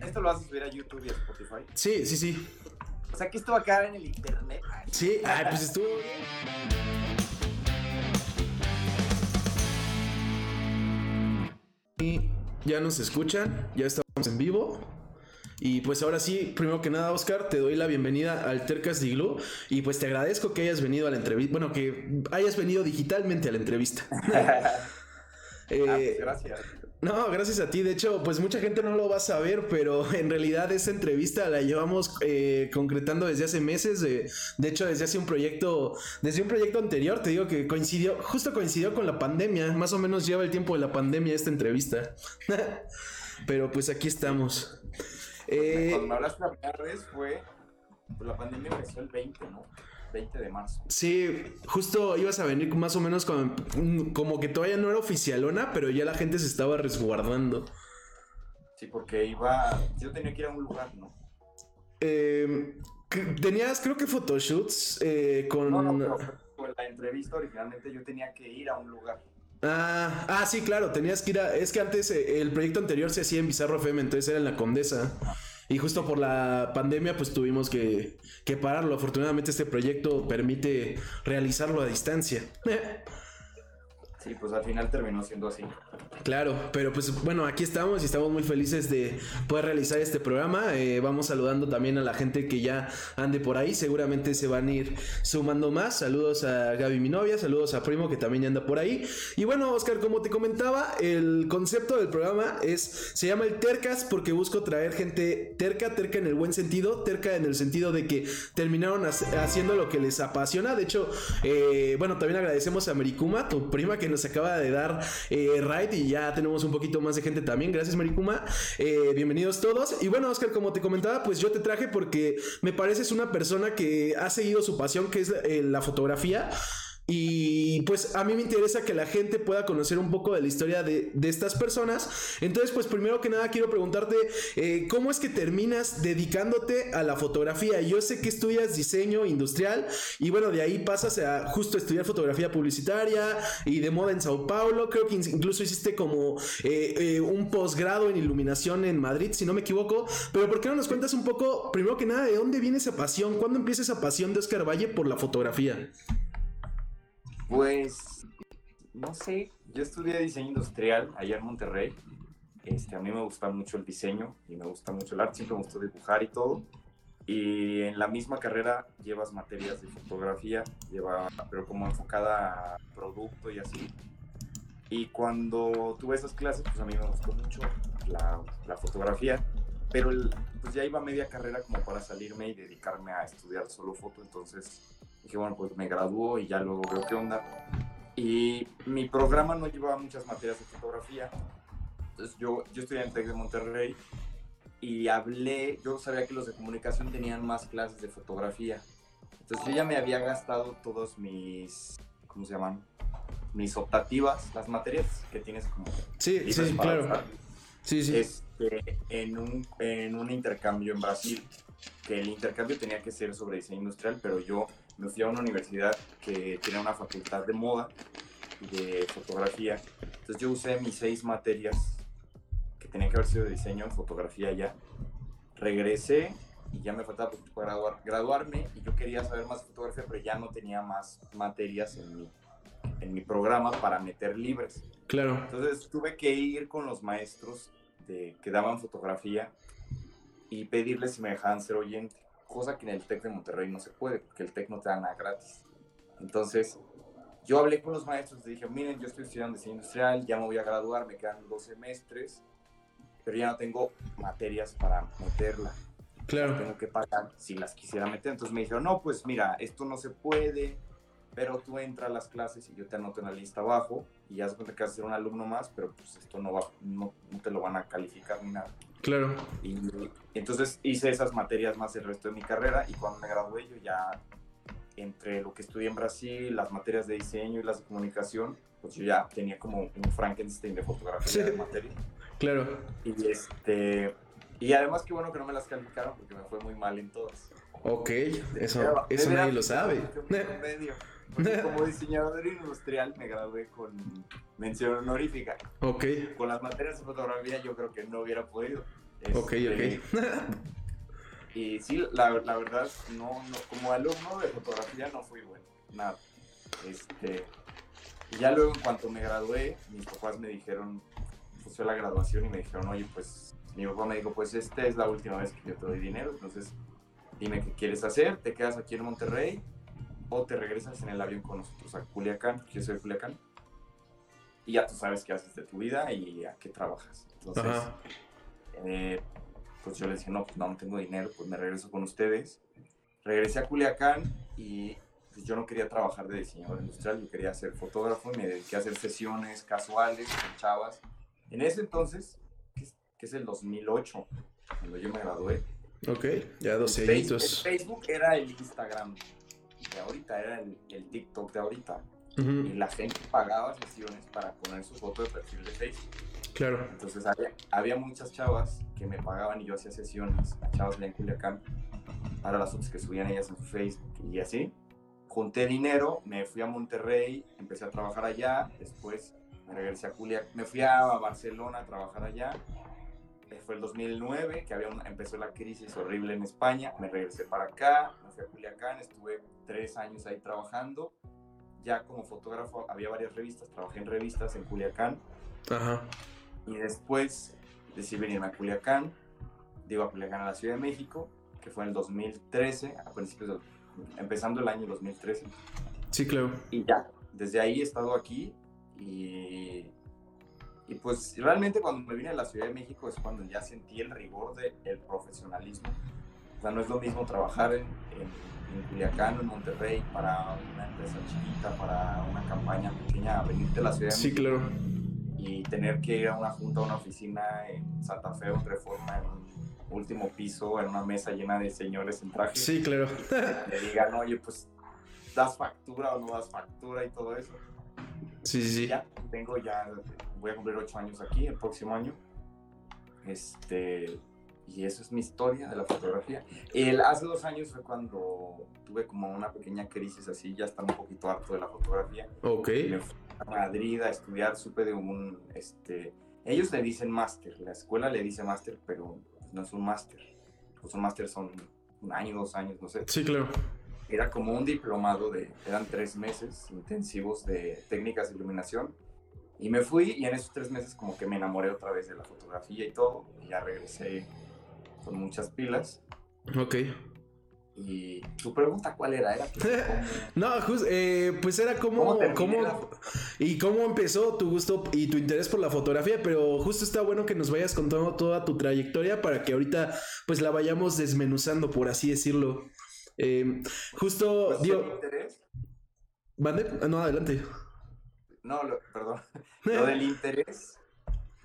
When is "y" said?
1.04-1.08, 12.00-12.28, 15.60-15.80, 19.70-19.82, 75.68-75.78, 88.00-88.06, 99.36-99.44, 115.96-116.08, 120.00-120.08, 127.06-127.82, 140.18-140.30, 143.66-143.80, 164.48-164.56, 166.24-166.26, 167.26-167.82, 173.52-173.60, 174.90-175.06, 182.48-182.54, 186.38-186.46, 188.14-188.68, 194.80-195.08, 226.72-226.82, 228.74-228.82, 240.50-240.64, 248.46-248.50, 262.70-262.74, 264.30-264.36, 269.62-269.76, 272.88-272.94, 277.60-277.62, 283.04-283.26, 284.58-284.72, 301.54-301.78, 308.32-308.38, 312.46-312.48, 324.66-324.72, 326.12-326.44, 334.56-334.96, 338.32-338.36, 352.36-352.40, 359.60-359.64, 364.32-364.40, 386.66-386.76, 396.70-396.84, 398.98-399.84, 400.88-400.94, 415.38-415.62, 427.04-427.10, 434.66-434.84, 459.58-459.70, 460.18-460.26, 462.84-462.92, 463.40-463.48, 467.76-468.20, 473.40-473.58, 474.92-475.08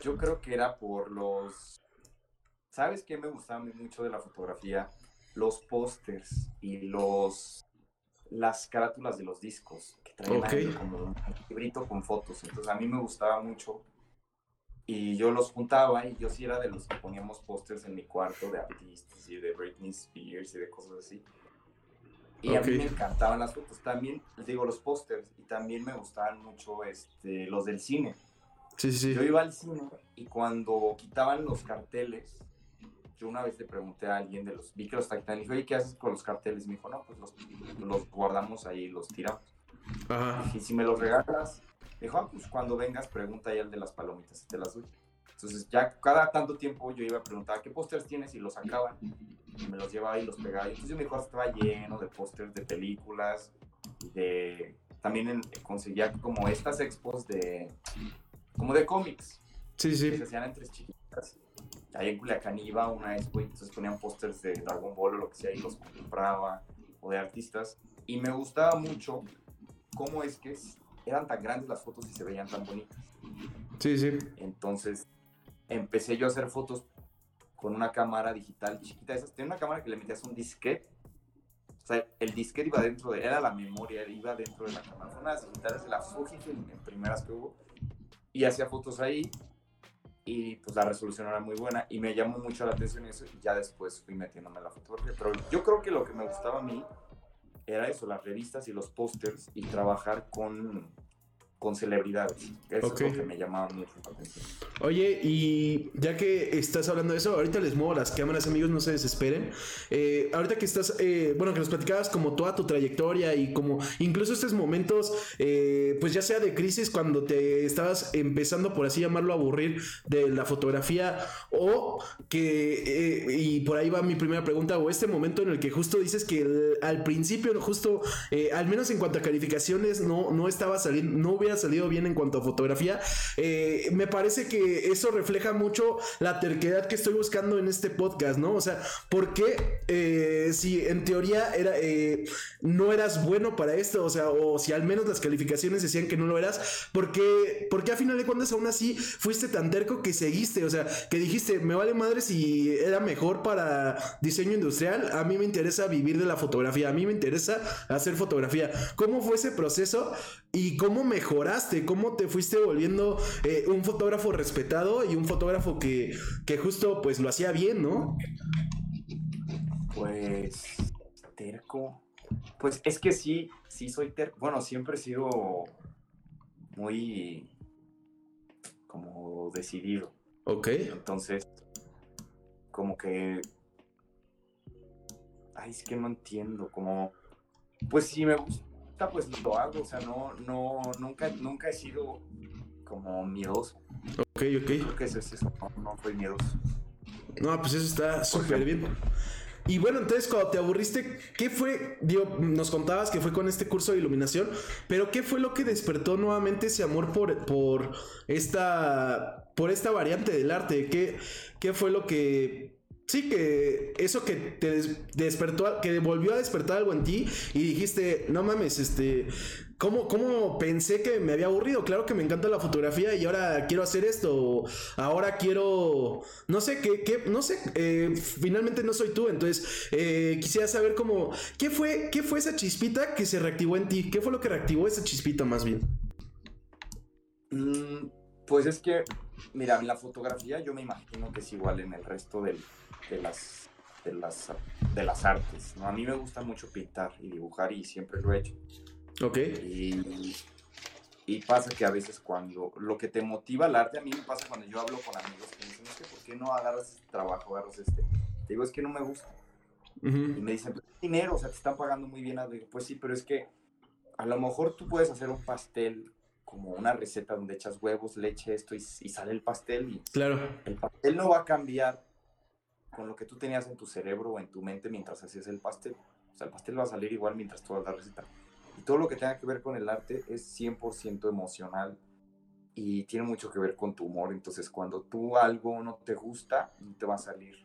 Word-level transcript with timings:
yo 0.01 0.15
creo 0.17 0.41
que 0.41 0.53
era 0.53 0.77
por 0.77 1.09
los... 1.11 1.81
¿Sabes 2.79 3.03
qué 3.03 3.17
me 3.17 3.27
gustaba 3.27 3.59
mucho 3.59 4.03
de 4.03 4.09
la 4.09 4.21
fotografía? 4.21 4.89
Los 5.33 5.59
pósters 5.65 6.47
y 6.61 6.87
los 6.87 7.65
las 8.29 8.67
carátulas 8.67 9.17
de 9.17 9.25
los 9.25 9.41
discos 9.41 9.97
que 10.01 10.13
traían 10.13 10.45
ahí 10.45 10.67
Ok. 10.67 10.77
como 10.77 10.97
un 10.97 11.15
librito 11.49 11.85
con 11.89 12.05
fotos. 12.05 12.41
Entonces 12.45 12.69
a 12.69 12.75
mí 12.75 12.87
me 12.87 12.97
gustaba 12.97 13.41
mucho 13.41 13.81
y 14.85 15.17
yo 15.17 15.29
los 15.31 15.51
juntaba 15.51 16.05
y 16.05 16.15
yo 16.15 16.29
sí 16.29 16.45
era 16.45 16.57
de 16.57 16.69
los 16.69 16.87
que 16.87 16.95
poníamos 16.95 17.39
pósters 17.39 17.83
en 17.83 17.95
mi 17.95 18.03
cuarto 18.03 18.49
de 18.49 18.59
artistas 18.59 19.27
y 19.27 19.35
de 19.35 19.51
Britney 19.51 19.89
Spears 19.89 20.55
y 20.55 20.59
de 20.59 20.69
cosas 20.69 20.93
así. 20.99 21.21
Y 22.41 22.55
a 22.55 22.61
mí 22.61 22.77
me 22.77 22.85
encantaban 22.85 23.39
las 23.39 23.53
fotos. 23.53 23.77
También, 23.79 24.21
digo, 24.47 24.63
los 24.63 24.79
pósters. 24.79 25.27
Y 25.37 25.41
también 25.41 25.83
me 25.83 25.91
gustaban 25.91 26.41
mucho 26.41 26.85
este, 26.85 27.45
los 27.47 27.65
del 27.65 27.81
cine. 27.81 28.15
Sí, 28.77 28.93
sí, 28.93 29.13
Yo 29.13 29.21
iba 29.23 29.41
al 29.41 29.51
cine 29.51 29.81
y 30.15 30.27
cuando 30.27 30.95
quitaban 30.97 31.43
los 31.43 31.63
carteles, 31.63 32.39
yo 33.19 33.27
una 33.27 33.43
vez 33.43 33.59
le 33.59 33.65
pregunté 33.65 34.07
a 34.07 34.17
alguien 34.17 34.45
de 34.45 34.55
los, 34.55 34.73
vi 34.73 34.87
que 34.87 34.95
los 34.95 35.09
y 35.11 35.39
dije, 35.39 35.51
oye, 35.51 35.65
¿qué 35.65 35.75
haces 35.75 35.95
con 35.95 36.11
los 36.11 36.23
carteles? 36.23 36.65
Me 36.67 36.75
dijo, 36.75 36.89
no, 36.89 37.03
pues 37.03 37.19
los, 37.19 37.33
los 37.79 38.09
guardamos 38.09 38.65
ahí, 38.65 38.87
los 38.87 39.07
tiramos. 39.07 39.41
Ajá. 40.07 40.49
Y 40.55 40.59
si 40.59 40.73
me 40.73 40.83
los 40.83 40.99
regalas, 40.99 41.61
dijo, 41.99 42.17
ah, 42.17 42.29
pues 42.31 42.47
cuando 42.47 42.77
vengas 42.77 43.07
pregunta 43.07 43.49
ahí 43.49 43.59
al 43.59 43.69
de 43.69 43.77
las 43.77 43.91
palomitas 43.91 44.45
te 44.47 44.57
las 44.57 44.73
doy. 44.73 44.85
Entonces 45.33 45.69
ya 45.69 45.99
cada 45.99 46.29
tanto 46.31 46.57
tiempo 46.57 46.91
yo 46.91 47.03
iba 47.03 47.17
a 47.19 47.23
preguntar, 47.23 47.61
¿qué 47.61 47.69
pósters 47.69 48.05
tienes? 48.05 48.33
Y 48.35 48.39
los 48.39 48.53
sacaban. 48.53 48.97
Y 49.01 49.67
me 49.67 49.77
los 49.77 49.91
llevaba 49.91 50.17
y 50.19 50.25
los 50.25 50.35
pegaba. 50.35 50.67
Y 50.67 50.71
entonces 50.73 50.97
mi 50.97 51.05
cuarto 51.05 51.25
estaba 51.27 51.51
lleno 51.51 51.97
de 51.97 52.07
pósters 52.07 52.53
de 52.53 52.61
películas. 52.63 53.51
De, 54.13 54.75
también 55.01 55.29
en- 55.29 55.41
conseguía 55.63 56.11
como 56.13 56.47
estas 56.49 56.79
expos 56.81 57.25
de, 57.27 57.71
como 58.57 58.73
de 58.73 58.85
cómics 58.85 59.41
Sí, 59.77 59.89
que 59.91 59.95
se 59.95 60.17
sí. 60.17 60.23
hacían 60.23 60.43
entre 60.43 60.67
chiquitas. 60.67 61.37
Ahí 61.93 62.09
en 62.09 62.17
Culiacán 62.19 62.59
iba 62.59 62.83
a 62.83 62.91
una 62.91 63.15
expo 63.15 63.41
y 63.41 63.43
entonces 63.43 63.69
ponían 63.71 63.97
pósters 63.97 64.41
de 64.41 64.53
Dragon 64.53 64.95
Ball 64.95 65.15
o 65.15 65.17
lo 65.17 65.29
que 65.29 65.35
sea 65.35 65.51
y 65.51 65.57
los 65.57 65.75
compraba, 65.75 66.63
o 67.01 67.09
de 67.09 67.17
artistas. 67.17 67.77
Y 68.05 68.17
me 68.17 68.31
gustaba 68.31 68.79
mucho 68.79 69.23
cómo 69.95 70.23
es 70.23 70.37
que 70.37 70.55
eran 71.05 71.27
tan 71.27 71.41
grandes 71.41 71.67
las 71.67 71.83
fotos 71.83 72.05
y 72.07 72.13
se 72.13 72.23
veían 72.23 72.47
tan 72.47 72.65
bonitas. 72.65 72.97
Sí, 73.79 73.97
sí. 73.97 74.17
Entonces 74.37 75.07
empecé 75.67 76.17
yo 76.17 76.25
a 76.25 76.29
hacer 76.29 76.49
fotos 76.49 76.85
con 77.55 77.75
una 77.75 77.91
cámara 77.91 78.33
digital 78.33 78.79
chiquita. 78.81 79.13
Esas, 79.13 79.31
tenía 79.33 79.53
una 79.53 79.59
cámara 79.59 79.83
que 79.83 79.89
le 79.89 79.97
metías 79.97 80.23
un 80.23 80.33
disquete. 80.33 80.87
O 81.83 81.87
sea, 81.87 82.05
el 82.19 82.33
disquete 82.33 82.67
iba 82.67 82.81
dentro 82.81 83.11
de, 83.11 83.23
era 83.23 83.41
la 83.41 83.51
memoria, 83.51 84.07
iba 84.07 84.35
dentro 84.35 84.65
de 84.65 84.73
la 84.73 84.81
cámara. 84.81 85.09
Fueron 85.09 85.23
unas 85.23 85.47
digitales 85.47 85.83
de 85.83 85.89
la 85.89 86.01
Fujifilm, 86.01 86.69
en 86.71 86.79
primeras 86.79 87.23
que 87.23 87.31
hubo. 87.31 87.55
Y 88.31 88.43
hacía 88.43 88.67
fotos 88.67 88.99
ahí. 88.99 89.23
Y 90.25 90.57
pues 90.57 90.75
la 90.75 90.83
resolución 90.83 91.27
era 91.27 91.39
muy 91.39 91.55
buena. 91.55 91.85
Y 91.89 91.99
me 91.99 92.13
llamó 92.13 92.37
mucho 92.37 92.65
la 92.65 92.71
atención 92.71 93.05
eso. 93.05 93.25
Y 93.25 93.39
ya 93.41 93.55
después 93.55 94.01
fui 94.01 94.15
metiéndome 94.15 94.57
en 94.57 94.65
la 94.65 94.69
fotografía. 94.69 95.13
Pero 95.17 95.31
yo 95.51 95.63
creo 95.63 95.81
que 95.81 95.91
lo 95.91 96.03
que 96.03 96.13
me 96.13 96.27
gustaba 96.27 96.59
a 96.59 96.61
mí 96.61 96.83
era 97.65 97.87
eso, 97.87 98.05
las 98.05 98.23
revistas 98.23 98.67
y 98.67 98.73
los 98.73 98.89
pósters. 98.89 99.49
Y 99.53 99.61
trabajar 99.67 100.27
con, 100.29 100.91
con 101.59 101.75
celebridades. 101.75 102.37
Eso 102.69 102.77
es 102.77 102.83
lo 102.83 102.95
que 102.95 103.23
me 103.23 103.37
llamaba 103.37 103.67
mucho 103.69 103.91
la 104.05 104.11
atención. 104.11 104.45
Oye, 104.79 105.19
y 105.21 105.91
ya 105.93 106.15
que 106.15 106.57
estás 106.57 106.87
hablando 106.87 107.11
de 107.11 107.19
eso, 107.19 107.33
ahorita 107.33 107.59
les 107.59 107.75
muevo 107.75 107.93
las 107.93 108.11
cámaras, 108.11 108.47
amigos, 108.47 108.69
no 108.69 108.79
se 108.79 108.93
desesperen. 108.93 109.51
Eh, 109.89 110.31
ahorita 110.33 110.57
que 110.57 110.63
estás, 110.63 110.95
eh, 110.99 111.35
bueno, 111.37 111.53
que 111.53 111.59
nos 111.59 111.67
platicabas 111.67 112.07
como 112.07 112.33
toda 112.35 112.55
tu 112.55 112.65
trayectoria 112.65 113.35
y 113.35 113.51
como 113.51 113.79
incluso 113.99 114.31
estos 114.31 114.53
momentos, 114.53 115.11
eh, 115.37 115.97
pues 115.99 116.13
ya 116.13 116.21
sea 116.21 116.39
de 116.39 116.53
crisis 116.53 116.89
cuando 116.89 117.25
te 117.25 117.65
estabas 117.65 118.11
empezando, 118.13 118.73
por 118.73 118.85
así 118.85 119.01
llamarlo, 119.01 119.33
a 119.33 119.35
aburrir 119.35 119.81
de 120.07 120.29
la 120.29 120.45
fotografía 120.45 121.19
o 121.51 122.01
que, 122.29 123.25
y 123.37 123.59
por 123.61 123.77
ahí 123.77 123.89
va 123.89 124.01
mi 124.01 124.15
primera 124.15 124.45
pregunta, 124.45 124.77
o 124.77 124.89
este 124.89 125.07
momento 125.07 125.41
en 125.41 125.49
el 125.49 125.59
que 125.59 125.71
justo 125.71 125.99
dices 125.99 126.23
que 126.23 126.77
al 126.81 127.03
principio, 127.03 127.59
justo, 127.59 128.01
al 128.53 128.67
menos 128.67 128.89
en 128.91 128.97
cuanto 128.97 129.19
a 129.19 129.21
calificaciones, 129.21 129.99
no, 129.99 130.31
no 130.31 130.47
estaba 130.47 130.79
saliendo, 130.79 131.17
no 131.17 131.33
hubiera 131.33 131.48
salido 131.57 131.89
bien 131.89 132.05
en 132.05 132.13
cuanto 132.13 132.39
a 132.39 132.41
fotografía. 132.41 132.99
Eh, 133.37 133.89
me 133.91 134.07
parece 134.07 134.47
que 134.47 134.87
eso 134.91 135.11
refleja 135.11 135.53
mucho 135.53 135.97
la 136.19 136.39
terquedad 136.39 136.87
que 136.87 136.95
estoy 136.95 137.13
buscando 137.13 137.57
en 137.59 137.67
este 137.67 137.89
podcast, 137.89 138.39
¿no? 138.39 138.53
O 138.53 138.61
sea, 138.61 138.81
¿por 139.09 139.33
qué 139.33 139.81
eh, 139.87 140.51
si 140.53 140.85
en 140.85 141.03
teoría 141.05 141.53
era, 141.55 141.77
eh, 141.77 142.25
no 142.61 142.93
eras 142.93 143.25
bueno 143.25 143.55
para 143.55 143.75
esto? 143.75 144.03
O 144.03 144.09
sea, 144.09 144.29
o 144.29 144.59
si 144.59 144.73
al 144.73 144.83
menos 144.83 145.07
las 145.07 145.19
calificaciones 145.19 145.81
decían 145.81 146.07
que 146.07 146.17
no 146.17 146.27
lo 146.27 146.37
eras, 146.37 146.87
¿por 146.91 147.11
qué, 147.11 147.67
porque 147.69 147.91
a 147.91 147.97
final 147.97 148.17
de 148.17 148.25
cuentas 148.25 148.51
aún 148.51 148.67
así 148.67 148.95
fuiste 148.95 149.47
tan 149.47 149.71
terco 149.71 150.01
que 150.01 150.13
seguiste? 150.13 150.63
O 150.65 150.69
sea, 150.69 150.87
que 151.09 151.17
dijiste, 151.17 151.59
me 151.59 151.75
vale 151.75 151.93
madre 151.93 152.21
si 152.21 152.77
era 152.77 152.99
mejor 152.99 153.43
para 153.43 153.97
diseño 154.21 154.53
industrial, 154.53 155.11
a 155.13 155.23
mí 155.23 155.37
me 155.37 155.45
interesa 155.45 155.87
vivir 155.87 156.17
de 156.17 156.25
la 156.25 156.35
fotografía, 156.35 156.89
a 156.89 156.93
mí 156.93 157.05
me 157.05 157.11
interesa 157.11 157.61
hacer 157.87 158.15
fotografía. 158.15 158.71
¿Cómo 158.95 159.21
fue 159.21 159.35
ese 159.35 159.51
proceso 159.51 160.11
y 160.51 160.77
cómo 160.77 161.03
¿Cómo 161.85 162.15
te 162.15 162.27
fuiste 162.27 162.57
volviendo 162.57 163.17
eh, 163.43 163.63
un 163.67 163.83
fotógrafo 163.83 164.31
respetado 164.31 165.09
y 165.09 165.15
un 165.15 165.25
fotógrafo 165.25 165.79
que, 165.79 166.13
justo 166.61 167.01
pues 167.01 167.19
lo 167.19 167.29
hacía 167.29 167.51
bien, 167.51 167.81
¿no? 167.81 168.17
Pues 169.95 170.65
terco. 171.35 172.01
Pues 172.59 172.81
es 172.83 172.99
que 172.99 173.11
sí, 173.11 173.49
sí 173.67 173.89
soy 173.89 174.11
terco. 174.11 174.37
Bueno, 174.39 174.61
siempre 174.61 174.95
he 174.95 174.99
sido 174.99 175.29
muy 176.75 177.49
como 178.87 179.51
decidido. 179.53 180.11
Ok. 180.43 180.67
Entonces, 180.67 181.47
como 182.71 182.97
que... 182.97 183.41
Ay, 185.55 185.71
es 185.71 185.83
que 185.83 185.95
no 185.95 186.07
entiendo, 186.07 186.69
como... 186.71 187.13
Pues 187.89 188.07
sí 188.07 188.25
me 188.25 188.35
gusta 188.35 188.68
pues 189.07 189.27
lo 189.43 189.57
hago, 189.57 189.81
o 189.81 189.85
sea, 189.85 189.99
no, 189.99 190.33
no, 190.45 190.81
nunca, 190.99 191.29
nunca 191.39 191.69
he 191.69 191.73
sido 191.73 192.19
como 192.83 193.25
miedoso. 193.25 193.79
Ok, 194.17 194.43
ok. 194.57 194.65
Creo 194.65 194.95
que 194.95 195.03
eso 195.05 195.19
es 195.19 195.31
eso, 195.31 195.53
no, 195.61 195.71
no 195.77 196.13
miedoso. 196.13 196.45
No, 197.39 197.57
pues 197.61 197.75
eso 197.75 197.85
está 197.85 198.25
súper 198.25 198.65
bien. 198.65 198.85
Y 199.67 199.77
bueno, 199.77 199.99
entonces 199.99 200.27
cuando 200.27 200.49
te 200.49 200.57
aburriste, 200.57 201.19
¿qué 201.37 201.49
fue? 201.51 201.99
Digo, 202.01 202.37
nos 202.39 202.71
contabas 202.71 203.11
que 203.11 203.21
fue 203.21 203.31
con 203.31 203.47
este 203.47 203.67
curso 203.67 203.91
de 203.91 203.99
iluminación, 203.99 204.49
pero 204.87 205.11
¿qué 205.11 205.21
fue 205.21 205.39
lo 205.39 205.53
que 205.53 205.63
despertó 205.63 206.17
nuevamente 206.17 206.67
ese 206.67 206.81
amor 206.81 207.11
por, 207.11 207.45
por 207.45 207.91
esta 208.27 209.51
por 209.55 209.69
esta 209.69 209.91
variante 209.91 210.31
del 210.31 210.49
arte? 210.49 210.89
¿Qué, 210.89 211.19
qué 211.59 211.73
fue 211.73 211.91
lo 211.91 212.07
que 212.07 212.78
Sí, 213.09 213.27
que 213.27 213.95
eso 213.97 214.23
que 214.23 214.35
te 214.35 214.83
despertó, 215.15 215.81
que 215.81 215.97
volvió 215.97 216.31
a 216.31 216.37
despertar 216.37 216.77
algo 216.77 216.93
en 216.93 217.03
ti 217.03 217.27
y 217.55 217.63
dijiste, 217.63 218.27
no 218.29 218.43
mames, 218.43 218.77
este, 218.77 219.25
¿cómo, 219.79 220.07
¿cómo 220.07 220.59
pensé 220.59 221.01
que 221.01 221.19
me 221.19 221.33
había 221.33 221.47
aburrido? 221.47 221.83
Claro 221.83 222.05
que 222.05 222.13
me 222.13 222.21
encanta 222.21 222.49
la 222.49 222.59
fotografía 222.59 223.15
y 223.15 223.25
ahora 223.25 223.65
quiero 223.65 223.81
hacer 223.81 224.05
esto, 224.05 224.65
ahora 224.95 225.37
quiero, 225.37 226.21
no 226.47 226.61
sé, 226.61 226.81
qué, 226.81 227.23
no 227.25 227.41
sé, 227.41 227.57
eh, 227.73 228.13
finalmente 228.15 228.83
no 228.83 228.93
soy 228.93 229.09
tú, 229.09 229.27
entonces 229.27 229.87
eh, 229.89 230.37
quisiera 230.39 230.67
saber 230.67 230.93
cómo, 230.93 231.31
¿qué 231.57 231.71
fue, 231.71 232.09
¿qué 232.11 232.21
fue 232.21 232.37
esa 232.37 232.55
chispita 232.55 233.15
que 233.15 233.25
se 233.25 233.39
reactivó 233.39 233.75
en 233.75 233.87
ti? 233.87 234.11
¿Qué 234.11 234.21
fue 234.21 234.31
lo 234.31 234.39
que 234.39 234.49
reactivó 234.49 234.87
esa 234.87 235.03
chispita 235.03 235.45
más 235.45 235.65
bien? 235.65 235.81
Mm, 237.49 238.05
pues 238.45 238.67
es 238.67 238.77
que, 238.77 239.03
mira, 239.53 239.79
en 239.79 239.87
la 239.87 239.95
fotografía 239.95 240.59
yo 240.59 240.75
me 240.75 240.83
imagino 240.83 241.31
que 241.31 241.39
es 241.39 241.51
igual 241.53 241.79
en 241.79 241.93
el 241.93 242.03
resto 242.03 242.43
del 242.43 242.59
de 243.09 243.21
las, 243.21 243.69
de 244.03 244.13
las, 244.13 244.51
de 244.93 245.03
las 245.03 245.25
artes. 245.25 245.75
¿no? 245.77 245.87
A 245.87 245.91
mí 245.91 246.05
me 246.05 246.13
gusta 246.13 246.41
mucho 246.41 246.71
pintar 246.71 247.11
y 247.19 247.29
dibujar 247.29 247.71
y 247.71 247.83
siempre 247.83 248.21
lo 248.21 248.33
he 248.33 248.39
hecho. 248.39 248.53
Ok. 249.23 249.37
Y, 249.37 250.35
y 251.25 251.41
pasa 251.41 251.69
que 251.69 251.85
a 251.85 251.91
veces 251.91 252.19
cuando 252.19 252.71
lo 252.79 252.97
que 252.97 253.07
te 253.07 253.21
motiva 253.21 253.67
el 253.67 253.75
arte, 253.75 253.99
a 253.99 254.01
mí 254.01 254.09
me 254.09 254.23
pasa 254.23 254.47
cuando 254.47 254.65
yo 254.65 254.79
hablo 254.79 254.99
con 254.99 255.15
amigos 255.15 255.47
que 255.51 255.65
me 255.65 255.71
dicen, 255.71 255.85
es 255.85 255.95
que 255.95 256.05
¿por 256.05 256.19
qué 256.23 256.35
no 256.35 256.53
agarras 256.53 256.93
este 256.93 257.07
trabajo, 257.11 257.55
agarras 257.55 257.77
este? 257.77 258.01
Te 258.01 258.53
digo, 258.53 258.63
es 258.63 258.71
que 258.71 258.81
no 258.81 258.89
me 258.89 259.01
gusta. 259.01 259.27
Y 260.01 260.07
me 260.09 260.53
dicen, 260.53 260.73
pues 260.73 260.85
dinero, 261.01 261.35
o 261.35 261.37
sea, 261.37 261.49
te 261.49 261.55
están 261.55 261.75
pagando 261.75 262.07
muy 262.07 262.21
bien. 262.21 262.39
Pues 262.71 262.85
sí, 262.85 262.95
pero 262.95 263.13
es 263.13 263.21
que 263.21 263.47
a 264.17 264.25
lo 264.25 264.39
mejor 264.39 264.75
tú 264.75 264.87
puedes 264.87 265.09
hacer 265.09 265.29
un 265.29 265.41
pastel 265.43 266.11
como 266.45 266.71
una 266.71 266.93
receta 266.93 267.35
donde 267.35 267.53
echas 267.53 267.77
huevos, 267.79 268.17
leche, 268.17 268.53
esto 268.55 268.73
y, 268.73 268.77
y 268.77 269.09
sale 269.09 269.31
el 269.31 269.41
pastel. 269.41 269.89
Y 269.89 269.99
claro. 270.11 270.39
El 270.65 270.75
pastel 270.75 271.15
no 271.15 271.29
va 271.29 271.39
a 271.39 271.45
cambiar 271.45 272.03
con 272.91 273.07
lo 273.07 273.15
que 273.15 273.25
tú 273.25 273.37
tenías 273.37 273.67
en 273.67 273.77
tu 273.77 273.85
cerebro 273.85 274.31
o 274.31 274.39
en 274.39 274.47
tu 274.47 274.61
mente 274.61 274.89
mientras 274.89 275.23
hacías 275.23 275.47
el 275.47 275.59
pastel. 275.59 275.93
O 275.93 276.37
sea, 276.37 276.45
el 276.45 276.51
pastel 276.51 276.77
va 276.79 276.83
a 276.83 276.87
salir 276.87 277.11
igual 277.13 277.35
mientras 277.35 277.61
tú 277.61 277.73
hagas 277.73 277.85
la 277.85 277.91
receta. 277.93 278.23
Y 278.77 278.81
todo 278.81 278.97
lo 278.97 279.07
que 279.07 279.15
tenga 279.15 279.37
que 279.37 279.45
ver 279.45 279.61
con 279.61 279.75
el 279.75 279.89
arte 279.89 280.23
es 280.27 280.59
100% 280.59 281.27
emocional 281.27 281.97
y 282.75 283.03
tiene 283.03 283.25
mucho 283.25 283.51
que 283.51 283.59
ver 283.59 283.75
con 283.75 283.93
tu 283.93 284.05
humor. 284.05 284.31
Entonces, 284.31 284.69
cuando 284.69 285.01
tú 285.01 285.37
algo 285.37 285.83
no 285.83 285.95
te 286.05 286.15
gusta, 286.15 286.71
no 286.79 286.95
te 286.95 287.05
va 287.05 287.15
a 287.15 287.17
salir. 287.19 287.55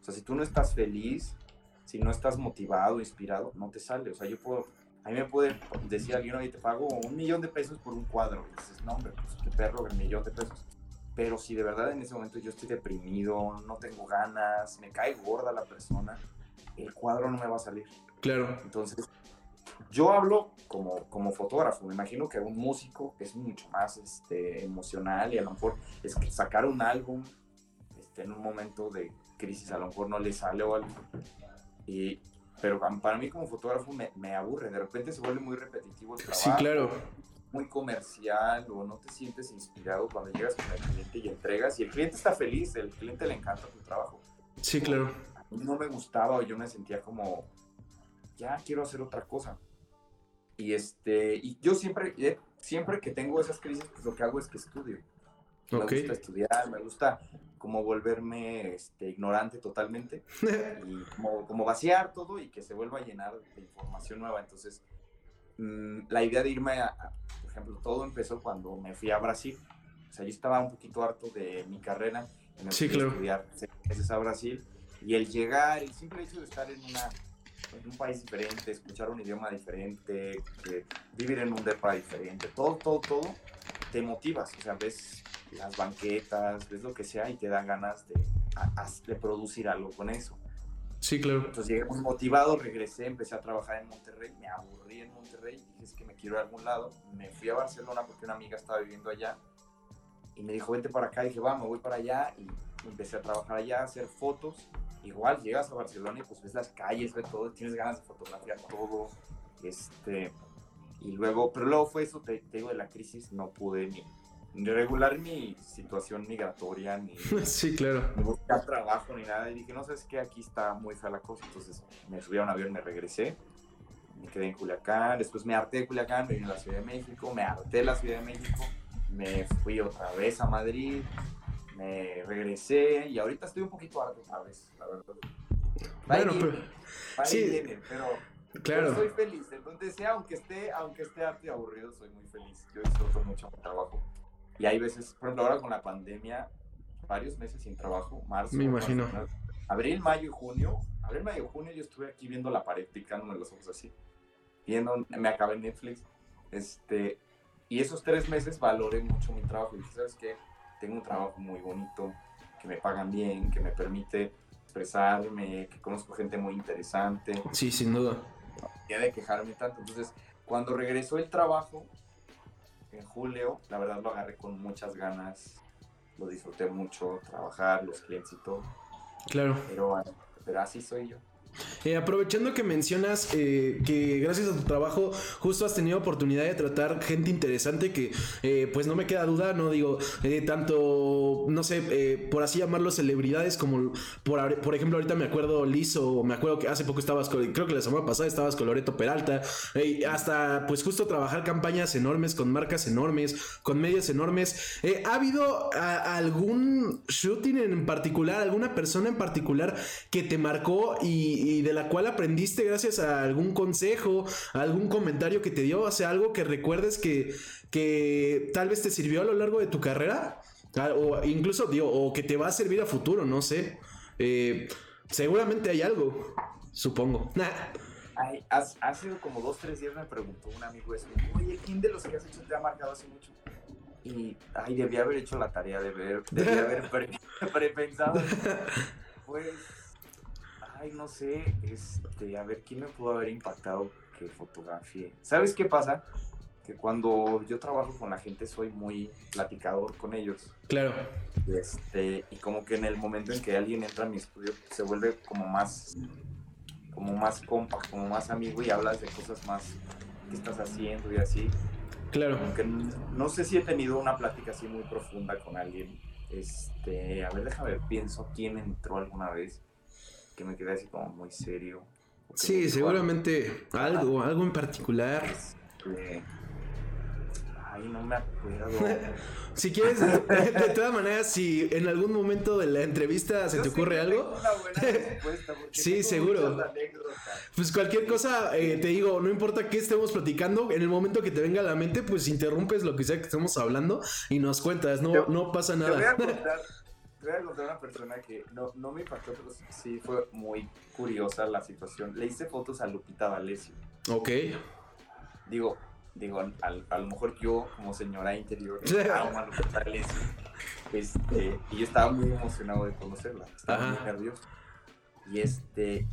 O 0.00 0.04
sea, 0.04 0.12
si 0.12 0.22
tú 0.22 0.34
no 0.34 0.42
estás 0.42 0.74
feliz, 0.74 1.34
si 1.84 1.98
no 1.98 2.10
estás 2.10 2.36
motivado, 2.36 2.98
inspirado, 2.98 3.52
no 3.54 3.70
te 3.70 3.78
sale. 3.78 4.10
O 4.10 4.14
sea, 4.14 4.26
yo 4.26 4.38
puedo, 4.38 4.66
a 5.04 5.10
mí 5.10 5.16
me 5.16 5.24
puede 5.24 5.58
decir 5.88 6.16
alguien, 6.16 6.34
oye, 6.34 6.48
te 6.48 6.58
pago 6.58 6.86
un 6.86 7.16
millón 7.16 7.40
de 7.40 7.48
pesos 7.48 7.78
por 7.78 7.94
un 7.94 8.04
cuadro. 8.04 8.44
Y 8.52 8.60
dices, 8.60 8.84
no, 8.84 8.92
hombre, 8.92 9.12
pues 9.12 9.36
qué 9.42 9.56
perro, 9.56 9.84
un 9.88 9.96
millón 9.96 10.24
de 10.24 10.32
pesos 10.32 10.58
pero 11.18 11.36
si 11.36 11.56
de 11.56 11.64
verdad 11.64 11.90
en 11.90 12.00
ese 12.00 12.14
momento 12.14 12.38
yo 12.38 12.50
estoy 12.50 12.68
deprimido, 12.68 13.60
no 13.66 13.74
tengo 13.74 14.06
ganas, 14.06 14.78
me 14.78 14.92
cae 14.92 15.14
gorda 15.14 15.50
la 15.50 15.64
persona, 15.64 16.16
el 16.76 16.94
cuadro 16.94 17.28
no 17.28 17.36
me 17.36 17.46
va 17.48 17.56
a 17.56 17.58
salir. 17.58 17.86
Claro. 18.20 18.56
Entonces, 18.62 19.04
yo 19.90 20.12
hablo 20.12 20.52
como, 20.68 21.08
como 21.10 21.32
fotógrafo, 21.32 21.86
me 21.86 21.94
imagino 21.94 22.28
que 22.28 22.38
un 22.38 22.56
músico 22.56 23.16
es 23.18 23.34
mucho 23.34 23.68
más 23.70 23.96
este, 23.96 24.64
emocional 24.64 25.34
y 25.34 25.38
a 25.38 25.42
lo 25.42 25.50
mejor 25.50 25.74
es 26.04 26.14
que 26.14 26.30
sacar 26.30 26.64
un 26.64 26.80
álbum 26.80 27.24
este, 27.98 28.22
en 28.22 28.30
un 28.30 28.40
momento 28.40 28.88
de 28.88 29.10
crisis 29.36 29.72
a 29.72 29.78
lo 29.78 29.88
mejor 29.88 30.08
no 30.08 30.20
le 30.20 30.32
sale 30.32 30.62
o 30.62 30.76
algo. 30.76 30.88
Y, 31.84 32.20
pero 32.62 32.78
para 32.78 33.18
mí 33.18 33.28
como 33.28 33.44
fotógrafo 33.48 33.92
me, 33.92 34.12
me 34.14 34.36
aburre, 34.36 34.70
de 34.70 34.78
repente 34.78 35.10
se 35.10 35.20
vuelve 35.20 35.40
muy 35.40 35.56
repetitivo 35.56 36.14
el 36.14 36.22
trabajo. 36.22 36.40
Sí, 36.44 36.50
claro 36.56 36.90
muy 37.52 37.68
comercial 37.68 38.66
o 38.70 38.84
no 38.84 38.96
te 38.98 39.10
sientes 39.12 39.50
inspirado 39.52 40.08
cuando 40.08 40.30
llegas 40.32 40.54
con 40.54 40.66
el 40.66 40.80
cliente 40.80 41.18
y 41.18 41.28
entregas 41.28 41.80
y 41.80 41.84
el 41.84 41.90
cliente 41.90 42.16
está 42.16 42.32
feliz, 42.32 42.74
el 42.76 42.90
cliente 42.90 43.26
le 43.26 43.34
encanta 43.34 43.66
tu 43.68 43.78
trabajo. 43.80 44.20
Sí, 44.60 44.80
claro. 44.80 45.10
A 45.34 45.44
mí 45.50 45.64
no 45.64 45.76
me 45.76 45.86
gustaba 45.86 46.36
o 46.36 46.42
yo 46.42 46.58
me 46.58 46.66
sentía 46.66 47.00
como, 47.00 47.44
ya 48.36 48.56
quiero 48.64 48.82
hacer 48.82 49.00
otra 49.00 49.22
cosa. 49.22 49.58
Y, 50.56 50.74
este, 50.74 51.36
y 51.36 51.58
yo 51.60 51.74
siempre, 51.74 52.14
eh, 52.18 52.38
siempre 52.58 53.00
que 53.00 53.12
tengo 53.12 53.40
esas 53.40 53.60
crisis, 53.60 53.84
pues 53.84 54.04
lo 54.04 54.14
que 54.14 54.24
hago 54.24 54.38
es 54.38 54.48
que 54.48 54.58
estudio. 54.58 54.98
Me 55.70 55.80
gusta 55.80 56.12
estudiar, 56.12 56.70
me 56.70 56.78
gusta 56.78 57.20
como 57.58 57.82
volverme 57.82 58.74
este, 58.74 59.10
ignorante 59.10 59.58
totalmente 59.58 60.24
y 60.86 61.02
como, 61.16 61.46
como 61.46 61.64
vaciar 61.64 62.12
todo 62.12 62.38
y 62.38 62.48
que 62.48 62.62
se 62.62 62.72
vuelva 62.72 62.98
a 62.98 63.04
llenar 63.04 63.34
de 63.54 63.60
información 63.60 64.20
nueva. 64.20 64.40
Entonces, 64.40 64.82
Mm, 65.58 66.06
la 66.08 66.22
idea 66.22 66.42
de 66.42 66.50
irme 66.50 66.80
a, 66.80 66.94
por 67.42 67.50
ejemplo, 67.50 67.80
todo 67.82 68.04
empezó 68.04 68.40
cuando 68.40 68.76
me 68.76 68.94
fui 68.94 69.10
a 69.10 69.18
Brasil. 69.18 69.58
O 70.08 70.12
sea, 70.12 70.24
yo 70.24 70.30
estaba 70.30 70.60
un 70.60 70.70
poquito 70.70 71.02
harto 71.02 71.28
de 71.28 71.64
mi 71.68 71.78
carrera. 71.80 72.26
Me 72.64 72.72
sí, 72.72 72.88
claro. 72.88 73.08
estudiar 73.08 73.44
meses 73.88 74.10
a 74.10 74.18
Brasil. 74.18 74.64
Y 75.04 75.14
el 75.14 75.28
llegar, 75.28 75.82
el 75.82 75.92
simple 75.92 76.22
hecho 76.22 76.40
de 76.40 76.44
estar 76.44 76.70
en, 76.70 76.82
una, 76.84 77.08
en 77.72 77.90
un 77.90 77.96
país 77.96 78.20
diferente, 78.22 78.70
escuchar 78.70 79.10
un 79.10 79.20
idioma 79.20 79.50
diferente, 79.50 80.42
vivir 81.16 81.38
en 81.40 81.52
un 81.52 81.64
depa 81.64 81.94
diferente, 81.94 82.48
todo, 82.48 82.76
todo, 82.76 83.00
todo, 83.00 83.34
te 83.92 84.02
motivas. 84.02 84.52
O 84.58 84.60
sea, 84.60 84.74
ves 84.74 85.22
las 85.52 85.76
banquetas, 85.76 86.68
ves 86.68 86.82
lo 86.82 86.94
que 86.94 87.04
sea 87.04 87.30
y 87.30 87.36
te 87.36 87.48
dan 87.48 87.66
ganas 87.66 88.06
de, 88.08 88.14
de 89.06 89.14
producir 89.16 89.68
algo 89.68 89.90
con 89.90 90.10
eso. 90.10 90.36
Sí, 91.00 91.20
claro. 91.20 91.38
Entonces 91.46 91.68
llegué 91.68 91.84
muy 91.84 92.00
motivado, 92.00 92.56
regresé, 92.56 93.06
empecé 93.06 93.34
a 93.34 93.40
trabajar 93.40 93.82
en 93.82 93.88
Monterrey, 93.88 94.34
me 94.40 94.48
aburrí 94.48 95.00
en 95.00 95.12
Monterrey, 95.14 95.64
dije 95.78 95.94
que 95.94 96.04
me 96.04 96.14
quiero 96.14 96.36
ir 96.36 96.40
a 96.40 96.42
algún 96.42 96.64
lado, 96.64 96.90
me 97.14 97.30
fui 97.30 97.48
a 97.48 97.54
Barcelona 97.54 98.04
porque 98.06 98.24
una 98.24 98.34
amiga 98.34 98.56
estaba 98.56 98.80
viviendo 98.80 99.08
allá 99.08 99.36
y 100.34 100.42
me 100.42 100.52
dijo 100.52 100.72
vente 100.72 100.88
para 100.88 101.06
acá, 101.06 101.22
dije 101.22 101.40
va, 101.40 101.56
me 101.56 101.66
voy 101.66 101.78
para 101.78 101.96
allá 101.96 102.34
y 102.38 102.46
empecé 102.86 103.16
a 103.16 103.22
trabajar 103.22 103.56
allá, 103.58 103.80
a 103.80 103.84
hacer 103.84 104.06
fotos. 104.06 104.68
Igual 105.04 105.40
llegas 105.42 105.70
a 105.70 105.74
Barcelona 105.74 106.20
y 106.20 106.22
pues 106.22 106.42
ves 106.42 106.54
las 106.54 106.68
calles, 106.68 107.14
ves 107.14 107.28
todo, 107.30 107.50
tienes 107.52 107.74
ganas 107.74 108.00
de 108.00 108.02
fotografiar 108.02 108.58
todo, 108.68 109.08
este, 109.62 110.32
Y 111.00 111.12
luego, 111.12 111.52
pero 111.52 111.66
luego 111.66 111.86
fue 111.86 112.02
eso, 112.02 112.20
te, 112.20 112.42
digo, 112.52 112.68
de 112.68 112.74
la 112.74 112.88
crisis, 112.88 113.32
no 113.32 113.50
pude 113.50 113.86
ni, 113.86 114.04
regular 114.64 115.18
mi 115.18 115.56
situación 115.64 116.26
migratoria, 116.28 116.98
ni, 116.98 117.16
sí, 117.44 117.76
claro. 117.76 118.02
buscar 118.16 118.64
trabajo, 118.64 119.16
ni 119.16 119.22
nada. 119.24 119.50
Y 119.50 119.54
dije, 119.54 119.72
no 119.72 119.84
sabes 119.84 120.04
qué, 120.08 120.18
aquí 120.18 120.40
está 120.40 120.74
muy 120.74 120.94
fea 120.94 121.10
la 121.10 121.20
cosa. 121.20 121.44
Entonces 121.46 121.82
me 122.08 122.20
subí 122.20 122.38
a 122.38 122.42
un 122.42 122.48
avión, 122.48 122.72
me 122.72 122.80
regresé, 122.80 123.36
me 124.20 124.26
quedé 124.28 124.46
en 124.46 124.54
Culiacán. 124.54 125.18
Después 125.18 125.44
me 125.46 125.54
harté 125.54 125.78
de 125.78 125.86
Culiacán, 125.86 126.26
me 126.26 126.34
vine 126.34 126.46
a 126.46 126.50
la 126.54 126.58
Ciudad 126.58 126.78
de 126.78 126.84
México, 126.84 127.32
me 127.34 127.42
harté 127.42 127.78
de 127.78 127.84
la 127.84 127.94
Ciudad 127.94 128.18
de 128.20 128.24
México, 128.26 128.64
me 129.10 129.44
fui 129.62 129.80
otra 129.80 130.10
vez 130.12 130.40
a 130.40 130.46
Madrid, 130.46 131.02
me 131.76 132.24
regresé 132.26 133.06
y 133.08 133.18
ahorita 133.18 133.46
estoy 133.46 133.62
un 133.62 133.68
poquito 133.70 134.02
harto 134.02 134.20
otra 134.20 134.40
vez, 134.40 134.68
la 134.78 134.86
verdad. 134.86 135.04
Bueno, 136.06 136.32
pero, 136.40 136.52
sí, 137.26 137.62
pero 137.88 138.06
Claro. 138.62 138.94
soy 138.94 139.08
feliz, 139.10 139.46
entonces 139.52 139.94
sea, 139.94 140.12
aunque 140.12 140.34
esté, 140.34 140.72
aunque 140.72 141.02
esté 141.02 141.24
harto 141.24 141.46
y 141.46 141.50
aburrido, 141.50 141.92
soy 141.92 142.08
muy 142.10 142.26
feliz. 142.26 142.64
Yo 142.74 142.80
disfruto 142.82 143.22
mucho 143.24 143.48
mi 143.54 143.62
trabajo. 143.62 144.02
Y 144.58 144.66
hay 144.66 144.78
veces, 144.78 145.14
por 145.18 145.28
ejemplo, 145.28 145.44
ahora 145.44 145.60
con 145.60 145.70
la 145.70 145.82
pandemia, 145.82 146.48
varios 147.06 147.38
meses 147.38 147.62
sin 147.62 147.76
trabajo, 147.76 148.22
marzo. 148.28 148.56
Me 148.56 148.64
imagino. 148.64 149.06
abril, 149.68 150.00
mayo 150.00 150.24
y 150.24 150.32
junio. 150.32 150.78
Abril, 151.02 151.24
mayo 151.24 151.44
y 151.44 151.48
junio 151.48 151.72
yo 151.72 151.82
estuve 151.82 152.08
aquí 152.08 152.28
viendo 152.28 152.50
la 152.50 152.64
pared, 152.64 152.86
picándome 152.86 153.34
los 153.34 153.52
ojos 153.52 153.68
así. 153.68 153.92
Viendo, 154.66 155.06
me 155.08 155.28
acabé 155.28 155.54
en 155.54 155.62
Netflix. 155.62 156.02
Este, 156.50 157.18
y 157.68 157.80
esos 157.80 158.02
tres 158.02 158.28
meses 158.28 158.58
valoré 158.58 159.00
mucho 159.00 159.32
mi 159.32 159.42
trabajo. 159.42 159.76
Y 159.76 159.82
sabes 159.94 160.14
que 160.14 160.36
tengo 160.80 160.94
un 160.94 161.02
trabajo 161.02 161.34
muy 161.38 161.60
bonito, 161.60 162.12
que 162.60 162.68
me 162.68 162.76
pagan 162.76 163.10
bien, 163.10 163.50
que 163.50 163.60
me 163.60 163.70
permite 163.70 164.32
expresarme, 164.64 165.68
que 165.68 165.80
conozco 165.80 166.12
gente 166.12 166.36
muy 166.36 166.54
interesante. 166.54 167.42
Sí, 167.52 167.70
sin 167.70 167.94
duda 167.94 168.18
ya 168.88 168.98
de 168.98 169.12
quejarme 169.12 169.52
tanto. 169.54 169.80
Entonces, 169.80 170.12
cuando 170.44 170.76
regresó 170.76 171.18
el 171.18 171.28
trabajo, 171.28 171.86
en 172.98 173.06
julio, 173.06 173.60
la 173.70 173.78
verdad 173.78 174.02
lo 174.02 174.10
agarré 174.10 174.36
con 174.36 174.60
muchas 174.60 174.94
ganas, 174.96 175.60
lo 176.18 176.26
disfruté 176.26 176.66
mucho, 176.66 177.20
trabajar, 177.28 177.84
los 177.84 178.00
clientes 178.00 178.32
y 178.32 178.36
todo. 178.36 178.62
Claro. 179.30 179.56
Pero, 179.68 180.02
pero 180.44 180.60
así 180.60 180.82
soy 180.82 181.08
yo. 181.08 181.18
Eh, 181.84 181.96
aprovechando 181.96 182.54
que 182.54 182.62
mencionas 182.62 183.28
eh, 183.34 183.80
que 183.86 184.18
gracias 184.18 184.48
a 184.48 184.56
tu 184.56 184.62
trabajo 184.62 185.12
justo 185.38 185.64
has 185.64 185.74
tenido 185.74 185.98
oportunidad 185.98 186.44
de 186.44 186.54
tratar 186.54 187.02
gente 187.02 187.30
interesante 187.30 187.92
que 187.92 188.12
eh, 188.42 188.70
pues 188.72 188.86
no 188.86 188.96
me 188.96 189.06
queda 189.06 189.24
duda, 189.24 189.52
no 189.52 189.70
digo, 189.70 189.98
tanto, 190.46 191.46
no 191.48 191.62
sé, 191.62 192.28
por 192.30 192.42
así 192.42 192.58
llamarlo, 192.58 192.90
celebridades 192.90 193.56
como 193.56 193.92
por, 194.22 194.60
por 194.60 194.74
ejemplo 194.74 194.98
ahorita 194.98 195.14
me 195.14 195.24
acuerdo 195.24 195.64
Lizo, 195.64 196.22
me 196.24 196.34
acuerdo 196.34 196.58
que 196.58 196.68
hace 196.68 196.84
poco 196.84 197.00
estabas, 197.00 197.28
creo 197.28 197.66
que 197.66 197.74
la 197.74 197.82
semana 197.82 198.04
pasada 198.04 198.26
estabas 198.26 198.56
con 198.56 198.66
Loreto 198.66 198.96
Peralta, 198.96 199.42
hasta 200.08 200.66
pues 200.66 200.82
justo 200.82 201.06
trabajar 201.06 201.44
campañas 201.44 201.94
enormes 201.94 202.34
con 202.34 202.50
marcas 202.52 202.86
enormes, 202.86 203.36
con 203.62 203.80
medios 203.80 204.08
enormes. 204.10 204.80
¿Ha 205.04 205.14
habido 205.14 205.70
algún 205.74 207.02
shooting 207.08 207.58
en 207.58 207.86
particular, 207.86 208.40
alguna 208.40 208.74
persona 208.74 209.08
en 209.08 209.16
particular 209.16 209.76
que 210.10 210.22
te 210.22 210.38
marcó 210.38 210.96
y 211.02 211.47
y 211.48 211.62
de 211.62 211.72
la 211.72 211.88
cual 211.88 212.06
aprendiste 212.06 212.62
gracias 212.62 212.98
a 212.98 213.22
algún 213.22 213.54
consejo, 213.54 214.26
algún 214.52 214.88
comentario 214.90 215.40
que 215.40 215.50
te 215.50 215.62
dio, 215.62 215.80
o 215.80 215.90
sea, 215.90 216.10
algo 216.10 216.34
que 216.34 216.44
recuerdes 216.44 216.98
que, 216.98 217.34
que 217.70 218.50
tal 218.52 218.68
vez 218.68 218.82
te 218.82 218.90
sirvió 218.90 219.22
a 219.22 219.24
lo 219.24 219.32
largo 219.32 219.58
de 219.58 219.66
tu 219.66 219.80
carrera, 219.80 220.42
o 220.94 221.24
incluso, 221.24 221.64
digo, 221.64 221.90
o 221.90 222.12
que 222.12 222.22
te 222.22 222.36
va 222.36 222.48
a 222.48 222.52
servir 222.52 222.82
a 222.82 222.86
futuro, 222.86 223.24
no 223.24 223.40
sé. 223.40 223.78
Eh, 224.18 224.68
seguramente 225.10 225.70
hay 225.70 225.80
algo, 225.80 226.34
supongo. 226.70 227.32
hace 228.80 229.08
como 229.16 229.40
dos, 229.40 229.56
tres 229.56 229.80
días 229.80 229.94
me 229.94 230.04
preguntó 230.04 230.50
un 230.54 230.62
amigo 230.62 230.94
eso, 230.94 231.06
oye, 231.34 231.58
¿quién 231.64 231.80
de 231.80 231.88
los 231.88 232.02
que 232.02 232.18
has 232.18 232.26
hecho 232.26 232.42
te 232.46 232.54
ha 232.54 232.60
marcado 232.60 232.92
hace 232.92 233.08
mucho? 233.08 233.32
Y, 234.04 234.36
ay, 234.52 234.76
debía 234.76 235.00
haber 235.00 235.16
hecho 235.16 235.38
la 235.38 235.50
tarea 235.50 235.80
de 235.80 235.92
ver, 235.92 236.22
debía 236.30 236.60
haber 236.60 236.90
prepensado. 237.52 238.20
pues 239.24 239.54
ay, 240.80 240.92
no 240.92 241.08
sé, 241.08 241.54
este, 241.62 242.36
a 242.36 242.42
ver, 242.44 242.62
¿quién 242.66 242.80
me 242.80 242.86
pudo 242.86 243.16
haber 243.16 243.28
impactado 243.30 243.90
que 244.18 244.26
fotografía? 244.26 245.08
¿Sabes 245.22 245.54
qué 245.54 245.64
pasa? 245.64 246.04
Que 246.66 246.74
cuando 246.74 247.42
yo 247.48 247.58
trabajo 247.58 247.96
con 247.98 248.10
la 248.10 248.18
gente 248.18 248.46
soy 248.46 248.70
muy 248.70 249.10
platicador 249.32 249.96
con 249.96 250.14
ellos. 250.14 250.50
Claro. 250.68 250.92
Este, 251.46 252.24
y 252.30 252.36
como 252.36 252.64
que 252.64 252.76
en 252.76 252.84
el 252.84 252.96
momento 252.96 253.32
en 253.32 253.40
que 253.40 253.56
alguien 253.56 253.82
entra 253.82 254.04
a 254.04 254.08
mi 254.08 254.18
estudio 254.18 254.52
se 254.70 254.82
vuelve 254.82 255.16
como 255.26 255.46
más, 255.46 255.96
como 256.94 257.14
más 257.14 257.40
compa, 257.42 257.78
como 257.90 258.08
más 258.08 258.30
amigo 258.30 258.62
y 258.62 258.70
hablas 258.70 259.00
de 259.00 259.08
cosas 259.08 259.44
más 259.46 259.62
que 260.28 260.36
estás 260.36 260.60
haciendo 260.60 261.12
y 261.12 261.16
así. 261.16 261.48
Claro. 262.10 262.38
Aunque 262.38 262.64
no 262.64 263.28
sé 263.28 263.44
si 263.44 263.56
he 263.56 263.62
tenido 263.62 263.98
una 263.98 264.16
plática 264.16 264.50
así 264.50 264.66
muy 264.68 264.82
profunda 264.84 265.38
con 265.38 265.56
alguien. 265.56 265.98
Este, 266.30 267.24
a 267.24 267.30
ver, 267.30 267.44
déjame 267.44 267.70
ver, 267.70 267.80
pienso 267.88 268.30
quién 268.34 268.58
entró 268.58 268.98
alguna 268.98 269.30
vez 269.30 269.62
que 270.38 270.44
me 270.44 270.56
quedé 270.56 270.72
así 270.72 270.86
como 270.86 271.08
muy 271.08 271.30
serio. 271.32 271.82
Sí, 272.34 272.70
seguramente 272.70 273.66
algo, 273.72 274.22
algo 274.22 274.44
en 274.44 274.52
particular. 274.52 275.24
Este, 275.24 276.22
ay, 277.66 277.88
no 277.88 278.00
me 278.04 278.14
acuerdo. 278.14 278.70
si 279.54 279.72
quieres, 279.72 279.98
de, 280.00 280.72
todas 280.76 280.92
maneras, 280.92 281.32
si 281.32 281.68
en 281.72 281.88
algún 281.88 282.12
momento 282.12 282.56
de 282.56 282.66
la 282.68 282.82
entrevista 282.82 283.48
se 283.48 283.58
te 283.58 283.68
ocurre 283.70 283.98
algo. 283.98 284.32
sí, 285.72 286.04
seguro. 286.04 286.62
Pues 287.56 287.72
cualquier 287.72 288.06
cosa, 288.06 288.56
eh, 288.56 288.76
te 288.76 288.88
digo, 288.88 289.20
no 289.20 289.30
importa 289.30 289.68
qué 289.68 289.78
estemos 289.78 290.12
platicando, 290.12 290.70
en 290.70 290.82
el 290.82 290.88
momento 290.88 291.20
que 291.20 291.32
te 291.32 291.40
venga 291.40 291.62
a 291.62 291.64
la 291.64 291.74
mente, 291.74 292.04
pues 292.04 292.28
interrumpes 292.28 292.84
lo 292.84 292.94
que 292.94 293.02
sea 293.02 293.16
que 293.16 293.24
estemos 293.24 293.58
hablando 293.58 294.02
y 294.30 294.38
nos 294.38 294.60
cuentas, 294.60 295.02
no, 295.02 295.26
no 295.26 295.50
pasa 295.50 295.74
nada. 295.74 295.96
voy 295.96 296.04
a 296.04 296.14
contar 296.16 296.60
una 297.22 297.80
persona 297.80 298.16
que 298.16 298.44
no, 298.52 298.72
no 298.74 298.92
me 298.92 299.02
impactó, 299.02 299.32
pero 299.32 299.50
sí 299.70 300.00
fue 300.00 300.28
muy 300.32 300.68
curiosa 300.96 301.46
la 301.46 301.62
situación. 301.62 302.12
Le 302.16 302.26
hice 302.26 302.46
fotos 302.46 302.80
a 302.80 302.86
Lupita 302.86 303.28
D'Alessio. 303.28 303.74
Ok. 304.10 304.30
Digo, 305.50 305.76
digo, 306.14 306.40
a, 306.40 306.98
lo 306.98 307.06
mejor 307.06 307.34
yo 307.40 307.68
como 307.76 307.94
señora 307.94 308.36
interior 308.36 308.80
amo 309.12 309.38
a 309.38 309.46
Lupita 309.46 309.80
D'Alessio. 309.80 310.20
Este, 310.92 311.58
y 311.70 311.78
yo 311.78 311.84
estaba 311.84 312.10
muy 312.10 312.32
emocionado 312.32 312.86
de 312.86 312.94
conocerla. 312.94 313.44
Estaba 313.56 313.88
muy 313.88 314.04
nervioso. 314.04 314.42
Y 315.30 315.40
este, 315.40 316.06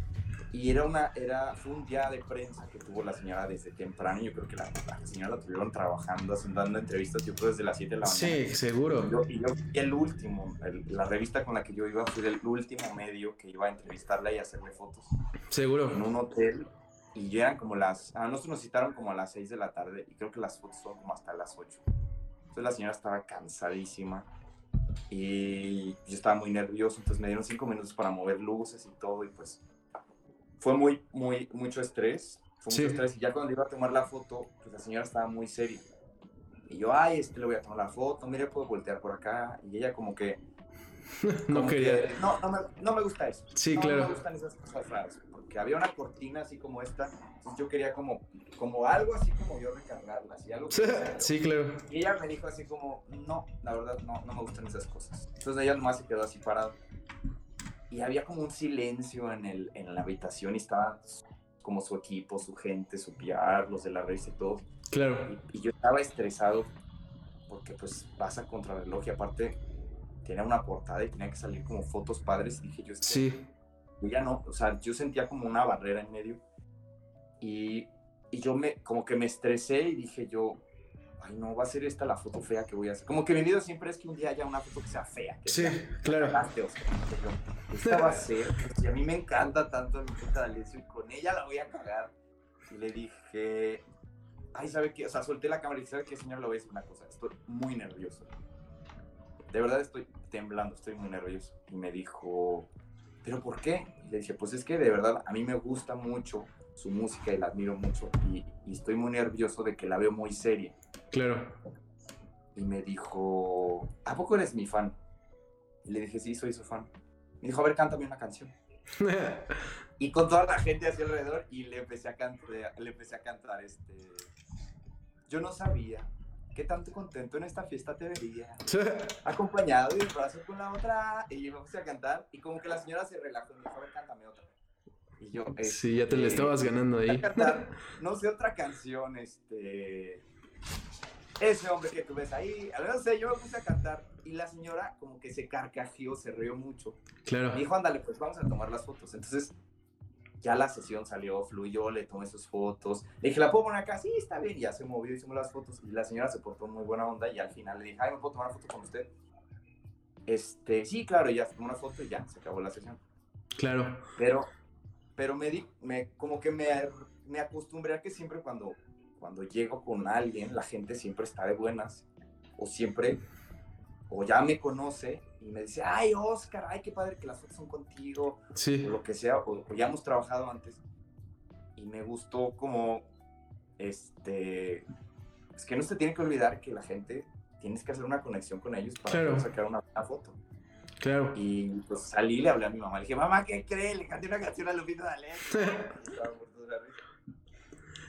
y 0.55 0.69
era 0.69 0.85
una, 0.85 1.11
era, 1.15 1.53
fue 1.53 1.73
un 1.73 1.85
día 1.85 2.09
de 2.09 2.23
prensa 2.23 2.65
que 2.67 2.79
tuvo 2.79 3.03
la 3.03 3.11
señora 3.11 3.45
desde 3.45 3.71
temprano. 3.71 4.21
Yo 4.21 4.31
creo 4.31 4.47
que 4.47 4.55
la, 4.55 4.71
señora 5.03 5.35
la 5.35 5.41
tuvieron 5.41 5.69
trabajando, 5.69 6.33
dando 6.53 6.79
entrevistas, 6.79 7.25
yo 7.25 7.35
creo 7.35 7.49
desde 7.49 7.63
las 7.65 7.75
7 7.75 7.95
de 7.95 7.99
la 7.99 8.07
mañana. 8.07 8.47
Sí, 8.47 8.55
seguro. 8.55 9.05
Y 9.27 9.39
yo, 9.39 9.47
y 9.73 9.79
el 9.79 9.93
último, 9.93 10.55
la 10.87 11.03
revista 11.03 11.43
con 11.43 11.55
la 11.55 11.63
que 11.63 11.73
yo 11.73 11.85
iba 11.87 12.05
fue 12.05 12.25
el 12.25 12.39
último 12.45 12.95
medio 12.95 13.35
que 13.35 13.49
iba 13.49 13.65
a 13.65 13.69
entrevistarla 13.69 14.31
y 14.31 14.37
hacerle 14.37 14.71
fotos. 14.71 15.05
Seguro. 15.49 15.91
En 15.91 16.01
un 16.01 16.15
hotel. 16.15 16.65
Y 17.13 17.29
ya 17.29 17.43
eran 17.43 17.57
como 17.57 17.75
las, 17.75 18.15
a 18.15 18.25
nosotros 18.27 18.51
nos 18.51 18.61
citaron 18.61 18.93
como 18.93 19.11
a 19.11 19.15
las 19.15 19.33
6 19.33 19.49
de 19.49 19.57
la 19.57 19.71
tarde 19.71 20.05
y 20.07 20.15
creo 20.15 20.31
que 20.31 20.39
las 20.39 20.59
fotos 20.59 20.81
son 20.81 20.97
como 20.97 21.13
hasta 21.13 21.33
las 21.33 21.55
8. 21.57 21.79
Entonces 21.87 22.63
la 22.63 22.71
señora 22.71 22.91
estaba 22.93 23.25
cansadísima 23.25 24.25
y 25.09 25.93
yo 25.93 26.15
estaba 26.15 26.35
muy 26.35 26.51
nervioso, 26.51 26.97
entonces 26.97 27.21
me 27.21 27.27
dieron 27.27 27.43
5 27.43 27.65
minutos 27.67 27.93
para 27.93 28.09
mover 28.09 28.41
luces 28.41 28.85
y 28.85 28.99
todo 28.99 29.23
y 29.23 29.29
pues 29.29 29.61
fue 30.59 30.75
muy, 30.75 31.05
muy, 31.11 31.49
mucho 31.53 31.81
estrés. 31.81 32.39
Fue 32.57 32.71
mucho 32.71 32.87
estrés. 32.87 33.15
Y 33.17 33.19
ya 33.19 33.33
cuando 33.33 33.51
iba 33.51 33.63
a 33.63 33.69
tomar 33.69 33.91
la 33.91 34.03
foto, 34.03 34.47
pues 34.57 34.71
la 34.71 34.79
señora 34.79 35.05
estaba 35.05 35.27
muy 35.27 35.47
seria. 35.47 35.79
Y 36.69 36.77
yo, 36.77 36.93
ay, 36.93 37.19
este 37.19 37.39
le 37.39 37.45
voy 37.45 37.55
a 37.55 37.61
tomar 37.61 37.77
la 37.77 37.89
foto, 37.89 38.27
mire, 38.27 38.47
puedo 38.47 38.67
voltear 38.67 38.99
por 38.99 39.11
acá. 39.11 39.59
Y 39.63 39.77
ella 39.77 39.93
como 39.93 40.15
que... 40.15 40.39
no 41.47 41.67
quería. 41.67 42.15
no, 42.19 42.39
no 42.39 42.51
me, 42.51 42.57
no 42.81 42.93
me, 42.93 43.03
gusta 43.03 43.27
eso. 43.27 43.45
Sí, 43.53 43.75
no, 43.75 43.81
claro. 43.81 43.97
No 43.97 44.03
me 44.07 44.13
gustan 44.15 44.35
esas 44.35 44.55
cosas 44.55 44.89
raras. 44.89 45.19
Porque 45.31 45.59
había 45.59 45.77
una 45.77 45.93
cortina 45.93 46.41
así 46.41 46.57
como 46.57 46.81
esta. 46.81 47.07
Entonces 47.37 47.59
yo 47.59 47.67
quería 47.69 47.93
como, 47.93 48.21
como 48.57 48.87
algo 48.87 49.13
así 49.13 49.29
como 49.31 49.59
yo 49.59 49.69
recargarla. 49.71 50.33
Así, 50.33 50.51
algo 50.51 50.69
sí, 51.19 51.39
claro. 51.39 51.73
Y 51.91 51.97
ella 51.99 52.17
me 52.19 52.27
dijo 52.27 52.47
así 52.47 52.65
como, 52.65 53.03
no, 53.27 53.45
la 53.61 53.75
verdad 53.75 53.99
no, 53.99 54.23
no 54.25 54.33
me 54.33 54.41
gustan 54.41 54.65
esas 54.65 54.87
cosas. 54.87 55.29
Entonces 55.37 55.61
ella 55.61 55.75
nomás 55.75 55.99
se 55.99 56.05
quedó 56.05 56.23
así 56.23 56.39
parada 56.39 56.73
y 57.91 58.01
había 58.01 58.23
como 58.23 58.41
un 58.41 58.51
silencio 58.51 59.31
en, 59.31 59.45
el, 59.45 59.71
en 59.73 59.93
la 59.93 60.01
habitación 60.01 60.53
y 60.55 60.57
estaba 60.57 61.01
como 61.61 61.81
su 61.81 61.95
equipo, 61.95 62.37
su 62.39 62.55
gente, 62.55 62.97
su 62.97 63.13
PR, 63.13 63.69
los 63.69 63.83
de 63.83 63.91
la 63.91 64.03
red 64.03 64.19
y 64.25 64.31
todo. 64.31 64.57
Claro. 64.91 65.17
Y, 65.51 65.61
yo 65.61 65.71
estaba 65.71 65.99
estresado 65.99 66.65
porque 67.49 67.73
pues 67.73 68.05
pasa 68.17 68.45
contra 68.45 68.75
reloj 68.75 69.07
y 69.07 69.09
aparte 69.09 69.57
tenía 70.25 70.43
una 70.43 70.63
portada 70.63 71.03
y 71.03 71.09
tenía 71.09 71.29
que 71.29 71.35
salir 71.35 71.63
como 71.63 71.81
fotos 71.81 72.19
padres 72.19 72.59
y 72.63 72.67
dije 72.67 72.83
yo... 72.83 72.95
Sí. 72.95 73.47
Yo 74.01 74.09
ya 74.09 74.21
no, 74.21 74.43
o 74.45 74.51
sea, 74.51 74.77
yo 74.79 74.93
sentía 74.93 75.29
como 75.29 75.47
una 75.47 75.63
barrera 75.63 76.01
en 76.01 76.11
medio 76.11 76.35
y, 77.39 77.87
y 78.29 78.39
yo 78.39 78.55
me, 78.55 78.75
como 78.83 79.05
que 79.05 79.15
me 79.15 79.25
estresé 79.25 79.83
y 79.83 79.95
dije 79.95 80.27
yo, 80.27 80.57
ay, 81.25 81.35
no, 81.35 81.55
va 81.55 81.63
a 81.63 81.65
ser 81.65 81.83
esta 81.83 82.05
la 82.05 82.17
foto 82.17 82.41
fea 82.41 82.63
que 82.63 82.75
voy 82.75 82.89
a 82.89 82.93
hacer. 82.93 83.05
Como 83.05 83.25
que 83.25 83.33
mi 83.33 83.41
miedo 83.41 83.59
siempre 83.61 83.89
es 83.89 83.97
que 83.97 84.07
un 84.07 84.15
día 84.15 84.29
haya 84.29 84.45
una 84.45 84.59
foto 84.59 84.81
que 84.81 84.87
sea 84.87 85.05
fea. 85.05 85.39
Que 85.43 85.49
sí, 85.49 85.63
sea, 85.63 85.99
claro. 86.03 86.27
esta 87.73 87.97
va 87.97 88.09
a 88.09 88.13
ser, 88.13 88.47
pues, 88.47 88.83
y 88.83 88.87
a 88.87 88.91
mí 88.91 89.03
me 89.03 89.15
encanta 89.15 89.69
tanto 89.69 90.01
mi 90.01 90.11
puta 90.11 90.47
de 90.47 90.59
y 90.59 90.81
con 90.83 91.11
ella 91.11 91.33
la 91.33 91.45
voy 91.45 91.57
a 91.57 91.67
cagar. 91.67 92.11
Y 92.71 92.77
le 92.77 92.91
dije, 92.91 93.83
ay, 94.53 94.67
¿sabe 94.67 94.93
qué? 94.93 95.05
O 95.05 95.09
sea, 95.09 95.23
solté 95.23 95.49
la 95.49 95.61
cámara 95.61 95.79
y 95.79 95.81
dije, 95.81 95.91
¿sabe 95.91 96.05
qué, 96.05 96.15
señor? 96.15 96.39
Lo 96.39 96.47
voy 96.47 96.57
a 96.57 96.59
decir 96.59 96.71
una 96.71 96.83
cosa, 96.83 97.05
estoy 97.07 97.29
muy 97.47 97.75
nervioso. 97.75 98.25
De 99.51 99.61
verdad 99.61 99.79
estoy 99.79 100.07
temblando, 100.29 100.75
estoy 100.75 100.95
muy 100.95 101.09
nervioso. 101.09 101.53
Y 101.71 101.75
me 101.75 101.91
dijo, 101.91 102.67
¿pero 103.23 103.41
por 103.41 103.61
qué? 103.61 103.87
Y 104.07 104.11
le 104.11 104.17
dije, 104.17 104.33
pues 104.33 104.53
es 104.53 104.65
que 104.65 104.77
de 104.77 104.89
verdad 104.89 105.23
a 105.25 105.31
mí 105.31 105.43
me 105.43 105.55
gusta 105.55 105.95
mucho 105.95 106.45
su 106.75 106.91
música 106.91 107.33
y 107.33 107.37
la 107.37 107.47
admiro 107.47 107.75
mucho 107.75 108.09
y, 108.31 108.45
y 108.65 108.73
estoy 108.73 108.95
muy 108.95 109.11
nervioso 109.11 109.63
de 109.63 109.75
que 109.75 109.87
la 109.87 109.97
veo 109.97 110.11
muy 110.11 110.31
seria. 110.31 110.75
Claro. 111.11 111.51
Y 112.55 112.61
me 112.61 112.81
dijo, 112.81 113.89
¿a 114.05 114.15
poco 114.15 114.35
eres 114.35 114.53
mi 114.53 114.65
fan? 114.67 114.95
Y 115.85 115.91
le 115.91 116.01
dije, 116.01 116.19
sí, 116.19 116.35
soy 116.35 116.53
su 116.53 116.63
fan. 116.63 116.85
Me 117.41 117.49
dijo, 117.49 117.61
a 117.61 117.65
ver, 117.65 117.75
cántame 117.75 118.05
una 118.05 118.17
canción. 118.17 118.51
y 119.99 120.11
con 120.11 120.29
toda 120.29 120.45
la 120.45 120.59
gente 120.59 120.87
así 120.87 121.01
alrededor 121.01 121.47
y 121.49 121.63
le 121.63 121.79
empecé 121.79 122.07
a 122.07 122.15
cantar, 122.15 122.73
le 122.77 122.89
empecé 122.89 123.15
a 123.15 123.21
cantar 123.21 123.63
este... 123.63 123.93
Yo 125.27 125.41
no 125.41 125.51
sabía 125.51 126.07
qué 126.55 126.63
tanto 126.63 126.91
contento 126.91 127.37
en 127.37 127.43
esta 127.43 127.63
fiesta 127.63 127.97
te 127.97 128.07
vería. 128.07 128.49
Acompañado 129.25 129.95
y 129.97 129.99
el 129.99 130.07
brazo 130.07 130.39
con 130.45 130.57
la 130.57 130.71
otra. 130.71 131.25
Y 131.29 131.43
yo 131.43 131.53
me 131.53 131.59
puse 131.59 131.77
a 131.77 131.83
cantar 131.83 132.27
y 132.31 132.39
como 132.39 132.59
que 132.59 132.69
la 132.69 132.77
señora 132.77 133.05
se 133.05 133.19
relajó 133.19 133.53
y 133.53 133.57
me 133.57 133.63
dijo, 133.63 133.75
a 133.75 133.79
ver, 133.79 133.91
cántame 133.91 134.27
otra. 134.27 134.45
Y 135.27 135.31
yo, 135.31 135.45
sí, 135.61 135.95
ya 135.95 136.07
te 136.07 136.15
le 136.17 136.27
este, 136.27 136.35
estabas 136.41 136.63
ganando 136.63 136.99
ahí. 136.99 137.19
Cantar, 137.19 137.69
no 138.01 138.15
sé, 138.15 138.27
otra 138.27 138.53
canción, 138.53 139.17
este 139.17 140.23
ese 141.39 141.69
hombre 141.69 141.89
que 141.89 142.01
tú 142.03 142.13
ves 142.13 142.31
ahí, 142.31 142.71
al 142.73 142.85
menos 142.85 143.03
sé, 143.03 143.19
yo 143.19 143.29
me 143.29 143.35
puse 143.35 143.57
a 143.57 143.63
cantar 143.63 144.05
y 144.23 144.31
la 144.31 144.47
señora 144.47 144.95
como 144.99 145.19
que 145.19 145.33
se 145.33 145.47
carcajeó, 145.47 146.15
se 146.15 146.31
rió 146.31 146.55
mucho. 146.55 146.95
Claro. 147.25 147.51
Me 147.53 147.59
dijo, 147.59 147.75
ándale, 147.75 147.99
pues 147.99 148.17
vamos 148.17 148.37
a 148.37 148.47
tomar 148.47 148.71
las 148.71 148.85
fotos. 148.85 149.13
Entonces, 149.13 149.53
ya 150.41 150.55
la 150.55 150.69
sesión 150.69 151.05
salió, 151.05 151.43
fluyó, 151.43 151.91
le 151.91 152.03
tomé 152.03 152.25
sus 152.25 152.47
fotos. 152.47 153.03
Le 153.21 153.29
dije, 153.29 153.39
¿la 153.39 153.51
puedo 153.51 153.65
poner 153.65 153.81
acá? 153.81 153.97
Sí, 153.97 154.11
está 154.17 154.39
bien. 154.39 154.57
ya 154.57 154.71
se 154.71 154.85
movió, 154.85 155.13
hicimos 155.13 155.35
las 155.35 155.51
fotos 155.51 155.81
y 155.83 155.91
la 155.91 156.03
señora 156.03 156.29
se 156.29 156.39
portó 156.39 156.67
muy 156.67 156.83
buena 156.83 157.05
onda 157.05 157.31
y 157.31 157.39
al 157.39 157.49
final 157.49 157.79
le 157.79 157.85
dije, 157.85 157.97
ay, 157.99 158.11
¿me 158.11 158.17
puedo 158.17 158.33
tomar 158.33 158.47
una 158.47 158.55
foto 158.55 158.67
con 158.73 158.81
usted? 158.81 159.07
Este, 160.25 160.85
sí, 160.85 161.05
claro, 161.05 161.29
ya 161.29 161.47
tomó 161.47 161.65
una 161.65 161.75
foto 161.75 162.01
y 162.01 162.07
ya, 162.07 162.25
se 162.27 162.39
acabó 162.39 162.61
la 162.61 162.71
sesión. 162.71 162.97
Claro. 163.57 163.97
Pero, 164.17 164.45
pero 165.15 165.35
me 165.35 165.49
di, 165.49 165.65
me, 165.81 166.09
como 166.17 166.39
que 166.39 166.51
me, 166.51 166.67
me 167.27 167.39
acostumbré 167.39 167.93
a 167.93 168.01
que 168.01 168.09
siempre 168.09 168.39
cuando 168.41 168.75
cuando 169.25 169.41
llego 169.41 169.83
con 169.83 170.07
alguien, 170.07 170.53
la 170.53 170.61
gente 170.61 170.93
siempre 170.93 171.25
está 171.25 171.47
de 171.47 171.53
buenas, 171.53 172.05
o 172.59 172.67
siempre, 172.67 173.17
o 174.07 174.23
ya 174.23 174.39
me 174.43 174.59
conoce 174.59 175.19
y 175.41 175.45
me 175.45 175.61
dice, 175.61 175.81
ay, 175.83 176.13
Oscar, 176.15 176.67
ay, 176.69 176.81
qué 176.81 176.91
padre 176.91 177.17
que 177.17 177.25
las 177.25 177.39
fotos 177.39 177.57
son 177.57 177.67
contigo, 177.67 178.39
sí. 178.53 178.85
o 178.85 178.91
lo 178.91 179.01
que 179.01 179.15
sea, 179.15 179.39
o, 179.39 179.65
ya 179.73 179.87
hemos 179.87 180.03
trabajado 180.03 180.49
antes. 180.51 180.75
Y 181.75 181.85
me 181.85 182.03
gustó 182.03 182.51
como, 182.51 183.01
este, 183.79 184.85
es 185.55 185.65
que 185.65 185.75
no 185.75 185.81
se 185.81 185.95
tiene 185.95 186.13
que 186.13 186.21
olvidar 186.21 186.61
que 186.61 186.71
la 186.71 186.83
gente, 186.83 187.25
tienes 187.59 187.83
que 187.83 187.93
hacer 187.93 188.05
una 188.05 188.21
conexión 188.21 188.59
con 188.59 188.75
ellos 188.75 188.93
para 189.01 189.39
sacar 189.39 189.65
una, 189.65 189.81
foto. 190.03 190.31
Claro. 191.05 191.33
Y 191.35 191.69
pues 191.87 192.01
salí 192.01 192.39
y 192.39 192.41
le 192.41 192.49
hablé 192.49 192.65
a 192.65 192.69
mi 192.69 192.79
mamá. 192.79 192.97
Le 192.97 193.03
dije, 193.03 193.15
mamá, 193.15 193.45
¿qué 193.45 193.63
cree? 193.63 193.93
Le 193.93 194.07
canté 194.07 194.25
una 194.25 194.39
canción 194.39 194.67
a 194.67 194.73
Lupita 194.73 195.03
D'Alessio. 195.03 195.59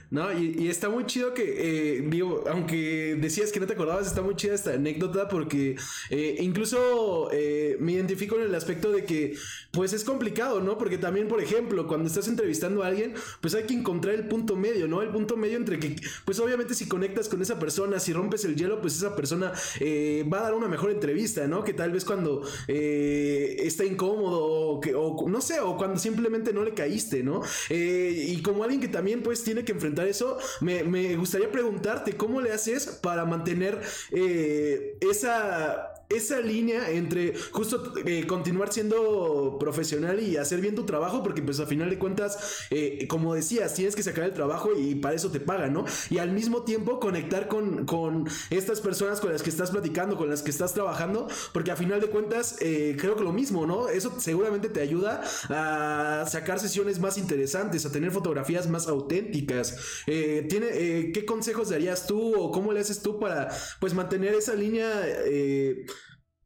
No, 0.09 0.31
y, 0.31 0.69
está 0.69 0.87
muy 0.87 1.05
chido 1.05 1.33
que, 1.33 1.97
eh, 1.97 2.05
digo, 2.07 2.45
aunque 2.49 3.17
decías 3.19 3.51
que 3.51 3.59
no 3.59 3.67
te 3.67 3.73
acordabas, 3.73 4.07
está 4.07 4.21
muy 4.21 4.35
chida 4.35 4.53
esta 4.53 4.73
anécdota 4.73 5.27
porque 5.27 5.75
eh, 6.09 6.37
incluso 6.39 7.29
eh, 7.33 7.75
me 7.81 7.91
identifico 7.93 8.37
en 8.37 8.43
el 8.43 8.55
aspecto 8.55 8.91
de 8.91 9.03
que, 9.03 9.35
pues 9.71 9.91
es 9.91 10.05
complicado, 10.05 10.61
¿no? 10.61 10.77
Porque 10.77 10.97
también, 10.97 11.27
por 11.27 11.41
ejemplo, 11.41 11.87
cuando 11.87 12.07
estás 12.07 12.29
entrevistando 12.29 12.83
a 12.83 12.87
alguien, 12.87 13.15
pues 13.41 13.53
hay 13.53 13.63
que 13.63 13.73
encontrar 13.73 14.15
el 14.15 14.27
punto 14.29 14.55
medio, 14.55 14.87
¿no? 14.87 15.01
El 15.01 15.09
punto 15.09 15.35
medio 15.35 15.57
entre 15.57 15.77
que, 15.77 15.97
pues 16.23 16.39
obviamente 16.39 16.73
si 16.73 16.87
conectas 16.87 17.27
con 17.27 17.41
esa 17.41 17.59
persona, 17.59 17.99
si 17.99 18.13
rompes 18.13 18.45
el 18.45 18.55
hielo, 18.55 18.79
pues 18.79 18.95
esa 18.95 19.13
persona 19.15 19.51
va 19.51 20.39
a 20.39 20.43
dar 20.43 20.53
una 20.53 20.69
mejor 20.69 20.91
entrevista, 20.91 21.47
¿no? 21.47 21.65
Que 21.65 21.73
tal 21.73 21.91
vez 21.91 22.05
cuando 22.05 22.43
está 22.67 23.83
incómodo 23.83 24.45
o, 24.45 24.79
que, 24.79 24.95
o 24.95 25.27
no 25.27 25.41
sé, 25.41 25.59
o 25.59 25.75
cuando 25.75 25.99
simplemente 25.99 26.53
no 26.53 26.63
le 26.63 26.73
caíste, 26.73 27.23
¿no? 27.23 27.41
y 27.69 28.41
como 28.41 28.63
alguien 28.63 28.79
que 28.79 28.87
también, 28.87 29.21
pues, 29.21 29.43
tiene 29.43 29.63
que 29.65 29.73
enfrentar 29.73 29.96
eso, 30.05 30.37
me, 30.61 31.15
gustaría 31.15 31.51
preguntarte 31.51 32.15
cómo 32.17 32.41
le 32.41 32.51
haces 32.51 32.87
para 33.01 33.25
mantener 33.25 33.81
eh, 34.11 34.97
esa 35.01 35.96
esa 36.09 36.39
línea 36.39 36.89
entre 36.89 37.33
justo 37.51 37.93
eh, 38.05 38.25
continuar 38.27 38.71
siendo 38.71 39.57
profesional 39.59 40.21
y 40.21 40.37
hacer 40.37 40.61
bien 40.61 40.73
tu 40.73 40.85
trabajo, 40.85 41.21
porque 41.21 41.41
pues 41.41 41.59
a 41.59 41.65
final 41.65 41.89
de 41.89 41.97
cuentas, 41.97 42.65
eh, 42.69 43.07
como 43.09 43.33
decías, 43.33 43.73
tienes 43.73 43.95
que 43.95 44.03
sacar 44.03 44.23
el 44.23 44.33
trabajo 44.33 44.71
y 44.77 44.95
para 44.95 45.15
eso 45.15 45.31
te 45.31 45.41
pagan, 45.41 45.73
¿no? 45.73 45.85
Y 46.09 46.19
al 46.19 46.31
mismo 46.31 46.63
tiempo 46.63 46.99
conectar 46.99 47.47
con, 47.47 47.85
con 47.85 48.27
estas 48.49 48.79
personas 48.79 49.19
con 49.19 49.33
las 49.33 49.43
que 49.43 49.49
estás 49.49 49.71
platicando, 49.71 50.15
con 50.15 50.29
las 50.29 50.43
que 50.43 50.51
estás 50.51 50.73
trabajando, 50.73 51.27
porque 51.51 51.71
a 51.71 51.75
final 51.75 51.99
de 51.99 52.07
cuentas, 52.07 52.55
eh, 52.61 52.95
creo 52.97 53.17
que 53.17 53.23
lo 53.23 53.33
mismo, 53.33 53.67
¿no? 53.67 53.89
Eso 53.89 54.13
seguramente 54.19 54.69
te 54.69 54.79
ayuda 54.81 55.21
a 55.49 56.25
sacar 56.29 56.59
sesiones 56.59 56.99
más 56.99 57.17
interesantes, 57.17 57.85
a 57.85 57.91
tener 57.91 58.11
fotografías 58.11 58.69
más 58.69 58.87
auténticas. 58.87 59.75
¿tiene, 60.05 61.11
¿Qué 61.11 61.25
consejos 61.25 61.69
darías 61.69 62.07
tú 62.07 62.35
o 62.35 62.51
cómo 62.51 62.71
le 62.71 62.79
haces 62.79 63.01
tú 63.01 63.19
para 63.19 63.49
pues 63.79 63.93
mantener 63.93 64.33
esa 64.33 64.53
línea? 64.55 64.87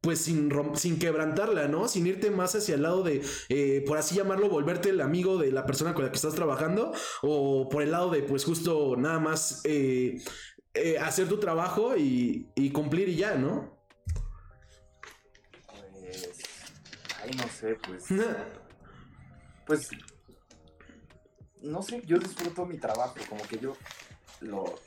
Pues 0.02 0.20
sin, 0.22 0.52
sin 0.76 0.98
quebrantarla, 0.98 1.68
¿no? 1.68 1.88
Sin 1.88 2.08
irte 2.08 2.32
más 2.32 2.56
hacia 2.56 2.76
el 2.76 2.82
lado 2.82 3.04
de, 3.04 3.24
eh, 3.50 3.84
por 3.86 4.00
así 4.00 4.16
llamarlo, 4.16 4.50
volverte 4.50 4.90
el 4.90 5.00
amigo 5.00 5.38
de 5.38 5.52
la 5.52 5.66
persona 5.66 5.94
con 5.94 6.04
la 6.04 6.10
que 6.10 6.16
estás 6.16 6.34
trabajando, 6.34 6.92
o 7.22 7.70
por 7.70 7.84
el 7.84 7.92
lado 7.92 8.10
de, 8.10 8.24
pues 8.24 8.44
justo 8.44 8.96
nada 8.98 9.20
más 9.20 9.62
eh, 9.64 10.20
eh, 10.74 10.98
hacer 10.98 11.30
tu 11.30 11.40
trabajo 11.40 11.96
y, 11.96 12.72
cumplir 12.74 13.10
y 13.10 13.16
ya, 13.16 13.36
¿no? 13.36 13.78
Pues, 15.68 16.40
ay, 17.24 17.32
no 17.38 17.48
sé, 17.48 17.76
pues... 17.76 18.06
pues, 19.68 19.90
no 21.62 21.84
sé, 21.84 22.02
yo 22.08 22.18
disfruto 22.18 22.66
mi 22.66 22.80
trabajo, 22.80 23.16
como 23.30 23.44
que 23.44 23.60
yo 23.60 23.78
lo 24.40 24.80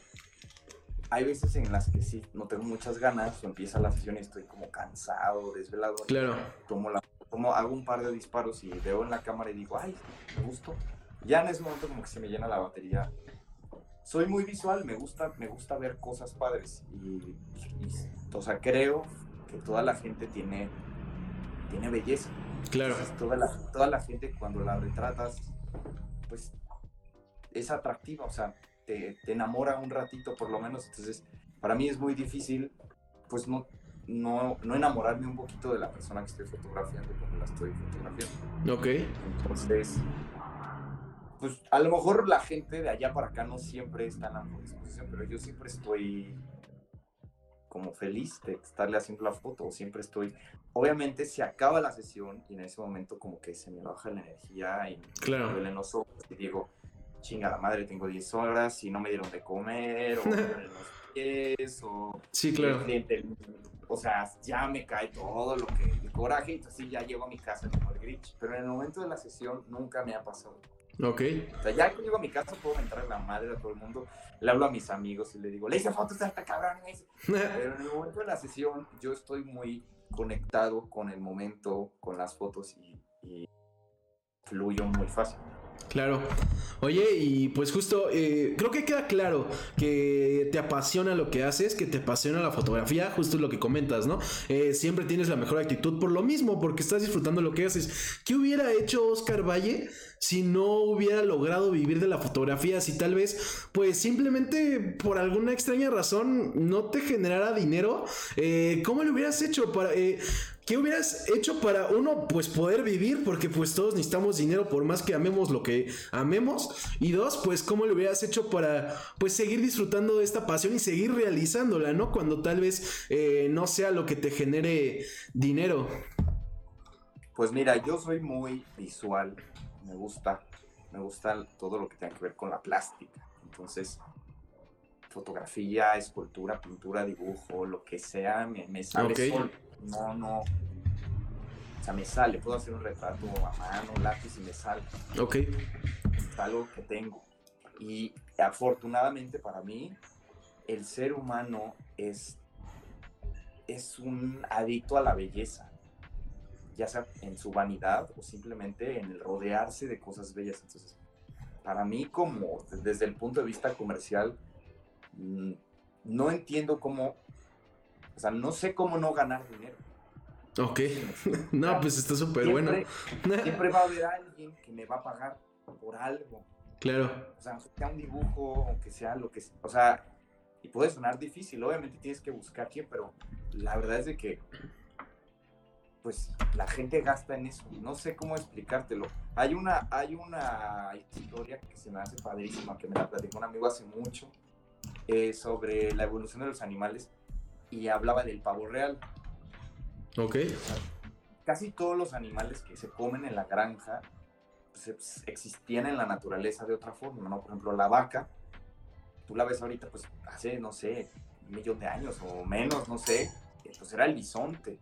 hay 1.10 1.24
veces 1.24 1.54
en 1.56 1.70
las 1.70 1.90
que 1.90 2.02
sí, 2.02 2.22
no 2.32 2.46
tengo 2.46 2.64
muchas 2.64 2.98
ganas, 2.98 3.42
o 3.42 3.46
empieza 3.46 3.78
la 3.78 3.90
sesión 3.92 4.16
y 4.16 4.20
estoy 4.20 4.44
como 4.44 4.70
cansado, 4.70 5.52
desvelado. 5.52 5.96
Claro. 6.06 6.36
Tomo 6.66 6.90
la, 6.90 7.00
tomo, 7.30 7.52
hago 7.52 7.74
un 7.74 7.84
par 7.84 8.02
de 8.04 8.12
disparos 8.12 8.64
y 8.64 8.70
veo 8.70 9.02
en 9.02 9.10
la 9.10 9.22
cámara 9.22 9.50
y 9.50 9.54
digo, 9.54 9.78
ay, 9.78 9.94
me 10.36 10.42
gustó. 10.44 10.74
Ya 11.24 11.42
en 11.42 11.48
ese 11.48 11.62
momento 11.62 11.88
como 11.88 12.02
que 12.02 12.08
se 12.08 12.20
me 12.20 12.28
llena 12.28 12.48
la 12.48 12.58
batería. 12.58 13.10
Soy 14.04 14.26
muy 14.26 14.44
visual, 14.44 14.84
me 14.84 14.94
gusta, 14.94 15.32
me 15.38 15.46
gusta 15.46 15.78
ver 15.78 15.98
cosas 15.98 16.34
padres. 16.34 16.82
Y, 16.92 17.34
o 18.32 18.42
sea, 18.42 18.58
creo 18.58 19.04
que 19.48 19.56
toda 19.58 19.82
la 19.82 19.94
gente 19.94 20.26
tiene, 20.26 20.68
tiene 21.70 21.88
belleza. 21.88 22.28
Claro. 22.70 22.96
toda, 23.18 23.36
la, 23.36 23.48
toda 23.72 23.86
la 23.86 24.00
gente 24.00 24.32
cuando 24.38 24.64
la 24.64 24.76
retratas, 24.78 25.40
pues 26.28 26.52
es 27.52 27.70
atractiva, 27.70 28.24
o 28.24 28.30
sea, 28.30 28.54
te, 28.86 29.16
enamora 29.26 29.78
un 29.78 29.90
ratito 29.90 30.36
por 30.36 30.50
lo 30.50 30.60
menos. 30.60 30.86
Entonces, 30.86 31.24
para 31.60 31.74
mí 31.74 31.88
es 31.88 31.98
muy 31.98 32.14
difícil, 32.14 32.72
pues 33.28 33.48
no, 33.48 33.66
no, 34.06 34.58
no 34.62 34.74
enamorarme 34.74 35.26
un 35.26 35.36
poquito 35.36 35.72
de 35.72 35.78
la 35.78 35.90
persona 35.90 36.20
que 36.20 36.30
estoy 36.30 36.46
fotografiando 36.46 37.12
cuando 37.18 37.38
la 37.38 37.44
estoy 37.44 37.72
fotografiando. 37.72 38.74
Ok. 38.74 38.86
Entonces, 39.38 39.98
pues 41.38 41.60
a 41.70 41.78
lo 41.78 41.90
mejor 41.90 42.28
la 42.28 42.40
gente 42.40 42.80
de 42.80 42.88
allá 42.88 43.12
para 43.12 43.28
acá 43.28 43.44
no 43.44 43.58
siempre 43.58 44.06
está 44.06 44.28
en 44.28 44.34
la 44.34 44.44
disposición, 44.60 45.08
pero 45.10 45.24
yo 45.24 45.38
siempre 45.38 45.68
estoy 45.68 46.34
como 47.68 47.92
feliz 47.92 48.40
de 48.46 48.52
estarle 48.52 48.96
haciendo 48.96 49.24
la 49.24 49.32
foto, 49.32 49.68
siempre 49.72 50.00
estoy, 50.00 50.32
obviamente 50.72 51.26
se 51.26 51.42
acaba 51.42 51.80
la 51.80 51.90
sesión 51.90 52.44
y 52.48 52.54
en 52.54 52.60
ese 52.60 52.80
momento 52.80 53.18
como 53.18 53.40
que 53.40 53.52
se 53.52 53.72
me 53.72 53.82
baja 53.82 54.10
la 54.10 54.20
energía 54.20 54.88
y 54.90 55.00
claro. 55.20 55.48
me 55.48 55.52
duelen 55.54 55.74
los 55.74 55.92
ojos 55.92 56.14
y 56.30 56.36
digo, 56.36 56.70
chingada 57.24 57.56
madre, 57.56 57.84
tengo 57.84 58.06
10 58.06 58.34
horas 58.34 58.84
y 58.84 58.90
no 58.90 59.00
me 59.00 59.08
dieron 59.08 59.28
de 59.30 59.40
comer, 59.40 60.18
o 60.18 60.24
los 60.28 61.12
pies, 61.12 61.82
o... 61.82 62.20
Sí, 62.30 62.52
claro. 62.52 62.84
o 63.88 63.96
sea, 63.96 64.30
ya 64.42 64.66
me 64.66 64.84
cae 64.86 65.08
todo 65.08 65.56
lo 65.56 65.66
que, 65.66 65.84
el 65.84 66.12
coraje, 66.12 66.52
y 66.52 66.54
entonces 66.56 66.88
ya 66.88 67.00
llego 67.00 67.24
a 67.24 67.28
mi 67.28 67.38
casa 67.38 67.68
como 67.70 67.90
el 67.92 67.98
Grinch, 67.98 68.36
pero 68.38 68.54
en 68.54 68.62
el 68.62 68.68
momento 68.68 69.00
de 69.00 69.08
la 69.08 69.16
sesión 69.16 69.64
nunca 69.68 70.04
me 70.04 70.14
ha 70.14 70.22
pasado. 70.22 70.60
Ok. 71.02 71.22
O 71.58 71.62
sea, 71.62 71.72
ya 71.72 71.90
que 71.90 72.02
llego 72.02 72.16
a 72.16 72.20
mi 72.20 72.28
casa 72.28 72.54
puedo 72.62 72.78
entrar 72.78 73.02
en 73.02 73.10
la 73.10 73.18
madre 73.18 73.50
a 73.50 73.58
todo 73.58 73.72
el 73.72 73.78
mundo, 73.78 74.06
le 74.40 74.50
hablo 74.50 74.66
a 74.66 74.70
mis 74.70 74.90
amigos 74.90 75.34
y 75.34 75.40
le 75.40 75.50
digo, 75.50 75.68
le 75.68 75.76
hice 75.76 75.90
fotos 75.90 76.20
a 76.22 76.28
esta 76.28 76.44
cabrón, 76.44 76.78
pero 77.26 77.74
en 77.74 77.80
el 77.80 77.92
momento 77.92 78.20
de 78.20 78.26
la 78.26 78.36
sesión 78.36 78.86
yo 79.00 79.12
estoy 79.12 79.42
muy 79.42 79.84
conectado 80.14 80.88
con 80.88 81.08
el 81.08 81.20
momento, 81.20 81.94
con 81.98 82.16
las 82.16 82.36
fotos 82.36 82.76
y, 82.76 83.02
y 83.22 83.48
fluyo 84.44 84.84
muy 84.84 85.08
fácil. 85.08 85.38
Claro. 85.94 86.20
Oye, 86.80 87.16
y 87.16 87.48
pues 87.50 87.70
justo, 87.70 88.08
eh, 88.12 88.56
creo 88.58 88.72
que 88.72 88.84
queda 88.84 89.06
claro 89.06 89.46
que 89.78 90.48
te 90.50 90.58
apasiona 90.58 91.14
lo 91.14 91.30
que 91.30 91.44
haces, 91.44 91.76
que 91.76 91.86
te 91.86 91.98
apasiona 91.98 92.42
la 92.42 92.50
fotografía, 92.50 93.12
justo 93.14 93.38
lo 93.38 93.48
que 93.48 93.60
comentas, 93.60 94.08
¿no? 94.08 94.18
Eh, 94.48 94.74
siempre 94.74 95.04
tienes 95.04 95.28
la 95.28 95.36
mejor 95.36 95.60
actitud 95.60 96.00
por 96.00 96.10
lo 96.10 96.24
mismo, 96.24 96.60
porque 96.60 96.82
estás 96.82 97.02
disfrutando 97.02 97.40
lo 97.40 97.52
que 97.52 97.64
haces. 97.64 98.18
¿Qué 98.24 98.34
hubiera 98.34 98.72
hecho 98.72 99.06
Oscar 99.06 99.48
Valle 99.48 99.88
si 100.18 100.42
no 100.42 100.78
hubiera 100.78 101.22
logrado 101.22 101.70
vivir 101.70 102.00
de 102.00 102.08
la 102.08 102.18
fotografía? 102.18 102.80
Si 102.80 102.98
tal 102.98 103.14
vez, 103.14 103.68
pues 103.70 103.96
simplemente 103.96 104.80
por 104.80 105.18
alguna 105.18 105.52
extraña 105.52 105.90
razón 105.90 106.68
no 106.68 106.86
te 106.86 107.02
generara 107.02 107.52
dinero, 107.52 108.04
eh, 108.34 108.82
¿cómo 108.84 109.04
lo 109.04 109.12
hubieras 109.12 109.40
hecho 109.42 109.70
para... 109.70 109.90
¿Qué 110.66 110.78
hubieras 110.78 111.28
hecho 111.28 111.60
para 111.60 111.88
uno, 111.88 112.26
pues 112.26 112.48
poder 112.48 112.82
vivir? 112.82 113.22
Porque 113.22 113.50
pues 113.50 113.74
todos 113.74 113.94
necesitamos 113.94 114.38
dinero 114.38 114.66
por 114.66 114.84
más 114.84 115.02
que 115.02 115.14
amemos 115.14 115.50
lo 115.50 115.62
que 115.62 115.92
amemos. 116.10 116.70
Y 117.00 117.12
dos, 117.12 117.38
pues 117.44 117.62
cómo 117.62 117.84
lo 117.84 117.92
hubieras 117.92 118.22
hecho 118.22 118.48
para 118.48 118.94
pues 119.18 119.34
seguir 119.34 119.60
disfrutando 119.60 120.18
de 120.18 120.24
esta 120.24 120.46
pasión 120.46 120.74
y 120.74 120.78
seguir 120.78 121.14
realizándola, 121.14 121.92
¿no? 121.92 122.10
Cuando 122.10 122.40
tal 122.40 122.60
vez 122.60 123.06
eh, 123.10 123.48
no 123.50 123.66
sea 123.66 123.90
lo 123.90 124.06
que 124.06 124.16
te 124.16 124.30
genere 124.30 125.04
dinero. 125.34 125.86
Pues 127.34 127.52
mira, 127.52 127.84
yo 127.84 127.98
soy 127.98 128.20
muy 128.20 128.64
visual, 128.78 129.36
me 129.86 129.94
gusta, 129.94 130.40
me 130.92 130.98
gusta 131.00 131.46
todo 131.58 131.78
lo 131.78 131.88
que 131.88 131.96
tenga 131.96 132.14
que 132.14 132.20
ver 132.20 132.36
con 132.36 132.48
la 132.48 132.62
plástica. 132.62 133.28
Entonces, 133.42 133.98
fotografía, 135.10 135.94
escultura, 135.96 136.58
pintura, 136.60 137.04
dibujo, 137.04 137.66
lo 137.66 137.84
que 137.84 137.98
sea, 137.98 138.46
me, 138.46 138.66
me 138.68 138.82
sale 138.82 139.14
no, 139.84 140.14
no. 140.14 140.40
O 140.40 141.84
sea, 141.84 141.92
me 141.92 142.04
sale. 142.04 142.38
Puedo 142.38 142.56
hacer 142.56 142.74
un 142.74 142.82
retrato 142.82 143.26
a 143.46 143.56
mano, 143.58 143.92
lápiz 144.02 144.36
y 144.38 144.40
me 144.40 144.52
sale. 144.52 144.82
Ok. 145.18 145.36
Es 146.16 146.38
algo 146.38 146.68
que 146.74 146.82
tengo. 146.82 147.22
Y 147.78 148.14
afortunadamente 148.38 149.38
para 149.38 149.60
mí, 149.62 149.96
el 150.66 150.84
ser 150.84 151.12
humano 151.12 151.74
es, 151.96 152.38
es 153.66 153.98
un 153.98 154.44
adicto 154.48 154.96
a 154.96 155.02
la 155.02 155.14
belleza. 155.14 155.70
Ya 156.76 156.88
sea 156.88 157.06
en 157.20 157.38
su 157.38 157.52
vanidad 157.52 158.10
o 158.16 158.22
simplemente 158.22 158.98
en 158.98 159.12
el 159.12 159.20
rodearse 159.20 159.86
de 159.86 159.98
cosas 159.98 160.34
bellas. 160.34 160.60
Entonces, 160.62 160.96
para 161.62 161.84
mí, 161.84 162.06
como 162.06 162.64
desde 162.82 163.04
el 163.04 163.14
punto 163.14 163.40
de 163.40 163.46
vista 163.46 163.74
comercial, 163.74 164.36
mm, 165.12 165.52
no 166.04 166.30
entiendo 166.30 166.80
cómo 166.80 167.16
o 168.16 168.20
sea, 168.20 168.30
no 168.30 168.52
sé 168.52 168.74
cómo 168.74 168.98
no 168.98 169.12
ganar 169.12 169.46
dinero. 169.48 169.73
Ok. 170.58 170.80
no, 171.52 171.80
pues 171.80 171.98
está 171.98 172.14
súper 172.14 172.48
bueno. 172.48 172.72
siempre 173.42 173.68
va 173.70 173.80
a 173.80 173.84
haber 173.84 174.04
alguien 174.04 174.54
que 174.64 174.72
me 174.72 174.86
va 174.86 174.96
a 174.96 175.02
pagar 175.02 175.38
por 175.80 175.96
algo. 175.96 176.44
Claro. 176.80 177.10
O 177.36 177.40
sea, 177.40 177.52
aunque 177.52 177.70
sea 177.76 177.88
un 177.88 177.96
dibujo, 177.96 178.66
aunque 178.68 178.90
sea 178.90 179.14
lo 179.16 179.30
que 179.30 179.40
sea. 179.40 179.56
O 179.62 179.68
sea, 179.68 180.04
y 180.62 180.68
puede 180.68 180.90
sonar 180.90 181.18
difícil, 181.18 181.62
obviamente 181.62 181.98
tienes 181.98 182.20
que 182.20 182.30
buscar 182.30 182.68
quién, 182.68 182.86
pero 182.90 183.12
la 183.52 183.76
verdad 183.76 183.98
es 183.98 184.06
de 184.06 184.16
que 184.16 184.40
pues 186.02 186.30
la 186.54 186.66
gente 186.66 187.00
gasta 187.00 187.34
en 187.34 187.46
eso. 187.46 187.64
No 187.80 187.94
sé 187.94 188.14
cómo 188.14 188.36
explicártelo. 188.36 189.06
Hay 189.36 189.54
una, 189.54 189.88
hay 189.90 190.14
una 190.14 190.90
historia 191.16 191.58
que 191.58 191.74
se 191.78 191.90
me 191.90 192.00
hace 192.00 192.16
padrísima, 192.22 192.76
que 192.76 192.86
me 192.86 192.94
la 192.94 193.08
platicó 193.08 193.38
un 193.38 193.44
amigo 193.44 193.66
hace 193.66 193.86
mucho, 193.86 194.28
eh, 195.08 195.32
sobre 195.32 195.92
la 195.92 196.04
evolución 196.04 196.42
de 196.42 196.48
los 196.48 196.60
animales 196.60 197.10
y 197.70 197.88
hablaba 197.88 198.22
del 198.22 198.42
pavo 198.42 198.66
real. 198.66 198.98
Ok. 200.18 200.36
Casi 201.44 201.70
todos 201.70 201.96
los 201.96 202.14
animales 202.14 202.62
que 202.62 202.76
se 202.76 202.88
comen 202.88 203.24
en 203.24 203.34
la 203.34 203.44
granja 203.44 204.00
pues, 204.72 205.22
existían 205.26 205.86
en 205.86 205.96
la 205.96 206.06
naturaleza 206.06 206.64
de 206.64 206.74
otra 206.74 206.92
forma, 206.92 207.28
¿no? 207.28 207.40
Por 207.40 207.50
ejemplo, 207.50 207.72
la 207.72 207.88
vaca, 207.88 208.28
tú 209.26 209.34
la 209.36 209.44
ves 209.44 209.60
ahorita, 209.62 209.88
pues 209.88 210.04
hace, 210.26 210.58
no 210.58 210.72
sé, 210.72 211.10
un 211.48 211.56
millón 211.56 211.78
de 211.78 211.86
años 211.86 212.18
o 212.22 212.44
menos, 212.44 212.88
no 212.88 212.98
sé, 212.98 213.30
pues 213.78 213.92
era 213.92 214.04
el 214.06 214.14
bisonte, 214.14 214.78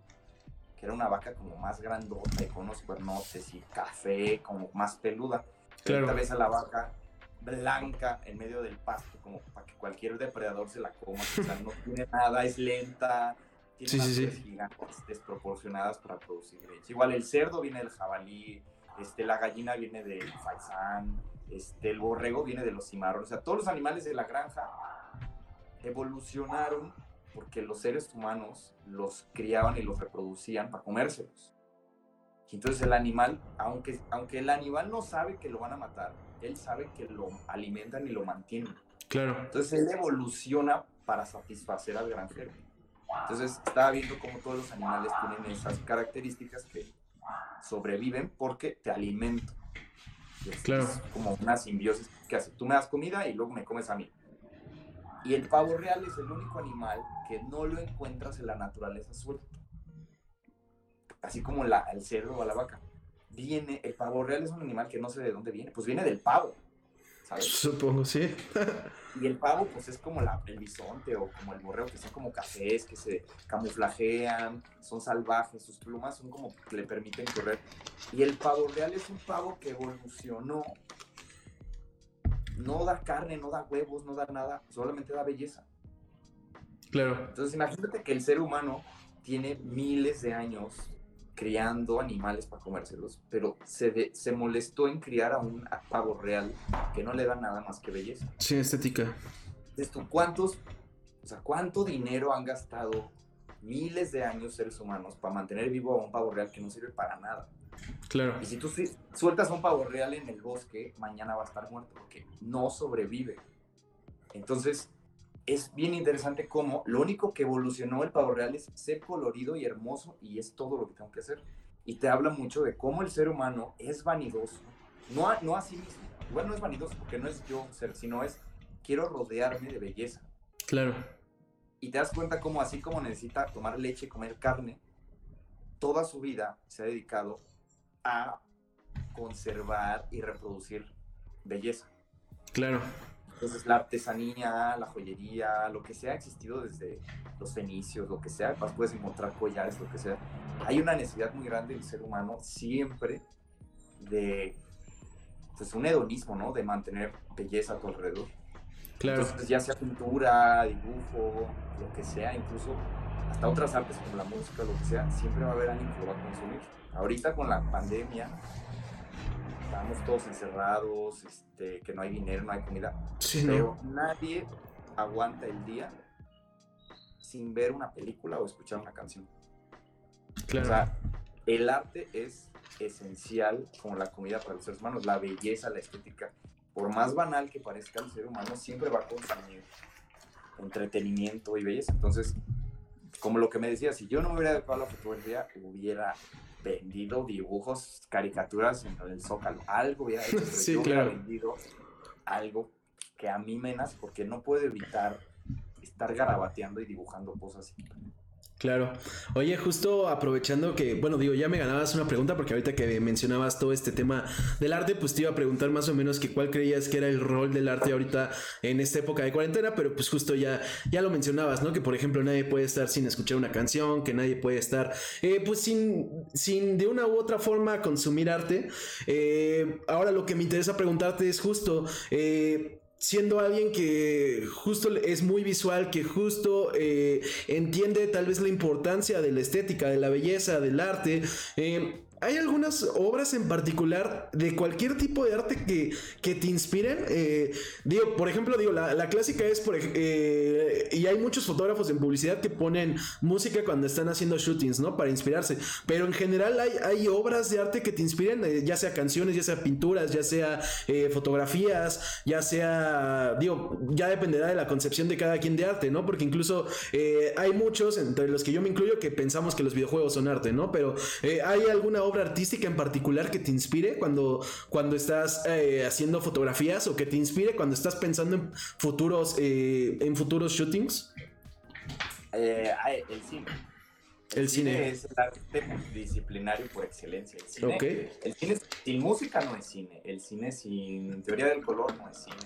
que 0.77 0.87
era 0.87 0.93
una 0.93 1.09
vaca 1.09 1.35
como 1.35 1.57
más 1.57 1.81
grandota 1.81 2.43
y 2.43 2.47
con 2.47 2.65
unos 2.65 2.83
cuernotes 2.83 3.55
y 3.55 3.61
café, 3.73 4.41
como 4.43 4.71
más 4.75 4.97
peluda. 4.97 5.45
Claro. 5.85 6.07
Ahorita 6.07 6.21
ves 6.21 6.31
a 6.31 6.37
la 6.37 6.49
vaca 6.49 6.93
blanca 7.41 8.21
en 8.25 8.39
medio 8.39 8.63
del 8.63 8.77
pasto, 8.77 9.19
como 9.23 9.41
para 9.53 9.67
que 9.67 9.75
cualquier 9.75 10.19
depredador 10.19 10.69
se 10.69 10.81
la 10.81 10.91
coma. 10.93 11.21
O 11.21 11.43
sea, 11.43 11.59
no 11.63 11.71
tiene 11.85 12.07
nada, 12.13 12.45
es 12.45 12.59
lenta, 12.59 13.35
tiene 13.87 14.05
unas 14.05 14.37
gigantes 14.37 15.07
desproporcionadas 15.07 15.99
para 15.99 16.19
producir 16.19 16.61
leche. 16.61 16.93
Igual 16.93 17.13
el 17.13 17.25
cerdo 17.25 17.61
viene 17.61 17.79
del 17.79 17.91
jabalí, 17.91 18.63
este, 18.99 19.25
la 19.25 19.39
gallina 19.39 19.77
viene 19.77 20.03
del 20.03 20.33
faisán, 20.39 21.23
este, 21.51 21.91
el 21.91 22.01
borrego 22.01 22.45
viene 22.45 22.65
de 22.65 22.71
los 22.71 22.89
cimarrones. 22.89 23.29
O 23.29 23.35
sea, 23.35 23.43
todos 23.43 23.59
los 23.59 23.69
animales 23.69 24.05
de 24.05 24.15
la 24.15 24.25
granja 24.25 24.71
evolucionaron 25.83 26.93
porque 27.35 27.63
los 27.63 27.81
seres 27.81 28.13
humanos 28.15 28.75
los 28.87 29.29
criaban 29.33 29.77
y 29.79 29.83
los 29.83 29.99
reproducían 29.99 30.71
para 30.71 30.85
comérselos. 30.85 31.55
Entonces 32.51 32.83
el 32.83 32.93
animal, 32.93 33.41
aunque, 33.57 33.99
aunque 34.11 34.41
el 34.41 34.51
animal 34.51 34.91
no 34.91 35.01
sabe 35.01 35.37
que 35.37 35.49
lo 35.49 35.59
van 35.59 35.73
a 35.73 35.77
matar, 35.77 36.13
él 36.43 36.57
sabe 36.57 36.91
que 36.95 37.07
lo 37.09 37.29
alimentan 37.47 38.07
y 38.07 38.11
lo 38.11 38.25
mantienen. 38.25 38.75
Claro. 39.09 39.39
Entonces 39.41 39.81
él 39.81 39.89
evoluciona 39.91 40.85
para 41.07 41.25
satisfacer 41.25 41.97
al 41.97 42.11
granjero. 42.11 42.53
Entonces 43.23 43.61
estaba 43.65 43.91
viendo 43.91 44.19
cómo 44.19 44.39
todos 44.39 44.59
los 44.59 44.73
animales 44.73 45.13
tienen 45.21 45.51
esas 45.51 45.79
características 45.81 46.65
que 46.65 46.93
sobreviven 47.63 48.31
porque 48.37 48.79
te 48.83 48.91
alimento. 48.91 49.53
claro. 50.63 50.85
Es 50.85 50.99
como 51.13 51.39
una 51.41 51.57
simbiosis 51.57 52.09
que 52.29 52.37
hace. 52.37 52.51
Tú 52.53 52.67
me 52.67 52.75
das 52.75 52.89
comida 52.89 53.27
y 53.29 53.35
luego 53.35 53.53
me 53.53 53.65
comes 53.65 53.91
a 53.91 53.95
mí. 53.95 54.11
Y 55.25 55.35
el 55.35 55.49
pavo 55.49 55.77
real 55.77 56.05
es 56.05 56.19
el 56.19 56.31
único 56.31 56.59
animal 56.59 57.01
que 57.29 57.41
no 57.45 57.65
lo 57.65 57.81
encuentras 57.81 58.41
en 58.41 58.47
la 58.47 58.57
naturaleza 58.57 59.15
suelto. 59.15 59.47
Así 61.21 61.43
como 61.43 61.63
la, 61.63 61.81
el 61.93 62.03
cerdo 62.03 62.37
o 62.37 62.45
la 62.45 62.55
vaca 62.55 62.81
viene, 63.31 63.81
el 63.85 63.95
pavo 63.95 64.25
real 64.25 64.43
es 64.43 64.51
un 64.51 64.61
animal 64.61 64.89
que 64.89 64.99
no 64.99 65.09
sé 65.09 65.23
de 65.23 65.33
dónde 65.33 65.53
viene, 65.53 65.71
pues 65.71 65.87
viene 65.87 66.05
del 66.05 66.19
pavo, 66.19 66.57
¿sabes? 67.33 67.45
Supongo, 67.47 68.05
sí. 68.05 68.35
y 69.21 69.27
el 69.27 69.37
pavo, 69.37 69.67
pues 69.67 69.89
es 69.89 69.99
como 69.99 70.21
la, 70.21 70.43
el 70.47 70.59
bisonte 70.59 71.17
o 71.17 71.31
como 71.31 71.55
el 71.55 71.61
borreo, 71.61 71.87
que 71.87 71.99
son 71.99 72.11
como 72.13 72.33
cafés, 72.33 72.85
que 72.85 72.97
se 72.97 73.25
camuflajean, 73.47 74.63
son 74.81 75.01
salvajes, 75.01 75.63
sus 75.63 75.79
plumas 75.79 76.17
son 76.17 76.31
como 76.31 76.55
que 76.69 76.77
le 76.77 76.85
permiten 76.85 77.27
correr. 77.27 77.59
Y 78.13 78.23
el 78.23 78.37
pavo 78.37 78.69
real 78.69 78.93
es 78.93 79.09
un 79.11 79.19
pavo 79.19 79.59
que 79.61 79.71
evolucionó, 79.71 80.63
no 82.57 82.85
da 82.85 83.01
carne, 83.01 83.37
no 83.37 83.51
da 83.51 83.67
huevos, 83.69 84.05
no 84.05 84.15
da 84.15 84.27
nada, 84.27 84.63
solamente 84.69 85.13
da 85.13 85.23
belleza. 85.23 85.65
Claro. 86.91 87.27
Entonces 87.29 87.55
imagínate 87.55 88.03
que 88.03 88.13
el 88.13 88.21
ser 88.21 88.41
humano 88.41 88.85
tiene 89.23 89.55
miles 89.55 90.21
de 90.21 90.35
años 90.35 90.75
criando 91.35 92.01
animales 92.01 92.47
para 92.47 92.63
comérselos, 92.63 93.21
pero 93.31 93.57
se, 93.65 94.15
se 94.15 94.33
molestó 94.33 94.89
en 94.89 95.01
criar 95.01 95.33
a 95.33 95.39
un 95.39 95.69
pavo 95.89 96.21
real 96.21 96.53
que 96.95 97.03
no 97.03 97.13
le 97.13 97.25
da 97.25 97.35
nada 97.35 97.61
más 97.63 97.81
que 97.81 97.91
belleza. 97.91 98.27
Sí, 98.39 98.57
estética. 98.57 99.17
Esto, 99.77 100.07
¿cuántos, 100.09 100.59
o 101.25 101.27
sea, 101.27 101.39
cuánto 101.39 101.85
dinero 101.85 102.35
han 102.35 102.45
gastado 102.45 103.11
miles 103.63 104.13
de 104.13 104.25
años 104.25 104.55
seres 104.55 104.79
humanos 104.81 105.15
para 105.17 105.33
mantener 105.33 105.71
vivo 105.71 105.99
a 105.99 106.05
un 106.05 106.11
pavo 106.11 106.33
real 106.33 106.51
que 106.51 106.61
no 106.61 106.71
sirve 106.71 106.89
para 106.89 107.17
nada? 107.17 107.49
Claro. 108.09 108.35
Y 108.43 108.45
si 108.45 108.59
tú 108.59 108.71
sueltas 109.15 109.51
a 109.51 109.55
un 109.55 109.63
pavo 109.63 109.85
real 109.85 110.15
en 110.15 110.29
el 110.29 110.41
bosque, 110.41 110.95
mañana 110.99 111.35
va 111.35 111.43
a 111.43 111.47
estar 111.47 111.71
muerto 111.71 111.95
porque 111.95 112.27
no 112.41 112.69
sobrevive. 112.69 113.37
Entonces, 114.35 114.91
es 115.47 115.75
bien 115.75 115.95
interesante 115.95 116.49
cómo 116.49 116.83
lo 116.87 117.01
único 117.01 117.35
que 117.35 117.43
evolucionó 117.43 118.05
el 118.05 118.13
pavo 118.13 118.33
real 118.33 118.55
es 118.55 118.71
ser 118.75 119.01
colorido 119.01 119.57
y 119.57 119.65
hermoso 119.65 120.17
y 120.21 120.39
es 120.39 120.55
todo 120.55 120.77
lo 120.77 120.89
que 120.89 120.95
tengo 120.95 121.11
que 121.11 121.21
hacer. 121.21 121.43
Y 121.85 121.97
te 121.97 122.09
habla 122.09 122.31
mucho 122.31 122.63
de 122.63 122.77
cómo 122.77 123.03
el 123.03 123.11
ser 123.11 123.29
humano 123.29 123.75
es 123.79 124.05
vanidoso, 124.05 124.61
no 125.15 125.29
a, 125.29 125.41
no 125.43 125.57
a 125.57 125.61
sí 125.61 125.77
mismo. 125.77 126.03
Igual 126.31 126.49
no 126.49 126.55
es 126.55 126.61
vanidoso 126.61 126.95
porque 126.99 127.19
no 127.19 127.29
es 127.29 127.47
yo 127.49 127.67
ser, 127.73 127.95
sino 127.97 128.23
es 128.23 128.39
quiero 128.85 129.09
rodearme 129.09 129.73
de 129.73 129.79
belleza. 129.79 130.23
Claro. 130.67 130.95
Y 131.81 131.91
te 131.91 131.99
das 131.99 132.13
cuenta 132.13 132.41
cómo 132.41 132.61
así 132.61 132.81
como 132.81 133.01
necesita 133.01 133.47
tomar 133.47 133.79
leche, 133.81 134.09
comer 134.09 134.37
carne, 134.39 134.81
toda 135.81 136.05
su 136.05 136.21
vida 136.21 136.59
se 136.69 136.85
ha 136.85 136.87
dedicado 136.87 137.41
a 138.05 138.41
conservar 139.13 140.07
y 140.13 140.21
reproducir 140.21 140.87
belleza. 141.45 141.91
Claro. 142.53 142.81
Entonces 143.43 143.67
la 143.67 143.75
artesanía, 143.75 144.77
la 144.79 144.87
joyería, 144.87 145.69
lo 145.69 145.83
que 145.83 145.95
sea 145.95 146.13
ha 146.13 146.15
existido 146.15 146.61
desde 146.61 147.01
los 147.41 147.53
fenicios, 147.53 148.09
lo 148.09 148.21
que 148.21 148.31
sea, 148.31 148.55
pues 148.55 148.71
puedes 148.71 148.95
encontrar 148.95 149.33
collares, 149.33 149.81
lo 149.81 149.91
que 149.91 149.99
sea. 149.99 150.17
Hay 150.65 150.81
una 150.81 150.95
necesidad 150.95 151.35
muy 151.35 151.47
grande 151.47 151.75
del 151.75 151.83
ser 151.83 152.03
humano 152.03 152.39
siempre 152.41 153.21
de 153.99 154.55
pues 155.59 155.75
un 155.75 155.85
hedonismo, 155.85 156.37
¿no? 156.37 156.53
De 156.53 156.63
mantener 156.63 157.13
belleza 157.35 157.73
a 157.73 157.79
tu 157.81 157.89
alrededor. 157.89 158.29
Claro. 159.01 159.23
Entonces, 159.23 159.49
ya 159.49 159.59
sea 159.59 159.75
pintura, 159.75 160.63
dibujo, 160.63 161.49
lo 161.81 161.93
que 161.97 162.05
sea, 162.05 162.37
incluso 162.37 162.77
hasta 163.29 163.49
otras 163.49 163.75
artes 163.75 163.97
como 163.97 164.19
la 164.19 164.25
música, 164.25 164.63
lo 164.63 164.79
que 164.79 164.85
sea, 164.85 165.11
siempre 165.11 165.43
va 165.43 165.51
a 165.51 165.55
haber 165.55 165.71
alguien 165.71 165.93
que 165.95 165.99
lo 165.99 166.07
va 166.07 166.13
a 166.13 166.23
consumir. 166.23 166.61
Ahorita 166.95 167.35
con 167.35 167.49
la 167.49 167.61
pandemia, 167.61 168.31
estamos 169.73 170.05
todos 170.05 170.27
encerrados, 170.27 171.25
este, 171.25 171.81
que 171.81 171.95
no 171.95 172.03
hay 172.03 172.11
dinero, 172.11 172.45
no 172.45 172.53
hay 172.53 172.61
comida. 172.61 172.95
Sí, 173.19 173.43
pero 173.47 173.79
nadie 173.83 174.47
aguanta 174.97 175.47
el 175.47 175.65
día 175.65 175.91
sin 177.19 177.55
ver 177.55 177.73
una 177.73 177.91
película 177.91 178.39
o 178.39 178.45
escuchar 178.45 178.81
una 178.81 178.93
canción. 178.93 179.27
Claro. 180.47 180.67
O 180.67 180.69
sea, 180.69 180.99
el 181.47 181.71
arte 181.71 182.11
es 182.13 182.51
esencial 182.81 183.67
como 183.81 183.97
la 183.97 184.07
comida 184.09 184.41
para 184.41 184.55
los 184.55 184.65
seres 184.65 184.81
humanos, 184.81 185.07
la 185.07 185.19
belleza, 185.19 185.71
la 185.71 185.79
estética. 185.79 186.31
Por 186.75 186.91
más 186.91 187.15
banal 187.15 187.49
que 187.49 187.59
parezca 187.59 188.01
el 188.01 188.11
ser 188.11 188.27
humano, 188.27 188.55
siempre 188.57 188.91
va 188.91 189.01
a 189.01 189.09
consumir 189.09 189.65
entretenimiento 190.59 191.57
y 191.57 191.65
belleza. 191.65 191.93
Entonces, 191.93 192.35
como 193.23 193.39
lo 193.39 193.49
que 193.49 193.61
me 193.61 193.71
decía, 193.71 193.93
si 193.93 194.09
yo 194.09 194.21
no 194.21 194.31
me 194.31 194.35
hubiera 194.35 194.55
dedicado 194.55 194.75
a 194.75 194.79
la 194.79 194.87
fotografía, 194.87 195.47
hubiera 195.63 196.13
vendido 196.65 197.25
dibujos, 197.25 198.03
caricaturas 198.09 198.85
en 198.85 198.99
el 199.09 199.23
Zócalo. 199.23 199.61
Algo 199.69 200.07
hubiera 200.07 200.27
hecho. 200.27 200.41
sí, 200.51 200.75
yo 200.75 200.83
claro. 200.83 201.03
hubiera 201.03 201.19
vendido 201.19 201.55
algo 202.25 202.73
que 203.17 203.29
a 203.29 203.39
mí 203.39 203.57
menos, 203.57 203.95
porque 203.95 204.25
no 204.25 204.43
puedo 204.43 204.65
evitar 204.65 205.21
estar 205.81 206.13
garabateando 206.13 206.81
y 206.81 206.87
dibujando 206.87 207.33
cosas. 207.35 207.73
Claro. 208.63 208.93
Oye, 209.35 209.57
justo 209.57 210.07
aprovechando 210.07 210.77
que, 210.77 210.95
bueno, 210.95 211.19
digo, 211.19 211.35
ya 211.35 211.49
me 211.49 211.59
ganabas 211.59 211.97
una 211.97 212.07
pregunta 212.07 212.37
porque 212.37 212.55
ahorita 212.55 212.77
que 212.77 213.01
mencionabas 213.01 213.59
todo 213.59 213.73
este 213.73 213.91
tema 213.91 214.25
del 214.61 214.73
arte, 214.73 214.95
pues 214.95 215.15
te 215.15 215.23
iba 215.23 215.33
a 215.33 215.35
preguntar 215.35 215.71
más 215.71 215.89
o 215.89 215.95
menos 215.97 216.21
que 216.21 216.33
cuál 216.33 216.51
creías 216.51 216.89
que 216.89 216.99
era 216.99 217.09
el 217.09 217.19
rol 217.19 217.53
del 217.53 217.67
arte 217.67 217.91
ahorita 217.91 218.31
en 218.63 218.79
esta 218.79 219.01
época 219.01 219.25
de 219.25 219.33
cuarentena, 219.33 219.75
pero 219.75 219.97
pues 219.97 220.09
justo 220.09 220.37
ya, 220.37 220.63
ya 220.93 221.03
lo 221.03 221.11
mencionabas, 221.11 221.61
¿no? 221.65 221.73
Que 221.73 221.81
por 221.81 221.97
ejemplo 221.97 222.23
nadie 222.23 222.45
puede 222.45 222.65
estar 222.65 222.89
sin 222.89 223.05
escuchar 223.05 223.37
una 223.37 223.51
canción, 223.51 224.05
que 224.05 224.15
nadie 224.15 224.37
puede 224.37 224.59
estar, 224.59 224.95
eh, 225.23 225.43
pues 225.45 225.59
sin, 225.59 226.09
sin 226.33 226.79
de 226.79 226.87
una 226.87 227.05
u 227.09 227.19
otra 227.19 227.41
forma 227.41 227.83
consumir 227.83 228.31
arte. 228.31 228.69
Eh, 229.09 229.81
ahora 229.89 230.13
lo 230.13 230.25
que 230.25 230.37
me 230.37 230.45
interesa 230.45 230.77
preguntarte 230.77 231.29
es 231.29 231.41
justo... 231.41 231.85
Eh, 232.13 232.79
siendo 233.03 233.41
alguien 233.41 233.73
que 233.73 234.47
justo 234.49 234.89
es 234.97 235.23
muy 235.23 235.43
visual, 235.43 235.91
que 235.91 236.05
justo 236.05 236.71
eh, 236.73 237.21
entiende 237.49 238.07
tal 238.07 238.27
vez 238.27 238.41
la 238.41 238.49
importancia 238.49 239.21
de 239.21 239.33
la 239.33 239.41
estética, 239.41 239.89
de 239.91 239.97
la 239.97 240.09
belleza, 240.09 240.61
del 240.61 240.79
arte. 240.79 241.23
Eh, 241.57 242.05
¿Hay 242.23 242.37
algunas 242.37 242.85
obras 242.95 243.35
en 243.35 243.49
particular 243.49 244.31
de 244.33 244.55
cualquier 244.55 244.97
tipo 244.97 245.25
de 245.25 245.35
arte 245.35 245.57
que, 245.67 245.91
que 246.21 246.37
te 246.37 246.47
inspiren? 246.47 247.05
Eh, 247.09 247.53
digo, 247.83 248.15
por 248.17 248.29
ejemplo, 248.29 248.57
digo, 248.57 248.71
la, 248.71 248.95
la 248.95 249.09
clásica 249.09 249.45
es, 249.45 249.59
por, 249.59 249.77
eh, 249.77 250.89
y 250.93 251.07
hay 251.07 251.19
muchos 251.19 251.47
fotógrafos 251.47 251.91
en 251.91 251.99
publicidad 251.99 252.41
que 252.41 252.49
ponen 252.49 252.95
música 253.23 253.65
cuando 253.65 253.89
están 253.89 254.09
haciendo 254.09 254.39
shootings, 254.39 254.79
¿no? 254.79 254.97
Para 254.97 255.11
inspirarse. 255.11 255.59
Pero 255.85 256.07
en 256.07 256.13
general 256.13 256.61
hay, 256.61 256.71
hay 256.85 257.09
obras 257.09 257.51
de 257.51 257.59
arte 257.59 257.83
que 257.83 257.91
te 257.91 258.03
inspiren, 258.03 258.45
eh, 258.45 258.63
ya 258.65 258.77
sea 258.77 258.95
canciones, 258.95 259.35
ya 259.35 259.43
sea 259.43 259.57
pinturas, 259.57 260.13
ya 260.13 260.23
sea 260.23 260.61
eh, 260.87 261.11
fotografías, 261.13 262.23
ya 262.25 262.41
sea, 262.41 263.35
digo, 263.41 263.81
ya 263.91 264.09
dependerá 264.09 264.47
de 264.47 264.55
la 264.55 264.69
concepción 264.69 265.09
de 265.09 265.17
cada 265.17 265.39
quien 265.39 265.57
de 265.57 265.65
arte, 265.65 265.91
¿no? 265.91 266.07
Porque 266.07 266.23
incluso 266.23 266.69
hay 267.37 267.53
muchos, 267.53 267.99
entre 267.99 268.29
los 268.29 268.45
que 268.45 268.53
yo 268.53 268.63
me 268.63 268.69
incluyo, 268.69 269.01
que 269.01 269.11
pensamos 269.11 269.57
que 269.57 269.65
los 269.65 269.75
videojuegos 269.75 270.15
son 270.15 270.29
arte, 270.29 270.53
¿no? 270.53 270.71
Pero 270.71 270.95
hay 271.23 271.63
alguna 271.69 272.05
obra 272.05 272.12
artística 272.21 272.67
en 272.67 272.77
particular 272.77 273.31
que 273.31 273.39
te 273.39 273.51
inspire 273.51 273.99
cuando, 273.99 274.45
cuando 274.69 274.97
estás 274.97 275.43
eh, 275.47 275.85
haciendo 275.87 276.21
fotografías 276.21 276.87
o 276.87 276.97
que 276.97 277.07
te 277.07 277.17
inspire 277.17 277.57
cuando 277.57 277.75
estás 277.75 277.97
pensando 277.97 278.37
en 278.37 278.53
futuros, 278.55 279.37
eh, 279.39 279.99
en 280.01 280.17
futuros 280.17 280.53
shootings? 280.53 281.13
Eh, 282.33 282.71
el 283.09 283.23
cine. 283.23 283.47
El, 284.31 284.39
el 284.43 284.49
cine, 284.49 284.73
cine. 284.73 284.89
es 284.89 285.05
el 285.05 285.11
arte 285.17 285.63
multidisciplinario 285.63 286.67
por 286.69 286.85
excelencia. 286.85 287.39
El 287.39 287.49
cine, 287.49 287.75
okay. 287.75 288.13
el 288.23 288.35
cine 288.35 288.59
sin 288.85 289.01
música 289.01 289.41
no 289.45 289.57
es 289.57 289.67
cine. 289.67 290.01
El 290.05 290.21
cine 290.21 290.53
sin 290.53 291.23
teoría 291.23 291.47
del 291.47 291.63
color 291.63 291.95
no 291.97 292.09
es 292.09 292.19
cine. 292.19 292.37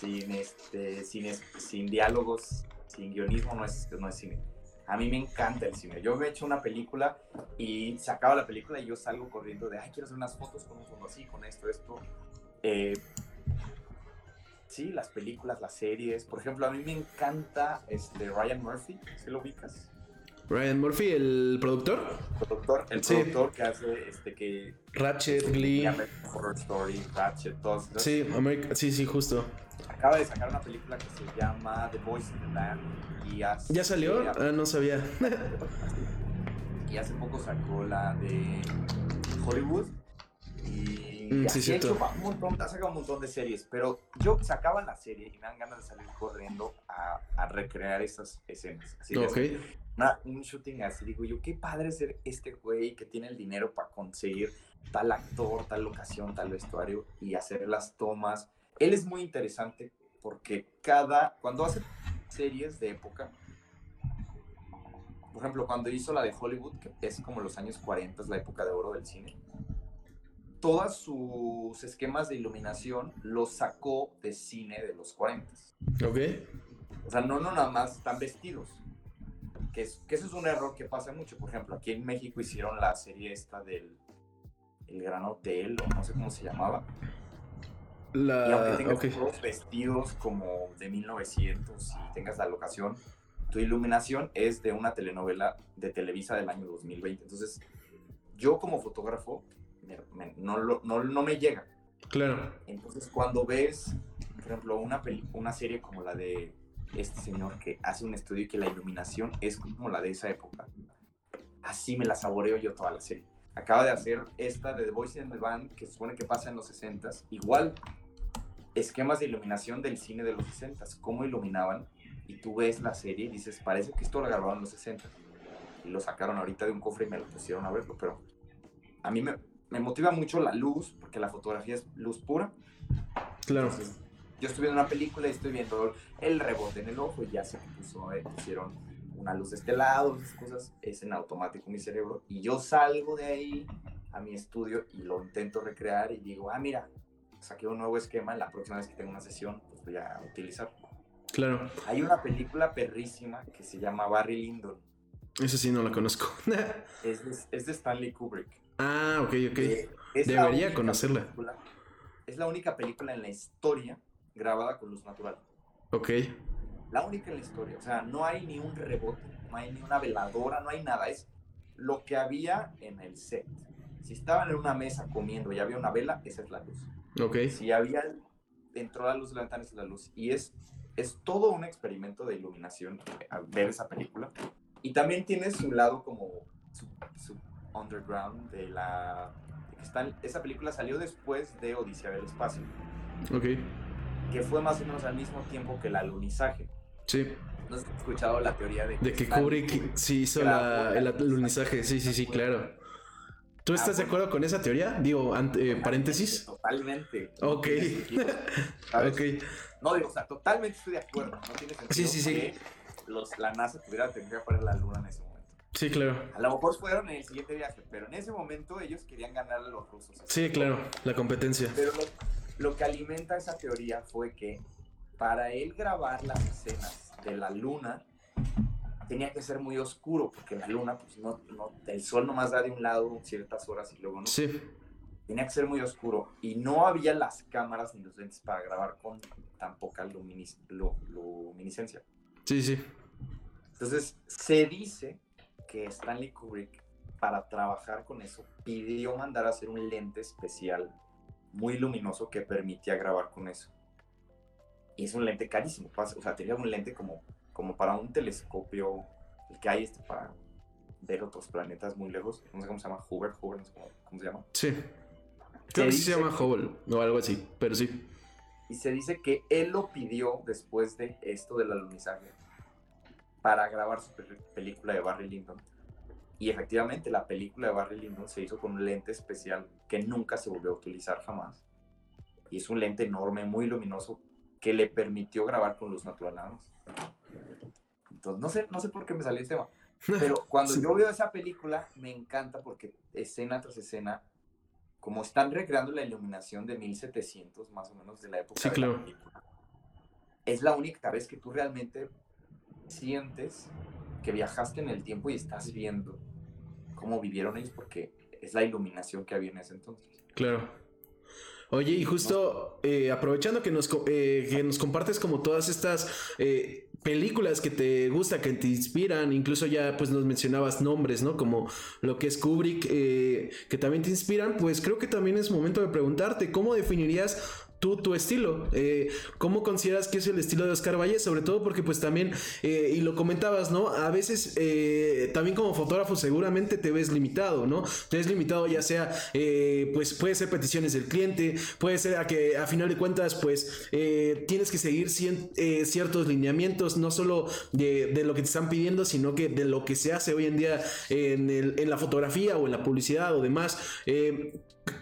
Sin, 0.00 0.30
este, 0.32 1.04
sin, 1.04 1.34
sin 1.58 1.86
diálogos, 1.86 2.64
sin 2.86 3.14
guionismo 3.14 3.54
no 3.54 3.64
es, 3.64 3.88
no 3.98 4.08
es 4.08 4.14
cine. 4.14 4.38
A 4.86 4.96
mí 4.96 5.08
me 5.10 5.16
encanta 5.16 5.66
el 5.66 5.74
cine. 5.74 6.00
Yo 6.00 6.16
me 6.16 6.26
he 6.26 6.30
hecho 6.30 6.46
una 6.46 6.62
película 6.62 7.18
y 7.58 7.98
se 7.98 8.10
acaba 8.10 8.34
la 8.34 8.46
película 8.46 8.78
y 8.78 8.86
yo 8.86 8.94
salgo 8.94 9.28
corriendo 9.28 9.68
de, 9.68 9.78
ay, 9.78 9.90
quiero 9.90 10.04
hacer 10.04 10.16
unas 10.16 10.36
fotos 10.36 10.64
con 10.64 10.78
un 10.78 10.86
fondo 10.86 11.06
así, 11.06 11.24
con 11.24 11.44
esto, 11.44 11.68
esto. 11.68 11.98
Eh, 12.62 12.92
sí, 14.68 14.92
las 14.92 15.08
películas, 15.08 15.60
las 15.60 15.74
series. 15.74 16.24
Por 16.24 16.38
ejemplo, 16.40 16.66
a 16.66 16.70
mí 16.70 16.82
me 16.84 16.92
encanta 16.92 17.82
este, 17.88 18.30
Ryan 18.30 18.62
Murphy, 18.62 19.00
¿sí 19.16 19.30
lo 19.30 19.40
ubicas? 19.40 19.90
Ryan 20.48 20.80
Murphy, 20.80 21.10
el 21.10 21.58
productor. 21.60 21.98
El 22.40 22.46
productor, 22.46 22.86
el 22.90 23.02
sí. 23.04 23.14
productor 23.14 23.52
que 23.52 23.62
hace 23.62 24.08
este 24.08 24.34
que. 24.34 24.74
Ratchet, 24.92 25.52
Glee. 25.52 25.88
Horror 26.32 26.54
Story, 26.56 27.02
Ratchet, 27.14 27.60
todos. 27.62 27.90
¿no? 27.90 27.98
Sí, 27.98 28.26
America, 28.34 28.74
sí, 28.74 28.92
sí, 28.92 29.04
justo. 29.04 29.44
Acaba 29.88 30.16
de 30.18 30.24
sacar 30.24 30.48
una 30.48 30.60
película 30.60 30.96
que 30.98 31.04
se 31.04 31.40
llama 31.40 31.88
The 31.90 31.98
Voice 31.98 32.30
in 32.32 32.40
the 32.40 32.54
Band. 32.54 32.80
Y 33.32 33.42
hace, 33.42 33.74
¿Ya 33.74 33.82
salió? 33.82 34.22
Ah, 34.38 34.52
no 34.52 34.64
sabía. 34.66 35.04
y 36.90 36.96
hace 36.96 37.12
poco 37.14 37.40
sacó 37.40 37.82
la 37.84 38.14
de 38.14 38.62
Hollywood. 39.44 39.86
Y, 41.26 41.34
mm, 41.34 41.48
sí, 41.48 41.58
así 41.58 41.72
ha, 41.72 41.76
hecho 41.76 41.92
un 41.92 42.22
montón, 42.22 42.60
ha 42.60 42.68
sacado 42.68 42.88
un 42.88 42.94
montón 42.94 43.20
de 43.20 43.28
series. 43.28 43.66
Pero 43.70 43.98
yo 44.20 44.38
sacaba 44.42 44.82
la 44.82 44.96
serie 44.96 45.28
y 45.28 45.38
me 45.38 45.46
dan 45.46 45.58
ganas 45.58 45.78
de 45.78 45.84
salir 45.84 46.06
corriendo 46.18 46.74
a, 46.88 47.20
a 47.36 47.46
recrear 47.46 48.02
esas 48.02 48.40
escenas. 48.46 48.96
Así 49.00 49.16
ok. 49.16 49.38
Una, 49.96 50.20
un 50.24 50.42
shooting 50.42 50.82
así, 50.82 51.06
digo 51.06 51.24
yo, 51.24 51.40
qué 51.40 51.54
padre 51.54 51.90
ser 51.90 52.20
este 52.24 52.52
güey 52.52 52.94
que 52.94 53.06
tiene 53.06 53.28
el 53.28 53.36
dinero 53.36 53.72
para 53.72 53.88
conseguir 53.88 54.52
tal 54.92 55.10
actor, 55.10 55.64
tal 55.66 55.82
locación, 55.82 56.34
tal 56.34 56.50
vestuario 56.50 57.06
y 57.20 57.34
hacer 57.34 57.66
las 57.66 57.96
tomas. 57.96 58.48
Él 58.78 58.92
es 58.92 59.06
muy 59.06 59.22
interesante 59.22 59.90
porque 60.22 60.66
cada, 60.82 61.36
cuando 61.40 61.64
hace 61.64 61.80
series 62.28 62.78
de 62.78 62.90
época, 62.90 63.30
por 65.32 65.42
ejemplo, 65.42 65.66
cuando 65.66 65.90
hizo 65.90 66.12
la 66.12 66.22
de 66.22 66.34
Hollywood, 66.38 66.78
que 66.78 67.06
es 67.06 67.20
como 67.20 67.40
los 67.40 67.58
años 67.58 67.78
40, 67.78 68.22
es 68.22 68.28
la 68.28 68.38
época 68.38 68.64
de 68.64 68.72
oro 68.72 68.92
del 68.94 69.06
cine, 69.06 69.36
todos 70.66 70.96
sus 70.96 71.84
esquemas 71.84 72.28
de 72.28 72.34
iluminación 72.34 73.12
los 73.22 73.52
sacó 73.52 74.10
de 74.20 74.32
cine 74.32 74.82
de 74.82 74.94
los 74.94 75.12
40. 75.12 75.52
Ok. 76.04 76.18
O 77.06 77.10
sea, 77.10 77.20
no, 77.20 77.38
no 77.38 77.52
nada 77.52 77.70
más 77.70 77.98
están 77.98 78.18
vestidos. 78.18 78.68
Que, 79.72 79.82
es, 79.82 80.02
que, 80.08 80.16
eso 80.16 80.26
es 80.26 80.32
un 80.32 80.48
error 80.48 80.74
que 80.74 80.86
pasa 80.86 81.12
mucho. 81.12 81.36
Por 81.36 81.50
ejemplo, 81.50 81.76
aquí 81.76 81.92
en 81.92 82.04
México 82.04 82.40
hicieron 82.40 82.80
la 82.80 82.96
serie 82.96 83.32
esta 83.32 83.62
del 83.62 83.96
el 84.88 85.02
Gran 85.02 85.24
Hotel, 85.24 85.76
o 85.84 85.94
no 85.94 86.02
sé 86.02 86.12
cómo 86.14 86.30
se 86.30 86.42
llamaba. 86.42 86.82
La... 88.12 88.48
Y 88.48 88.52
aunque 88.52 88.76
tengas 88.76 88.96
okay. 88.96 89.10
todos 89.10 89.40
vestidos 89.40 90.14
como 90.14 90.70
de 90.78 90.88
1900 90.88 91.90
y 91.90 92.14
tengas 92.14 92.38
la 92.38 92.46
locación, 92.46 92.96
tu 93.52 93.60
iluminación 93.60 94.32
es 94.34 94.62
de 94.62 94.72
una 94.72 94.94
telenovela 94.94 95.58
de 95.76 95.90
Televisa 95.90 96.34
del 96.34 96.48
año 96.48 96.66
2020. 96.66 97.22
Entonces, 97.22 97.60
yo 98.36 98.58
como 98.58 98.80
fotógrafo, 98.80 99.44
me, 99.86 99.98
me, 100.14 100.34
no, 100.36 100.58
no, 100.82 101.04
no 101.04 101.22
me 101.22 101.38
llega. 101.38 101.64
Claro. 102.08 102.52
Entonces, 102.66 103.08
cuando 103.12 103.44
ves, 103.44 103.96
por 104.36 104.46
ejemplo, 104.46 104.78
una, 104.78 105.02
una 105.32 105.52
serie 105.52 105.80
como 105.80 106.02
la 106.02 106.14
de 106.14 106.52
este 106.94 107.20
señor 107.20 107.58
que 107.58 107.78
hace 107.82 108.04
un 108.04 108.14
estudio 108.14 108.44
y 108.44 108.48
que 108.48 108.58
la 108.58 108.66
iluminación 108.66 109.32
es 109.40 109.56
como 109.56 109.88
la 109.88 110.00
de 110.00 110.10
esa 110.10 110.28
época. 110.28 110.66
Así 111.62 111.96
me 111.96 112.04
la 112.04 112.14
saboreo 112.14 112.56
yo 112.56 112.74
toda 112.74 112.92
la 112.92 113.00
serie. 113.00 113.24
Acaba 113.54 113.84
de 113.84 113.90
hacer 113.90 114.22
esta 114.36 114.72
de 114.72 114.84
The 114.84 114.90
Voice 114.90 115.20
in 115.20 115.30
the 115.30 115.38
Band, 115.38 115.74
que 115.74 115.86
se 115.86 115.92
supone 115.92 116.14
que 116.14 116.24
pasa 116.24 116.50
en 116.50 116.56
los 116.56 116.66
60 116.66 117.08
Igual, 117.30 117.74
esquemas 118.74 119.20
de 119.20 119.26
iluminación 119.26 119.80
del 119.82 119.96
cine 119.96 120.22
de 120.22 120.34
los 120.34 120.44
60 120.46 120.84
Cómo 121.00 121.24
iluminaban. 121.24 121.86
Y 122.28 122.36
tú 122.36 122.56
ves 122.56 122.80
la 122.80 122.92
serie 122.92 123.26
y 123.26 123.28
dices, 123.28 123.60
parece 123.64 123.92
que 123.92 124.04
esto 124.04 124.20
lo 124.20 124.26
grabaron 124.26 124.56
en 124.56 124.60
los 124.62 124.70
60 124.70 125.08
Y 125.84 125.88
lo 125.88 126.00
sacaron 126.00 126.36
ahorita 126.36 126.66
de 126.66 126.72
un 126.72 126.80
cofre 126.80 127.06
y 127.06 127.08
me 127.08 127.18
lo 127.18 127.24
pusieron 127.24 127.64
a 127.64 127.70
verlo. 127.70 127.96
Pero 127.98 128.20
a 129.02 129.10
mí 129.10 129.22
me, 129.22 129.36
me 129.70 129.80
motiva 129.80 130.10
mucho 130.10 130.40
la 130.40 130.54
luz, 130.54 130.94
porque 131.00 131.20
la 131.20 131.28
fotografía 131.28 131.74
es 131.74 131.86
luz 131.96 132.18
pura. 132.18 132.52
Claro. 133.46 133.68
Entonces, 133.68 133.98
yo 134.40 134.48
estoy 134.48 134.62
viendo 134.62 134.80
una 134.80 134.88
película 134.88 135.28
y 135.28 135.30
estoy 135.30 135.52
viendo 135.52 135.94
el 136.20 136.40
rebote 136.40 136.80
en 136.80 136.88
el 136.88 136.98
ojo 136.98 137.22
y 137.22 137.30
ya 137.30 137.44
se 137.44 137.58
puso, 137.58 138.12
eh, 138.12 138.22
pusieron 138.22 138.74
una 139.16 139.34
luz 139.34 139.50
de 139.50 139.56
este 139.56 139.76
lado, 139.76 140.16
esas 140.16 140.34
cosas, 140.34 140.74
es 140.82 141.02
en 141.02 141.12
automático 141.12 141.70
mi 141.70 141.80
cerebro 141.80 142.22
y 142.28 142.40
yo 142.40 142.58
salgo 142.58 143.16
de 143.16 143.24
ahí 143.24 143.66
a 144.12 144.20
mi 144.20 144.34
estudio 144.34 144.86
y 144.92 145.02
lo 145.02 145.22
intento 145.22 145.60
recrear 145.60 146.12
y 146.12 146.18
digo, 146.18 146.50
ah, 146.50 146.58
mira, 146.58 146.88
saqué 147.40 147.66
un 147.66 147.78
nuevo 147.78 147.96
esquema, 147.96 148.34
la 148.36 148.50
próxima 148.50 148.76
vez 148.76 148.88
que 148.88 148.94
tenga 148.94 149.10
una 149.10 149.20
sesión, 149.20 149.62
pues 149.68 149.84
voy 149.84 149.96
a 149.96 150.20
utilizar. 150.30 150.70
Claro. 151.32 151.70
Hay 151.86 152.02
una 152.02 152.22
película 152.22 152.74
perrísima 152.74 153.44
que 153.44 153.62
se 153.62 153.78
llama 153.78 154.06
Barry 154.06 154.42
Lyndon. 154.42 154.76
Eso 155.42 155.58
sí, 155.58 155.70
no 155.70 155.82
la 155.82 155.90
conozco. 155.90 156.26
es, 157.04 157.24
de, 157.24 157.56
es, 157.56 157.66
de, 157.66 157.72
Stanley 157.72 158.12
Kubrick. 158.12 158.48
Ah, 158.78 159.20
ok, 159.22 159.34
ok. 159.50 159.58
Eh, 159.58 159.88
Debería 160.26 160.74
conocerla. 160.74 161.22
Película, 161.22 161.56
es 162.26 162.36
la 162.36 162.46
única 162.46 162.76
película 162.76 163.14
en 163.14 163.22
la 163.22 163.28
historia 163.28 163.98
grabada 164.34 164.78
con 164.78 164.90
luz 164.90 165.04
natural. 165.04 165.36
Ok. 165.90 166.10
La 166.90 167.06
única 167.06 167.30
en 167.30 167.38
la 167.38 167.42
historia. 167.42 167.76
O 167.78 167.82
sea, 167.82 168.02
no 168.02 168.24
hay 168.24 168.46
ni 168.46 168.58
un 168.58 168.74
rebote, 168.74 169.22
no 169.50 169.56
hay 169.56 169.72
ni 169.72 169.82
una 169.82 169.98
veladora, 169.98 170.60
no 170.60 170.68
hay 170.68 170.82
nada. 170.82 171.08
Es 171.08 171.26
lo 171.76 172.04
que 172.04 172.16
había 172.16 172.72
en 172.80 173.00
el 173.00 173.16
set. 173.16 173.46
Si 174.02 174.12
estaban 174.12 174.50
en 174.50 174.56
una 174.56 174.74
mesa 174.74 175.08
comiendo 175.12 175.52
y 175.52 175.58
había 175.58 175.78
una 175.78 175.90
vela, 175.90 176.20
esa 176.24 176.42
es 176.42 176.50
la 176.50 176.60
luz. 176.60 176.78
Ok. 177.20 177.36
Si 177.50 177.72
había, 177.72 178.02
entró 178.74 179.04
la 179.04 179.16
luz 179.16 179.30
de 179.30 179.36
la 179.36 179.40
ventana, 179.42 179.62
esa 179.62 179.72
es 179.72 179.76
la 179.76 179.84
luz. 179.84 180.12
Y 180.14 180.30
es, 180.30 180.54
es 180.96 181.18
todo 181.24 181.50
un 181.50 181.64
experimento 181.64 182.24
de 182.24 182.36
iluminación 182.36 183.00
al 183.30 183.46
ver 183.46 183.68
esa 183.68 183.88
película. 183.88 184.30
Y 184.82 184.92
también 184.92 185.24
tiene 185.24 185.50
su 185.50 185.72
lado 185.72 186.04
como 186.04 186.30
su, 186.72 186.86
su 187.16 187.36
underground 187.80 188.50
de 188.50 188.68
la... 188.68 189.30
de 189.70 189.76
que 189.76 189.82
están- 189.82 190.16
esa 190.22 190.42
película 190.42 190.72
salió 190.72 190.98
después 190.98 191.60
de 191.60 191.74
Odisea 191.74 192.10
del 192.10 192.24
Espacio, 192.24 192.62
Ok. 193.34 193.44
que 194.32 194.42
fue 194.42 194.60
más 194.62 194.80
o 194.80 194.84
menos 194.86 195.04
al 195.04 195.14
mismo 195.14 195.40
tiempo 195.50 195.78
que 195.80 195.88
el 195.88 195.96
alunizaje. 195.96 196.66
Sí. 197.06 197.32
¿No 197.68 197.76
has 197.76 197.82
escuchado 197.98 198.40
la 198.40 198.56
teoría 198.56 198.86
de 198.86 198.96
De 198.98 199.12
que 199.12 199.28
Kubrick 199.28 199.96
sí 199.96 200.22
hizo 200.22 200.42
la, 200.44 200.94
el 200.96 201.06
alunizaje. 201.06 201.82
Sí, 201.82 202.00
sí, 202.00 202.12
sí, 202.12 202.26
claro. 202.26 202.70
¿Tú 203.64 203.72
Ah, 203.72 203.76
estás 203.76 203.96
de 203.96 204.04
acuerdo 204.04 204.30
con 204.30 204.44
esa 204.44 204.62
teoría? 204.62 204.92
Digo, 205.00 205.34
ant- 205.34 205.56
eh, 205.58 205.74
paréntesis. 205.82 206.46
Totalmente. 206.46 207.32
Ok. 207.42 207.66
Ok. 208.94 209.20
No, 209.82 209.94
digo, 209.94 210.08
o 210.08 210.12
sea, 210.12 210.24
totalmente 210.26 210.78
estoy 210.78 210.92
de 210.94 210.98
acuerdo. 211.00 211.32
No 211.32 211.54
tiene 211.54 211.74
sentido 211.74 211.88
Sí, 211.90 212.06
sí, 212.06 212.20
sí. 212.22 212.34
que 212.34 212.54
los, 213.08 213.36
la 213.38 213.52
NASA 213.52 213.80
tuviera 213.82 214.10
tendría 214.10 214.38
que 214.38 214.44
poner 214.44 214.62
la 214.62 214.74
luna 214.76 215.00
en 215.00 215.06
ese 215.06 215.20
momento. 215.20 215.35
Sí, 215.76 215.90
claro. 215.90 216.20
A 216.34 216.40
lo 216.40 216.50
mejor 216.52 216.74
fueron 216.74 217.08
en 217.10 217.16
el 217.16 217.24
siguiente 217.24 217.54
viaje, 217.54 217.82
pero 217.90 218.06
en 218.06 218.14
ese 218.14 218.32
momento 218.32 218.80
ellos 218.80 219.04
querían 219.04 219.34
ganar 219.34 219.58
a 219.58 219.68
los 219.68 219.88
rusos. 219.90 220.16
Sí, 220.24 220.48
claro. 220.50 220.78
La 221.04 221.14
competencia. 221.14 221.70
Pero 221.76 221.92
lo, 221.92 222.02
lo 222.70 222.76
que 222.76 222.84
alimenta 222.84 223.36
esa 223.36 223.56
teoría 223.58 224.00
fue 224.02 224.34
que 224.34 224.60
para 225.18 225.52
él 225.52 225.74
grabar 225.74 226.24
las 226.24 226.44
escenas 226.46 227.12
de 227.24 227.36
la 227.36 227.50
luna 227.50 228.02
tenía 229.08 229.32
que 229.32 229.40
ser 229.42 229.58
muy 229.60 229.76
oscuro, 229.78 230.32
porque 230.34 230.56
la 230.56 230.66
luna, 230.66 230.98
pues 230.98 231.18
no, 231.18 231.40
no, 231.54 231.72
el 231.86 232.02
sol 232.02 232.26
nomás 232.26 232.50
da 232.50 232.62
de 232.62 232.70
un 232.70 232.82
lado 232.82 233.20
ciertas 233.22 233.68
horas 233.68 233.92
y 233.92 233.98
luego 233.98 234.20
no. 234.22 234.26
Sí. 234.26 234.60
Tenía 235.26 235.44
que 235.44 235.50
ser 235.50 235.66
muy 235.66 235.80
oscuro 235.80 236.32
y 236.40 236.54
no 236.54 236.86
había 236.86 237.12
las 237.14 237.42
cámaras 237.44 237.94
ni 237.94 238.02
los 238.02 238.16
lentes 238.16 238.40
para 238.40 238.62
grabar 238.62 238.96
con 239.02 239.20
tan 239.58 239.76
poca 239.76 240.04
luminis- 240.06 240.56
lu- 240.68 240.96
luminiscencia. 241.10 242.02
Sí, 242.44 242.62
sí. 242.62 242.82
Entonces, 243.72 244.16
se 244.26 244.66
dice 244.66 245.18
que 245.76 245.84
Stanley 245.84 246.30
Kubrick, 246.30 246.82
para 247.20 247.46
trabajar 247.50 248.06
con 248.06 248.22
eso, 248.22 248.46
pidió 248.64 249.14
mandar 249.14 249.44
a 249.44 249.50
hacer 249.50 249.68
un 249.68 249.90
lente 249.90 250.22
especial 250.22 250.90
muy 251.52 251.76
luminoso 251.76 252.30
que 252.30 252.40
permitía 252.40 252.96
grabar 252.96 253.28
con 253.30 253.46
eso. 253.46 253.70
Y 254.96 255.04
es 255.04 255.12
un 255.12 255.26
lente 255.26 255.50
carísimo, 255.50 255.90
o 255.94 256.22
sea, 256.22 256.34
tenía 256.34 256.54
un 256.54 256.70
lente 256.70 256.94
como, 256.94 257.22
como 257.52 257.76
para 257.76 257.94
un 257.94 258.10
telescopio, 258.10 259.04
el 259.50 259.60
que 259.60 259.68
hay 259.68 259.84
este 259.84 260.02
para 260.02 260.32
ver 261.02 261.22
otros 261.22 261.46
planetas 261.48 261.94
muy 261.94 262.10
lejos, 262.10 262.42
no 262.54 262.62
sé 262.62 262.66
cómo 262.66 262.78
se 262.78 262.88
llama, 262.88 263.04
Hubble, 263.10 263.32
Hubble, 263.38 263.58
no 263.58 263.64
sé 263.64 263.72
cómo, 263.74 263.88
cómo 264.04 264.20
se 264.20 264.26
llama. 264.26 264.44
Sí. 264.54 264.84
Creo 265.74 265.86
que 265.86 265.92
sí 265.92 266.04
se 266.04 266.12
llama 266.12 266.34
Hubble 266.34 266.70
o 266.90 267.00
algo 267.02 267.18
así, 267.18 267.46
pero 267.58 267.74
sí. 267.74 268.08
Y 268.70 268.76
se 268.76 268.92
dice 268.92 269.20
que 269.20 269.42
él 269.50 269.72
lo 269.72 269.92
pidió 269.92 270.40
después 270.46 270.96
de 270.96 271.18
esto 271.20 271.58
del 271.58 271.70
alunizaje 271.70 272.30
para 273.46 273.68
grabar 273.68 274.00
su 274.00 274.10
pe- 274.12 274.24
película 274.56 274.92
de 274.92 274.98
Barry 275.00 275.28
Lyndon. 275.28 275.62
Y 276.40 276.50
efectivamente 276.50 277.10
la 277.10 277.28
película 277.28 277.68
de 277.68 277.74
Barry 277.74 278.00
Lyndon 278.00 278.28
se 278.28 278.42
hizo 278.42 278.58
con 278.58 278.72
un 278.72 278.84
lente 278.84 279.12
especial 279.12 279.68
que 279.86 280.02
nunca 280.02 280.36
se 280.36 280.50
volvió 280.50 280.70
a 280.70 280.74
utilizar 280.74 281.20
jamás. 281.24 281.64
Y 282.50 282.56
es 282.56 282.68
un 282.70 282.80
lente 282.80 283.04
enorme, 283.04 283.44
muy 283.44 283.66
luminoso, 283.66 284.18
que 284.58 284.74
le 284.74 284.88
permitió 284.88 285.44
grabar 285.44 285.76
con 285.76 285.92
luz 285.92 286.04
natural 286.04 286.34
nada 286.34 286.50
más. 286.50 286.60
Entonces, 288.10 288.40
no 288.42 288.48
sé, 288.48 288.66
no 288.72 288.80
sé 288.80 288.88
por 288.88 289.06
qué 289.06 289.14
me 289.14 289.22
salió 289.22 289.38
el 289.40 289.46
tema. 289.48 289.68
Pero 290.18 290.44
cuando 290.48 290.72
Sí. 290.72 290.82
yo 290.82 290.92
veo 290.92 291.08
esa 291.08 291.30
película, 291.30 291.88
me 291.94 292.10
encanta 292.10 292.62
porque 292.62 292.92
escena 293.14 293.60
tras 293.60 293.76
escena, 293.76 294.22
como 294.98 295.22
están 295.22 295.52
recreando 295.52 295.92
la 295.92 296.02
iluminación 296.02 296.66
de 296.66 296.76
1700, 296.78 297.70
más 297.70 297.92
o 297.92 297.94
menos, 297.94 298.20
de 298.20 298.28
la 298.28 298.40
época 298.40 298.60
Sí, 298.60 298.68
de 298.70 298.74
claro. 298.74 298.94
la 298.94 299.04
película, 299.04 299.42
es 300.44 300.62
la 300.62 300.74
única 300.74 301.12
vez 301.12 301.28
que 301.28 301.36
tú 301.36 301.52
realmente 301.52 302.10
sientes 302.88 303.68
que 304.22 304.32
viajaste 304.32 304.80
en 304.80 304.88
el 304.88 305.02
tiempo 305.02 305.30
y 305.30 305.34
estás 305.34 305.72
viendo 305.72 306.18
cómo 306.94 307.20
vivieron 307.20 307.56
ellos, 307.56 307.70
porque 307.74 308.12
es 308.40 308.54
la 308.54 308.64
iluminación 308.64 309.24
que 309.24 309.34
había 309.34 309.50
en 309.50 309.58
ese 309.58 309.74
entonces. 309.74 310.24
Claro. 310.34 310.68
Oye, 311.70 311.92
y 311.92 312.04
justo 312.04 312.78
eh, 312.82 313.10
aprovechando 313.10 313.62
que 313.62 313.70
nos, 313.70 313.90
eh, 314.06 314.46
que 314.50 314.62
nos 314.62 314.78
compartes 314.78 315.18
como 315.18 315.42
todas 315.42 315.68
estas 315.68 316.08
eh, 316.38 316.88
películas 317.02 317.60
que 317.60 317.70
te 317.70 318.08
gusta, 318.08 318.40
que 318.40 318.52
te 318.52 318.68
inspiran, 318.68 319.32
incluso 319.32 319.66
ya 319.66 319.96
pues 319.96 320.10
nos 320.10 320.24
mencionabas 320.24 320.80
nombres, 320.80 321.22
¿no? 321.22 321.36
Como 321.36 321.68
lo 322.02 322.18
que 322.18 322.28
es 322.28 322.38
Kubrick, 322.38 322.86
que 322.86 323.78
también 323.80 324.02
te 324.02 324.10
inspiran, 324.10 324.56
pues 324.58 324.80
creo 324.80 324.98
que 324.98 325.08
también 325.08 325.38
es 325.38 325.50
momento 325.50 325.80
de 325.80 325.88
preguntarte, 325.88 326.52
¿cómo 326.52 326.74
definirías 326.74 327.65
tú 327.78 327.96
tu 327.96 328.14
estilo? 328.14 328.68
Eh, 328.72 329.08
¿Cómo 329.38 329.62
consideras 329.62 330.08
que 330.08 330.18
es 330.18 330.26
el 330.26 330.38
estilo 330.38 330.64
de 330.66 330.72
Oscar 330.72 330.98
Valle? 330.98 331.18
Sobre 331.18 331.42
todo 331.42 331.62
porque 331.62 331.82
pues 331.82 332.00
también, 332.00 332.32
eh, 332.62 332.92
y 332.96 333.00
lo 333.00 333.14
comentabas, 333.14 333.70
¿no? 333.70 333.88
A 333.88 334.10
veces 334.10 334.54
eh, 334.56 335.30
también 335.34 335.54
como 335.56 335.74
fotógrafo 335.74 336.16
seguramente 336.16 336.78
te 336.78 336.90
ves 336.90 337.12
limitado, 337.12 337.66
¿no? 337.66 337.84
Te 338.08 338.16
ves 338.18 338.26
limitado 338.26 338.66
ya 338.66 338.82
sea, 338.82 339.10
eh, 339.34 339.90
pues 339.94 340.14
puede 340.14 340.34
ser 340.34 340.50
peticiones 340.50 340.92
del 340.94 341.04
cliente, 341.04 341.56
puede 341.78 341.98
ser 341.98 342.16
a 342.16 342.26
que 342.26 342.56
a 342.56 342.66
final 342.66 342.88
de 342.88 342.96
cuentas 342.96 343.34
pues 343.34 343.88
eh, 343.92 344.44
tienes 344.48 344.70
que 344.70 344.78
seguir 344.78 345.08
eh, 345.56 345.84
ciertos 345.86 346.26
lineamientos, 346.26 346.96
no 346.96 347.10
solo 347.10 347.46
de, 347.72 348.06
de 348.06 348.24
lo 348.24 348.34
que 348.34 348.42
te 348.42 348.46
están 348.46 348.68
pidiendo, 348.68 349.04
sino 349.04 349.34
que 349.34 349.48
de 349.48 349.64
lo 349.64 349.84
que 349.84 349.94
se 349.96 350.12
hace 350.12 350.34
hoy 350.34 350.46
en 350.46 350.56
día 350.56 350.82
en, 351.08 351.50
el- 351.50 351.74
en 351.78 351.90
la 351.90 351.98
fotografía 351.98 352.56
o 352.56 352.66
en 352.66 352.72
la 352.72 352.82
publicidad 352.82 353.34
o 353.36 353.42
demás. 353.42 353.78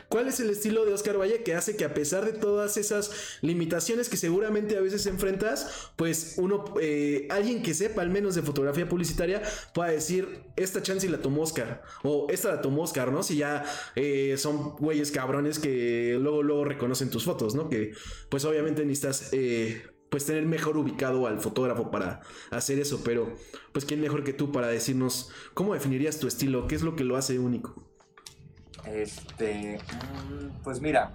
¿Cuál 0.08 0.28
es 0.28 0.38
el 0.38 0.48
estilo 0.48 0.84
de 0.84 0.92
Oscar 0.92 1.18
Valle 1.18 1.42
que 1.42 1.54
hace 1.54 1.76
que 1.76 1.84
a 1.84 1.92
pesar 1.92 2.24
de 2.24 2.32
todas 2.32 2.76
esas 2.76 3.38
limitaciones 3.40 4.08
que 4.08 4.16
seguramente 4.16 4.76
a 4.76 4.80
veces 4.80 5.06
enfrentas, 5.06 5.90
pues 5.96 6.36
uno, 6.38 6.64
eh, 6.80 7.26
alguien 7.30 7.62
que 7.62 7.74
sepa 7.74 8.00
al 8.02 8.10
menos 8.10 8.36
de 8.36 8.42
fotografía 8.42 8.88
publicitaria, 8.88 9.42
pueda 9.74 9.90
decir, 9.90 10.44
esta 10.56 10.82
chance 10.82 11.08
la 11.08 11.20
tomó 11.20 11.42
Oscar, 11.42 11.82
o 12.04 12.28
esta 12.30 12.48
la 12.54 12.60
tomó 12.60 12.82
Oscar, 12.84 13.10
¿no? 13.10 13.24
Si 13.24 13.36
ya 13.36 13.64
eh, 13.96 14.36
son 14.38 14.76
güeyes 14.76 15.10
cabrones 15.10 15.58
que 15.58 16.16
luego, 16.20 16.44
luego 16.44 16.64
reconocen 16.64 17.10
tus 17.10 17.24
fotos, 17.24 17.56
¿no? 17.56 17.68
Que 17.68 17.92
pues 18.28 18.44
obviamente 18.44 18.84
necesitas... 18.84 19.30
eh, 19.32 19.82
pues 20.10 20.26
tener 20.26 20.46
mejor 20.46 20.76
ubicado 20.76 21.26
al 21.26 21.40
fotógrafo 21.40 21.90
para 21.90 22.20
hacer 22.50 22.78
eso, 22.78 23.02
pero 23.04 23.34
pues 23.72 23.84
quién 23.84 24.00
mejor 24.00 24.22
que 24.22 24.32
tú 24.32 24.52
para 24.52 24.68
decirnos 24.68 25.30
cómo 25.54 25.74
definirías 25.74 26.20
tu 26.20 26.28
estilo, 26.28 26.68
qué 26.68 26.76
es 26.76 26.82
lo 26.82 26.94
que 26.94 27.02
lo 27.02 27.16
hace 27.16 27.40
único. 27.40 27.93
Este, 28.86 29.78
mm, 29.78 30.62
pues 30.62 30.80
mira, 30.80 31.12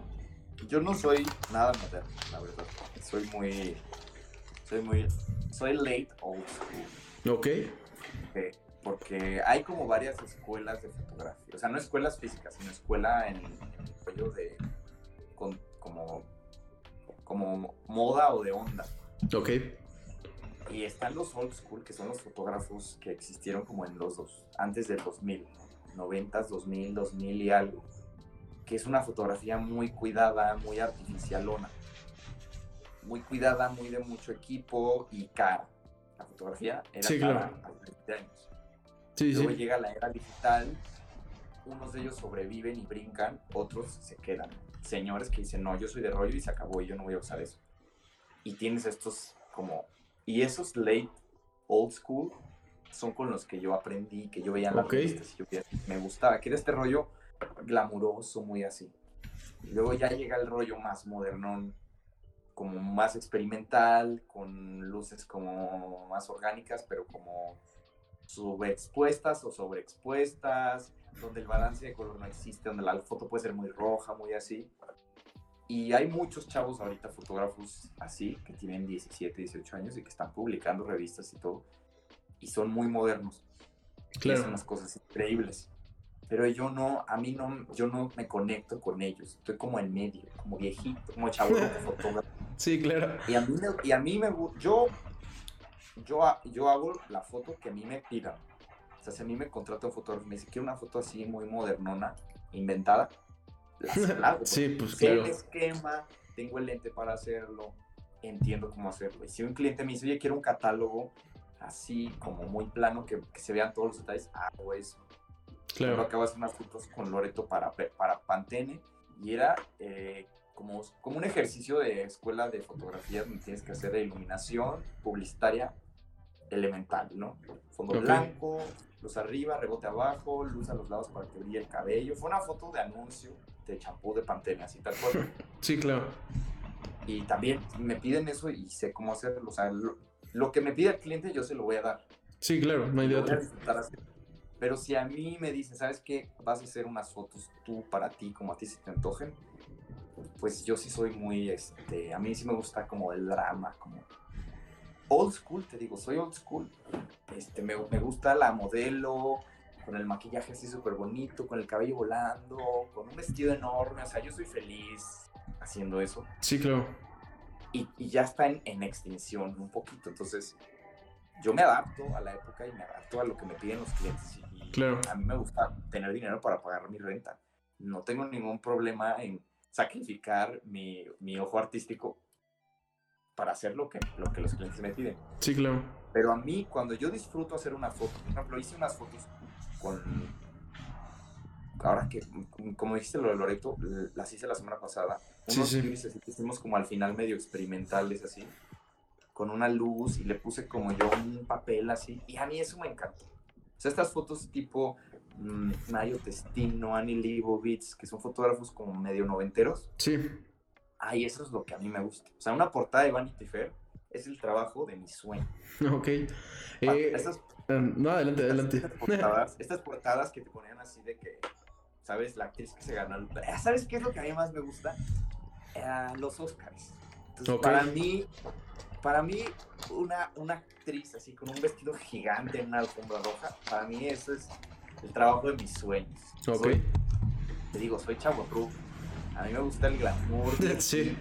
yo 0.68 0.82
no 0.82 0.94
soy 0.94 1.26
nada 1.52 1.72
moderno, 1.84 2.10
la 2.32 2.40
verdad. 2.40 2.64
Soy 3.02 3.24
muy, 3.34 3.78
soy 4.68 4.82
muy, 4.82 5.08
soy 5.52 5.74
late 5.76 6.10
old 6.22 6.44
school. 6.48 7.34
¿Ok? 7.34 7.48
eh, 8.36 8.52
porque 8.84 9.42
hay 9.46 9.64
como 9.64 9.88
varias 9.88 10.16
escuelas 10.24 10.82
de 10.82 10.90
fotografía. 10.90 11.46
O 11.54 11.58
sea, 11.58 11.70
no 11.70 11.78
escuelas 11.78 12.18
físicas, 12.18 12.56
sino 12.58 12.72
escuela 12.72 13.28
en, 13.28 13.38
en 13.38 13.46
el 13.46 13.94
rollo 14.06 14.32
de, 14.32 14.56
con- 15.36 15.60
como, 15.80 16.24
como 17.24 17.76
moda 17.88 18.34
o 18.34 18.44
de 18.44 18.52
onda. 18.52 18.86
Ok. 19.36 19.50
Y 20.72 20.84
están 20.84 21.16
los 21.16 21.36
old 21.36 21.54
school, 21.54 21.84
que 21.84 21.94
son 21.94 22.08
los 22.10 22.22
fotógrafos 22.22 22.98
que 23.02 23.12
existieron 23.12 23.64
como 23.66 23.86
en 23.86 23.98
los 23.98 24.16
dos, 24.18 24.46
antes 24.58 24.88
del 24.88 25.04
2000, 25.04 25.46
90, 26.00 26.42
2000, 26.44 26.94
2000 26.96 27.42
y 27.42 27.50
algo. 27.52 27.84
Que 28.66 28.76
es 28.76 28.86
una 28.86 29.02
fotografía 29.02 29.58
muy 29.58 29.92
cuidada, 29.92 30.56
muy 30.58 30.80
artificialona. 30.80 31.70
Muy 33.04 33.22
cuidada, 33.22 33.70
muy 33.70 33.90
de 33.90 34.00
mucho 34.00 34.32
equipo 34.32 35.08
y 35.12 35.26
cara. 35.28 35.68
La 36.18 36.26
fotografía 36.26 36.82
era 36.94 37.08
Sí, 37.08 37.20
cara 37.20 37.50
claro. 37.50 37.58
hace 37.64 37.92
20 37.92 38.14
años. 38.14 38.50
Sí, 39.16 39.34
Luego 39.34 39.50
sí. 39.50 39.56
llega 39.58 39.78
la 39.78 39.92
era 39.92 40.10
digital, 40.10 40.68
unos 41.66 41.92
de 41.94 42.02
ellos 42.02 42.16
sobreviven 42.16 42.80
y 42.80 42.84
brincan, 42.84 43.40
otros 43.54 43.98
se 44.02 44.16
quedan. 44.16 44.50
Señores 44.82 45.30
que 45.30 45.42
dicen, 45.42 45.62
no, 45.64 45.78
yo 45.78 45.88
soy 45.88 46.02
de 46.02 46.10
rollo 46.10 46.36
y 46.36 46.40
se 46.42 46.50
acabó 46.50 46.82
y 46.82 46.88
yo 46.88 46.96
no 46.96 47.04
voy 47.04 47.16
a 47.16 47.18
usar 47.18 47.42
eso. 47.42 47.60
Y 48.44 48.54
tienes 48.54 48.86
estos 48.86 49.36
como... 49.54 49.86
Y 50.26 50.44
esos 50.44 50.76
late 50.78 51.10
old 51.68 51.92
school 51.92 52.32
son 52.92 53.14
con 53.14 53.30
los 53.30 53.46
que 53.46 53.60
yo 53.60 53.74
aprendí, 53.74 54.30
que 54.30 54.42
yo 54.42 54.54
veía 54.54 54.70
en 54.70 54.76
las 54.78 54.86
Ok. 54.86 54.94
revistas 54.94 55.34
y 55.34 55.38
yo 55.38 55.46
me 55.88 55.98
gustaba, 55.98 56.40
que 56.40 56.50
era 56.50 56.58
este 56.58 56.72
rollo 56.72 57.10
glamuroso, 57.64 58.42
muy 58.42 58.64
así. 58.64 58.92
Y 59.64 59.72
luego 59.72 59.94
ya 59.94 60.10
llega 60.10 60.38
el 60.38 60.48
rollo 60.48 60.78
más 60.80 61.06
modernón, 61.06 61.74
como 62.54 62.80
más 62.80 63.16
experimental, 63.16 64.24
con 64.28 64.90
luces 64.90 65.26
como 65.26 66.08
más 66.10 66.30
orgánicas, 66.30 66.86
pero 66.88 67.06
como 67.08 67.58
subexpuestas 68.26 69.44
o 69.44 69.52
sobreexpuestas, 69.52 70.94
donde 71.22 71.42
el 71.42 71.48
balance 71.48 71.86
de 71.86 71.94
color 71.94 72.20
no 72.20 72.26
existe, 72.26 72.70
donde 72.70 72.84
la 72.84 73.00
foto 73.00 73.28
puede 73.28 73.44
ser 73.44 73.54
muy 73.54 73.70
roja, 73.70 74.14
muy 74.14 74.34
así. 74.34 74.70
Y 75.68 75.94
hay 75.94 76.08
muchos 76.08 76.48
chavos 76.48 76.80
ahorita, 76.80 77.10
fotógrafos 77.10 77.92
así, 78.00 78.36
que 78.44 78.54
tienen 78.54 78.88
17, 78.88 79.36
18 79.36 79.76
años 79.76 79.98
y 79.98 80.02
que 80.04 80.10
están 80.10 80.32
publicando 80.34 80.84
revistas 80.84 81.32
y 81.34 81.38
todo. 81.38 81.64
Y 82.42 82.48
son 82.48 82.70
muy 82.72 82.88
modernos. 82.88 83.42
Y 84.14 84.18
hacen 84.18 84.22
Claro. 84.22 84.48
unas 84.48 84.64
cosas 84.64 84.96
increíbles. 84.96 85.70
pero 86.28 86.46
yo 86.46 86.70
no, 86.70 87.04
a 87.08 87.18
mí 87.18 87.32
no, 87.32 87.66
yo 87.74 87.88
no 87.88 88.12
me 88.16 88.28
conecto 88.28 88.80
con 88.80 89.02
ellos, 89.02 89.30
estoy 89.40 89.58
como 89.58 89.80
en 89.80 89.92
medio, 89.92 90.22
como 90.38 90.58
viejito, 90.58 91.02
como 91.14 91.28
chavo 91.30 91.56
fotógrafo. 91.84 92.28
Sí, 92.56 92.80
claro. 92.80 93.18
Y 93.28 93.34
a 93.34 93.42
mí, 93.42 93.56
me, 93.60 93.68
y 93.84 93.92
a 93.92 94.00
mí 94.00 94.20
me, 94.20 94.30
yo, 94.60 94.86
yo, 96.06 96.22
yo 96.46 96.70
hago 96.70 96.94
la 97.10 97.22
foto 97.22 97.56
que 97.60 97.70
a 97.70 97.72
mí 97.72 97.84
me 97.84 98.04
pidan. 98.10 98.36
O 99.00 99.04
sea, 99.04 99.12
si 99.12 99.24
a 99.24 99.26
mí 99.26 99.36
me 99.36 99.48
contrata 99.48 99.88
un 99.88 99.94
fotógrafo 99.94 100.28
me 100.28 100.36
dice, 100.36 100.46
quiero 100.48 100.64
una 100.64 100.76
foto 100.76 101.00
así 101.00 101.26
muy 101.26 101.46
modernona, 101.48 102.14
inventada, 102.52 103.10
sí, 104.44 104.70
pues 104.78 104.96
claro. 104.96 105.24
el 105.24 105.32
esquema, 105.32 106.06
tengo 106.36 106.60
el 106.60 106.66
lente 106.68 106.90
para 106.92 107.14
hacerlo, 107.14 107.74
entiendo 108.22 108.70
cómo 108.70 108.90
hacerlo. 108.90 109.26
Y 109.26 109.30
si 109.30 109.42
un 109.42 109.54
cliente 109.54 109.84
me 109.84 109.94
dice, 109.94 110.06
oye, 110.06 110.20
quiero 110.20 110.36
un 110.36 110.42
catálogo 110.42 111.12
así, 111.60 112.10
como 112.20 112.44
muy 112.44 112.66
plano, 112.66 113.06
que, 113.06 113.22
que 113.34 113.40
se 113.40 113.54
vean 113.54 113.74
todos 113.74 113.90
los 113.90 113.98
detalles, 114.00 114.30
hago 114.34 114.74
eso 114.74 114.98
Claro. 115.76 115.98
Yo 115.98 116.02
acabo 116.02 116.24
de 116.24 116.30
hacer 116.30 116.38
unas 116.38 116.54
fotos 116.54 116.88
con 116.88 117.12
Loreto 117.12 117.46
para, 117.46 117.74
para 117.74 118.20
Pantene 118.20 118.80
y 119.22 119.34
era 119.34 119.56
eh, 119.80 120.28
como, 120.54 120.82
como 121.02 121.18
un 121.18 121.24
ejercicio 121.24 121.80
de 121.80 122.04
escuela 122.04 122.50
de 122.50 122.62
fotografía 122.62 123.24
donde 123.24 123.38
tienes 123.40 123.62
que 123.62 123.72
hacer 123.72 123.96
iluminación 123.96 124.84
publicitaria 125.04 125.74
elemental, 126.50 127.10
¿no? 127.14 127.38
Fondo 127.70 128.02
blanco, 128.02 128.58
luz 129.02 129.18
arriba, 129.18 129.58
rebote 129.58 129.88
abajo, 129.88 130.44
luz 130.44 130.70
a 130.70 130.74
los 130.74 130.90
lados 130.90 131.08
para 131.10 131.28
que 131.28 131.38
brille 131.38 131.60
el 131.60 131.68
cabello. 131.68 132.16
Fue 132.16 132.30
una 132.30 132.40
foto 132.40 132.72
de 132.72 132.80
anuncio 132.80 133.32
de 133.68 133.78
champú 133.78 134.16
de 134.16 134.24
Pantene, 134.24 134.64
así 134.64 134.80
tal 134.80 134.96
cual. 134.96 135.32
Sí, 135.62 135.78
claro. 135.78 136.08
Y 137.06 137.22
también 137.24 137.60
me 137.78 137.96
piden 137.96 138.28
eso 138.28 138.50
y 138.50 138.70
sé 138.70 138.92
cómo 138.92 139.14
hacerlo. 139.14 139.50
O 139.50 139.54
sea, 139.54 139.72
lo, 139.72 139.98
que 140.52 140.62
me 140.62 140.74
pide 140.74 140.90
el 140.90 141.00
cliente 141.00 141.32
yo 141.34 141.44
se 141.44 141.56
lo 141.56 141.64
voy 141.64 141.78
a 141.78 141.82
dar. 141.82 142.06
Sí, 142.40 142.60
claro, 142.60 142.88
no 142.88 143.02
hay 143.02 143.08
de 143.08 143.16
otra. 143.18 143.42
Pero 144.60 144.76
si 144.76 144.96
a 144.96 145.06
mí 145.06 145.38
me 145.40 145.52
dicen, 145.52 145.78
¿sabes 145.78 146.02
qué? 146.02 146.30
Vas 146.44 146.62
a 146.62 146.64
hacer 146.66 146.86
unas 146.86 147.10
fotos 147.10 147.50
tú 147.64 147.84
para 147.90 148.10
ti, 148.10 148.32
como 148.32 148.52
a 148.52 148.58
ti 148.58 148.66
se 148.66 148.78
te 148.78 148.92
antojen, 148.92 149.34
pues 150.40 150.66
yo 150.66 150.76
sí 150.76 150.90
soy 150.90 151.12
muy, 151.12 151.50
este, 151.50 152.14
a 152.14 152.20
mí 152.20 152.36
sí 152.36 152.46
me 152.46 152.54
gusta 152.54 152.86
como 152.86 153.14
el 153.14 153.26
drama, 153.26 153.76
como 153.80 153.98
old 155.08 155.34
school, 155.34 155.66
te 155.66 155.78
digo, 155.78 155.98
soy 155.98 156.18
old 156.18 156.34
school. 156.34 156.70
Este, 157.36 157.62
me, 157.62 157.76
me 157.90 158.00
gusta 158.00 158.36
la 158.36 158.52
modelo, 158.52 159.40
con 159.86 159.96
el 159.96 160.06
maquillaje 160.06 160.54
así 160.54 160.68
súper 160.68 160.94
bonito, 160.94 161.48
con 161.48 161.60
el 161.60 161.66
cabello 161.66 161.96
volando, 161.96 162.58
con 162.94 163.08
un 163.08 163.16
vestido 163.16 163.54
enorme, 163.54 164.04
o 164.04 164.08
sea, 164.08 164.22
yo 164.22 164.32
soy 164.32 164.46
feliz 164.46 165.32
haciendo 165.60 166.02
eso. 166.02 166.26
Sí, 166.42 166.60
claro. 166.60 166.86
Y, 167.72 167.88
y 167.98 168.10
ya 168.10 168.22
está 168.22 168.48
en, 168.48 168.62
en 168.66 168.84
extinción 168.84 169.60
un 169.60 169.70
poquito, 169.70 170.10
entonces 170.10 170.56
yo 171.44 171.54
me 171.54 171.62
adapto 171.62 172.16
a 172.16 172.22
la 172.22 172.34
época 172.34 172.68
y 172.68 172.72
me 172.72 172.84
adapto 172.84 173.22
a 173.22 173.24
lo 173.24 173.38
que 173.38 173.46
me 173.46 173.54
piden 173.56 173.80
los 173.80 173.94
clientes. 173.94 174.40
Claro. 174.72 175.00
A 175.10 175.16
mí 175.16 175.24
me 175.26 175.36
gusta 175.36 175.76
tener 175.90 176.12
dinero 176.14 176.42
para 176.42 176.62
pagar 176.62 176.90
mi 176.90 176.98
renta. 176.98 177.40
No 177.78 178.04
tengo 178.04 178.26
ningún 178.26 178.60
problema 178.60 179.16
en 179.24 179.44
sacrificar 179.70 180.62
mi, 180.66 181.06
mi 181.20 181.40
ojo 181.40 181.58
artístico 181.58 182.20
para 183.36 183.54
hacer 183.54 183.76
lo 183.76 183.88
que, 183.90 184.00
lo 184.18 184.32
que 184.34 184.42
los 184.42 184.54
clientes 184.54 184.82
me 184.82 184.90
piden. 184.90 185.18
Sí, 185.40 185.56
claro. 185.56 185.82
Pero 186.12 186.34
a 186.34 186.36
mí, 186.36 186.68
cuando 186.70 186.94
yo 186.94 187.10
disfruto 187.10 187.56
hacer 187.56 187.74
una 187.74 187.90
foto, 187.90 188.20
por 188.20 188.32
ejemplo, 188.32 188.60
hice 188.60 188.76
unas 188.76 188.98
fotos 188.98 189.28
con. 189.82 190.04
Ahora 191.82 192.10
que, 192.10 192.20
como 192.76 192.96
dijiste 192.96 193.18
lo 193.20 193.30
de 193.30 193.36
Loreto, 193.36 193.78
las 194.14 194.34
hice 194.34 194.46
la 194.46 194.56
semana 194.56 194.78
pasada. 194.80 195.18
Unos 195.56 195.70
sí, 195.70 195.96
sí. 195.96 196.20
que 196.20 196.32
hicimos 196.32 196.60
como 196.60 196.78
al 196.78 196.86
final 196.86 197.16
medio 197.16 197.36
experimentales 197.36 198.24
así, 198.24 198.44
con 199.34 199.50
una 199.50 199.70
luz 199.70 200.18
y 200.18 200.24
le 200.24 200.36
puse 200.36 200.68
como 200.68 200.92
yo 200.92 201.10
un 201.10 201.46
papel 201.46 201.90
así. 201.90 202.22
Y 202.28 202.38
a 202.38 202.46
mí 202.46 202.60
eso 202.60 202.78
me 202.78 202.88
encantó. 202.88 203.26
O 203.26 203.82
sea, 203.82 203.90
estas 203.90 204.12
fotos 204.12 204.50
tipo 204.52 204.98
mm, 205.38 205.72
Mario 205.90 206.18
Testino, 206.20 206.96
Annie 206.96 207.16
Leibovitz, 207.16 207.96
que 207.96 208.06
son 208.06 208.20
fotógrafos 208.20 208.72
como 208.72 208.94
medio 208.94 209.26
noventeros. 209.26 209.90
Sí. 209.98 210.20
Ay, 210.98 211.24
eso 211.24 211.44
es 211.44 211.52
lo 211.52 211.64
que 211.64 211.74
a 211.74 211.78
mí 211.78 211.88
me 211.88 212.02
gusta. 212.02 212.30
O 212.38 212.42
sea, 212.42 212.52
una 212.52 212.72
portada 212.72 213.06
de 213.06 213.12
Vanity 213.12 213.46
Fair 213.46 213.72
es 214.10 214.28
el 214.28 214.40
trabajo 214.40 214.86
de 214.86 214.98
mi 214.98 215.08
sueño. 215.08 215.48
Ok. 215.94 216.08
Ah, 216.88 216.96
eh, 216.96 217.16
em, 217.70 217.94
no, 217.98 218.10
adelante, 218.10 218.44
adelante. 218.44 218.78
Estas 219.60 219.80
portadas, 219.80 220.32
que 220.32 220.42
te 220.42 220.50
ponían 220.50 220.80
así 220.80 221.02
de 221.04 221.16
que, 221.16 221.40
¿sabes? 222.04 222.36
La 222.36 222.46
actriz 222.46 222.74
que 222.74 222.82
se 222.82 222.96
ganó. 222.96 223.28
¿Sabes 223.62 223.86
qué 223.86 223.98
es 223.98 224.04
lo 224.04 224.12
que 224.12 224.20
a 224.20 224.24
mí 224.24 224.34
más 224.34 224.52
me 224.52 224.60
gusta? 224.60 224.96
Eh, 225.76 226.08
los 226.18 226.40
Oscars. 226.40 226.94
Entonces, 227.38 227.58
para 227.62 227.84
mí, 227.84 228.26
para 229.02 229.24
mí, 229.24 229.46
una, 229.92 230.32
una 230.36 230.56
actriz 230.56 231.16
así 231.16 231.34
con 231.34 231.50
un 231.50 231.62
vestido 231.62 231.94
gigante 231.94 232.62
en 232.62 232.68
una 232.68 232.80
alfombra 232.80 233.20
roja, 233.20 233.56
para 233.70 233.88
mí 233.88 234.08
eso 234.08 234.34
es 234.34 234.50
el 235.04 235.12
trabajo 235.12 235.48
de 235.52 235.58
mis 235.58 235.74
sueños. 235.74 236.20
Ok. 236.48 236.68
te 237.72 237.80
digo, 237.80 237.98
soy 238.00 238.18
chavo 238.18 238.46
A 239.36 239.44
mí 239.44 239.54
me 239.54 239.60
gusta 239.60 239.88
el 239.88 239.98
glamour. 239.98 240.54
Sí. 240.80 241.18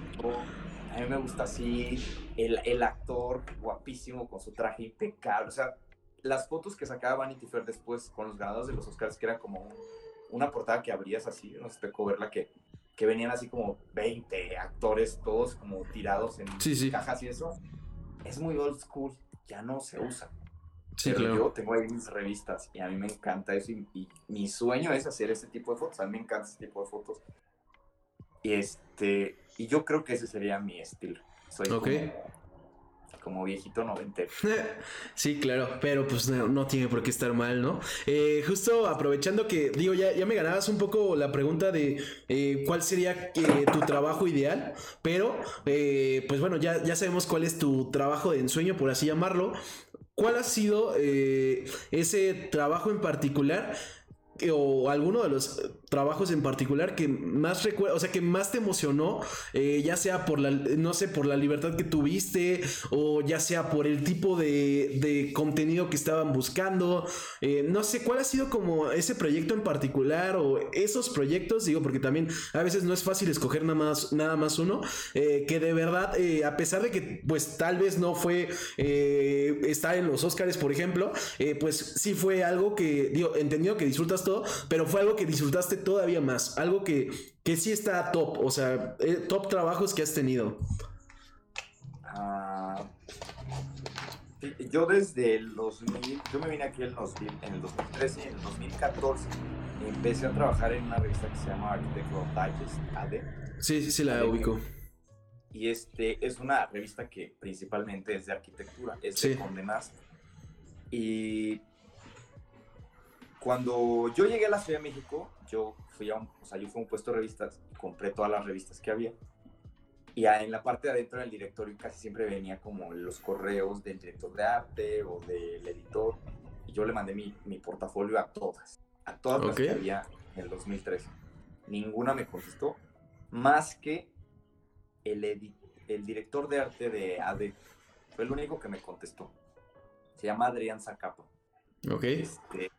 A 0.95 1.01
mí 1.01 1.07
me 1.09 1.19
gusta 1.19 1.45
así 1.45 2.03
el, 2.37 2.61
el, 2.65 2.83
actor 2.83 3.43
guapísimo 3.61 4.29
con 4.29 4.41
su 4.41 4.53
traje 4.53 4.83
impecable. 4.83 5.49
O 5.49 5.53
sea, 5.53 5.77
las 6.23 6.49
fotos 6.49 6.75
que 6.75 6.87
sacaba 6.87 7.17
Vanity 7.17 7.47
Fair 7.47 7.65
después 7.65 8.11
con 8.11 8.27
los 8.27 8.37
ganadores 8.37 8.67
de 8.67 8.75
los 8.75 8.89
Oscars, 8.89 9.17
que 9.17 9.27
era 9.27 9.39
como 9.39 9.69
una 10.31 10.51
portada 10.51 10.83
que 10.83 10.91
abrías 10.91 11.27
así, 11.27 11.57
no 11.61 11.69
sé, 11.71 11.79
te 11.81 11.93
verla 12.05 12.31
que 12.31 12.53
que 12.99 13.07
venían 13.07 13.31
así 13.31 13.49
como 13.49 13.79
20 13.95 14.59
actores, 14.59 15.21
todos 15.23 15.55
como 15.55 15.85
tirados 15.85 16.41
en 16.41 16.49
cajas 16.91 17.23
y 17.23 17.29
eso, 17.29 17.57
es 18.25 18.41
muy 18.41 18.57
old 18.57 18.81
school, 18.81 19.17
ya 19.47 19.63
no 19.63 19.79
se 19.79 20.01
usa. 20.01 20.29
Sí, 20.97 21.13
Pero 21.15 21.37
yo 21.37 21.53
tengo 21.53 21.75
ahí 21.75 21.87
mis 21.89 22.11
revistas 22.11 22.69
y 22.73 22.81
a 22.81 22.89
mí 22.89 22.97
me 22.97 23.07
encanta 23.07 23.55
eso 23.55 23.71
y, 23.71 24.09
mi 24.27 24.49
sueño 24.49 24.93
es 24.93 25.07
hacer 25.07 25.31
ese 25.31 25.47
tipo 25.47 25.73
de 25.73 25.79
fotos, 25.79 26.01
a 26.01 26.07
mí 26.07 26.11
me 26.11 26.19
encanta 26.19 26.49
ese 26.49 26.59
tipo 26.59 26.83
de 26.83 26.91
fotos. 26.91 27.23
Y, 28.43 28.55
este, 28.55 29.39
y 29.57 29.69
yo 29.69 29.85
creo 29.85 30.03
que 30.03 30.15
ese 30.15 30.27
sería 30.27 30.59
mi 30.59 30.81
estilo. 30.81 31.23
Soy 31.51 31.71
okay 31.71 32.09
como 32.09 32.38
viejito 33.45 33.85
noventero. 33.85 34.31
Sí, 35.15 35.41
claro, 35.41 35.79
pero 35.81 36.07
pues 36.07 36.29
no, 36.29 36.67
tiene 36.67 36.89
por 36.89 37.03
qué 37.03 37.11
estar 37.11 37.33
mal, 37.33 37.61
¿no? 37.61 37.81
Eh, 38.07 38.45
justo 38.47 38.87
aprovechando 38.87 39.49
que, 39.49 39.71
digo, 39.71 39.95
ya, 39.95 40.13
ya 40.13 40.27
me 40.27 40.35
ganabas 40.35 40.69
un 40.69 40.79
poco 40.79 41.17
la 41.17 41.33
pregunta 41.33 41.73
de 41.73 42.03
eh, 42.29 42.63
cuál 42.67 42.83
sería 42.83 43.33
eh, 43.35 43.67
tu 43.73 43.81
trabajo 43.81 44.27
ideal, 44.27 44.75
pero 45.03 45.37
pues 45.65 46.41
bueno, 46.41 46.57
ya, 46.57 46.83
ya 46.85 46.95
sabemos 46.97 47.27
cuál 47.27 47.45
es 47.45 47.59
tu 47.59 47.91
trabajo 47.91 48.33
de 48.33 48.41
ensueño, 48.41 48.77
por 48.77 48.91
así 48.91 49.07
llamarlo. 49.07 49.53
¿Cuál 50.15 50.37
ha 50.37 50.43
sido 50.43 50.95
ese 50.97 52.35
trabajo 52.51 52.91
en 52.91 53.01
particular 53.01 53.75
o 54.51 54.91
alguno 54.91 55.23
de 55.23 55.29
los 55.29 55.61
trabajos 55.89 56.31
en 56.31 56.43
particular 56.43 56.95
que 56.95 57.09
más 57.09 57.65
recuerda, 57.65 57.97
o 57.97 58.01
sea, 58.01 58.13
que 58.13 58.21
más 58.21 58.53
te 58.53 58.59
emocionó, 58.59 59.21
eh, 59.53 59.83
ya 59.85 59.97
sea 59.97 60.25
por 60.25 60.39
la, 60.39 60.51
no 60.51 60.95
sé, 60.95 61.09
por 61.09 61.27
la 61.27 61.37
libertad 61.37 61.77
que 61.77 61.85
tuviste, 61.85 62.63
o 62.91 63.23
ya 63.23 63.41
sea 63.41 63.71
por 63.71 63.87
el 63.87 64.05
tipo 64.05 64.37
de, 64.37 64.99
de 65.01 65.33
contenido 65.33 65.89
que 65.89 65.97
estaban 65.97 66.33
buscando, 66.33 67.07
eh, 67.41 67.65
no 67.69 67.83
sé, 67.85 68.03
cuál 68.03 68.19
ha 68.19 68.25
sido 68.25 68.51
como 68.51 68.91
ese 68.91 69.15
proyecto 69.15 69.55
en 69.55 69.63
particular, 69.63 70.37
o 70.37 70.71
esos 70.73 71.09
proyectos, 71.09 71.65
digo, 71.65 71.83
porque 71.83 72.01
también 72.01 72.29
a 72.53 72.63
veces 72.63 72.85
no 72.85 72.93
es 72.93 73.03
fácil 73.03 73.31
escoger 73.31 73.63
nada 73.63 73.75
más, 73.75 74.13
nada 74.13 74.37
más 74.37 74.59
uno, 74.59 74.83
eh, 75.15 75.45
que 75.49 75.59
de 75.61 75.73
verdad, 75.73 76.13
a 76.45 76.57
pesar 76.57 76.83
de 76.83 76.91
que, 76.91 77.23
pues, 77.27 77.57
tal 77.57 77.79
vez 77.79 77.99
no 77.99 78.15
fue 78.15 78.49
estar 78.77 79.97
en 79.97 80.07
los 80.07 80.25
Oscars, 80.25 80.57
por 80.57 80.73
ejemplo, 80.73 81.13
pues 81.61 81.77
sí 81.97 82.15
fue 82.15 82.45
algo 82.45 82.75
que, 82.75 83.11
digo, 83.13 83.37
entendido 83.37 83.77
que 83.77 83.85
disfrutas 83.85 84.25
todo, 84.25 84.45
pero 84.69 84.87
fue 84.87 85.01
algo 85.01 85.17
que 85.17 85.27
disfrutaste 85.27 85.78
todavía 85.79 86.21
más. 86.21 86.59
Algo 86.59 86.85
que, 86.85 87.11
que 87.43 87.57
sí 87.57 87.73
está 87.73 88.13
top, 88.13 88.39
o 88.39 88.51
sea, 88.51 88.97
eh, 89.01 89.15
top 89.29 89.49
trabajos 89.49 89.95
que 89.95 90.03
has 90.03 90.15
tenido. 90.15 90.59
Ah, 92.05 92.85
yo 94.71 94.87
desde 94.87 95.37
el 95.37 95.55
2000, 95.55 96.21
yo 96.33 96.39
me 96.39 96.49
vine 96.49 96.65
aquí 96.65 96.83
en, 96.83 96.95
en 97.43 97.55
el 97.55 97.63
2013 97.63 98.21
y 98.21 98.23
en 98.29 98.35
el 98.35 98.43
2014 98.43 99.25
empecé 99.87 100.27
a 100.27 100.31
trabajar 100.31 100.73
en 100.73 100.85
una 100.85 100.97
revista 100.97 101.29
que 101.29 101.37
se 101.37 101.47
llama 101.47 101.73
Architectural 101.73 102.53
Digest, 102.53 102.79
AD. 102.97 103.13
Sí, 103.61 103.83
sí, 103.83 103.91
sí, 103.91 104.05
la 104.05 104.25
ubico. 104.25 104.61
Y 105.53 105.71
este 105.71 106.25
es 106.25 106.39
una 106.39 106.67
revista 106.67 107.09
que 107.09 107.35
principalmente 107.41 108.15
es 108.15 108.27
de 108.27 108.33
arquitectura, 108.33 108.97
es 109.03 109.21
de 109.21 109.37
condenas. 109.37 109.93
Y 110.91 111.38
cuando 113.49 114.13
yo 114.15 114.27
llegué 114.27 114.45
a 114.45 114.51
la 114.51 114.59
Ciudad 114.59 114.79
de 114.79 114.91
México, 114.91 115.31
yo 115.51 115.75
fui 115.93 116.11
a 116.11 116.17
un, 116.17 116.29
o 116.43 116.45
sea, 116.45 116.59
yo 116.59 116.69
fui 116.69 116.83
a 116.83 116.83
un 116.83 116.87
puesto 116.87 117.13
de 117.13 117.17
revistas, 117.17 117.63
compré 117.79 118.11
todas 118.11 118.31
las 118.31 118.45
revistas 118.45 118.79
que 118.79 118.91
había. 118.91 119.15
Y 120.15 120.27
en 120.27 120.51
la 120.51 120.63
parte 120.63 120.89
de 120.89 120.93
adentro 120.93 121.19
del 121.19 121.31
directorio 121.31 121.75
casi 121.79 121.99
siempre 121.99 122.27
venía 122.27 122.61
como 122.61 122.93
los 122.93 123.21
correos 123.21 123.83
del 123.83 123.99
director 124.01 124.35
de 124.35 124.43
arte 124.43 125.03
o 125.03 125.21
del 125.27 125.67
editor. 125.67 126.17
Y 126.67 126.73
yo 126.73 126.85
le 126.85 126.93
mandé 126.93 127.15
mi, 127.15 127.35
mi 127.47 127.59
portafolio 127.59 128.19
a 128.19 128.27
todas, 128.27 128.83
a 129.07 129.17
todas 129.17 129.43
las 129.43 129.57
que 129.57 129.71
había 129.71 130.03
en 130.37 130.43
el 130.43 130.51
2013. 130.51 131.09
Ninguna 131.69 132.13
me 132.13 132.27
contestó, 132.27 132.77
más 133.31 133.77
que 133.77 134.11
el, 135.05 135.25
el 135.25 136.05
director 136.05 136.51
de 136.51 136.61
arte 136.61 136.91
de 136.91 137.19
AD. 137.19 137.55
Fue 138.15 138.27
el 138.27 138.31
único 138.31 138.61
que 138.61 138.69
me 138.69 138.79
contestó. 138.79 139.31
Se 140.17 140.27
llama 140.27 140.49
Adrián 140.49 140.83
Zacapa. 140.83 141.25
Ok. 141.91 142.05
Este, 142.05 142.71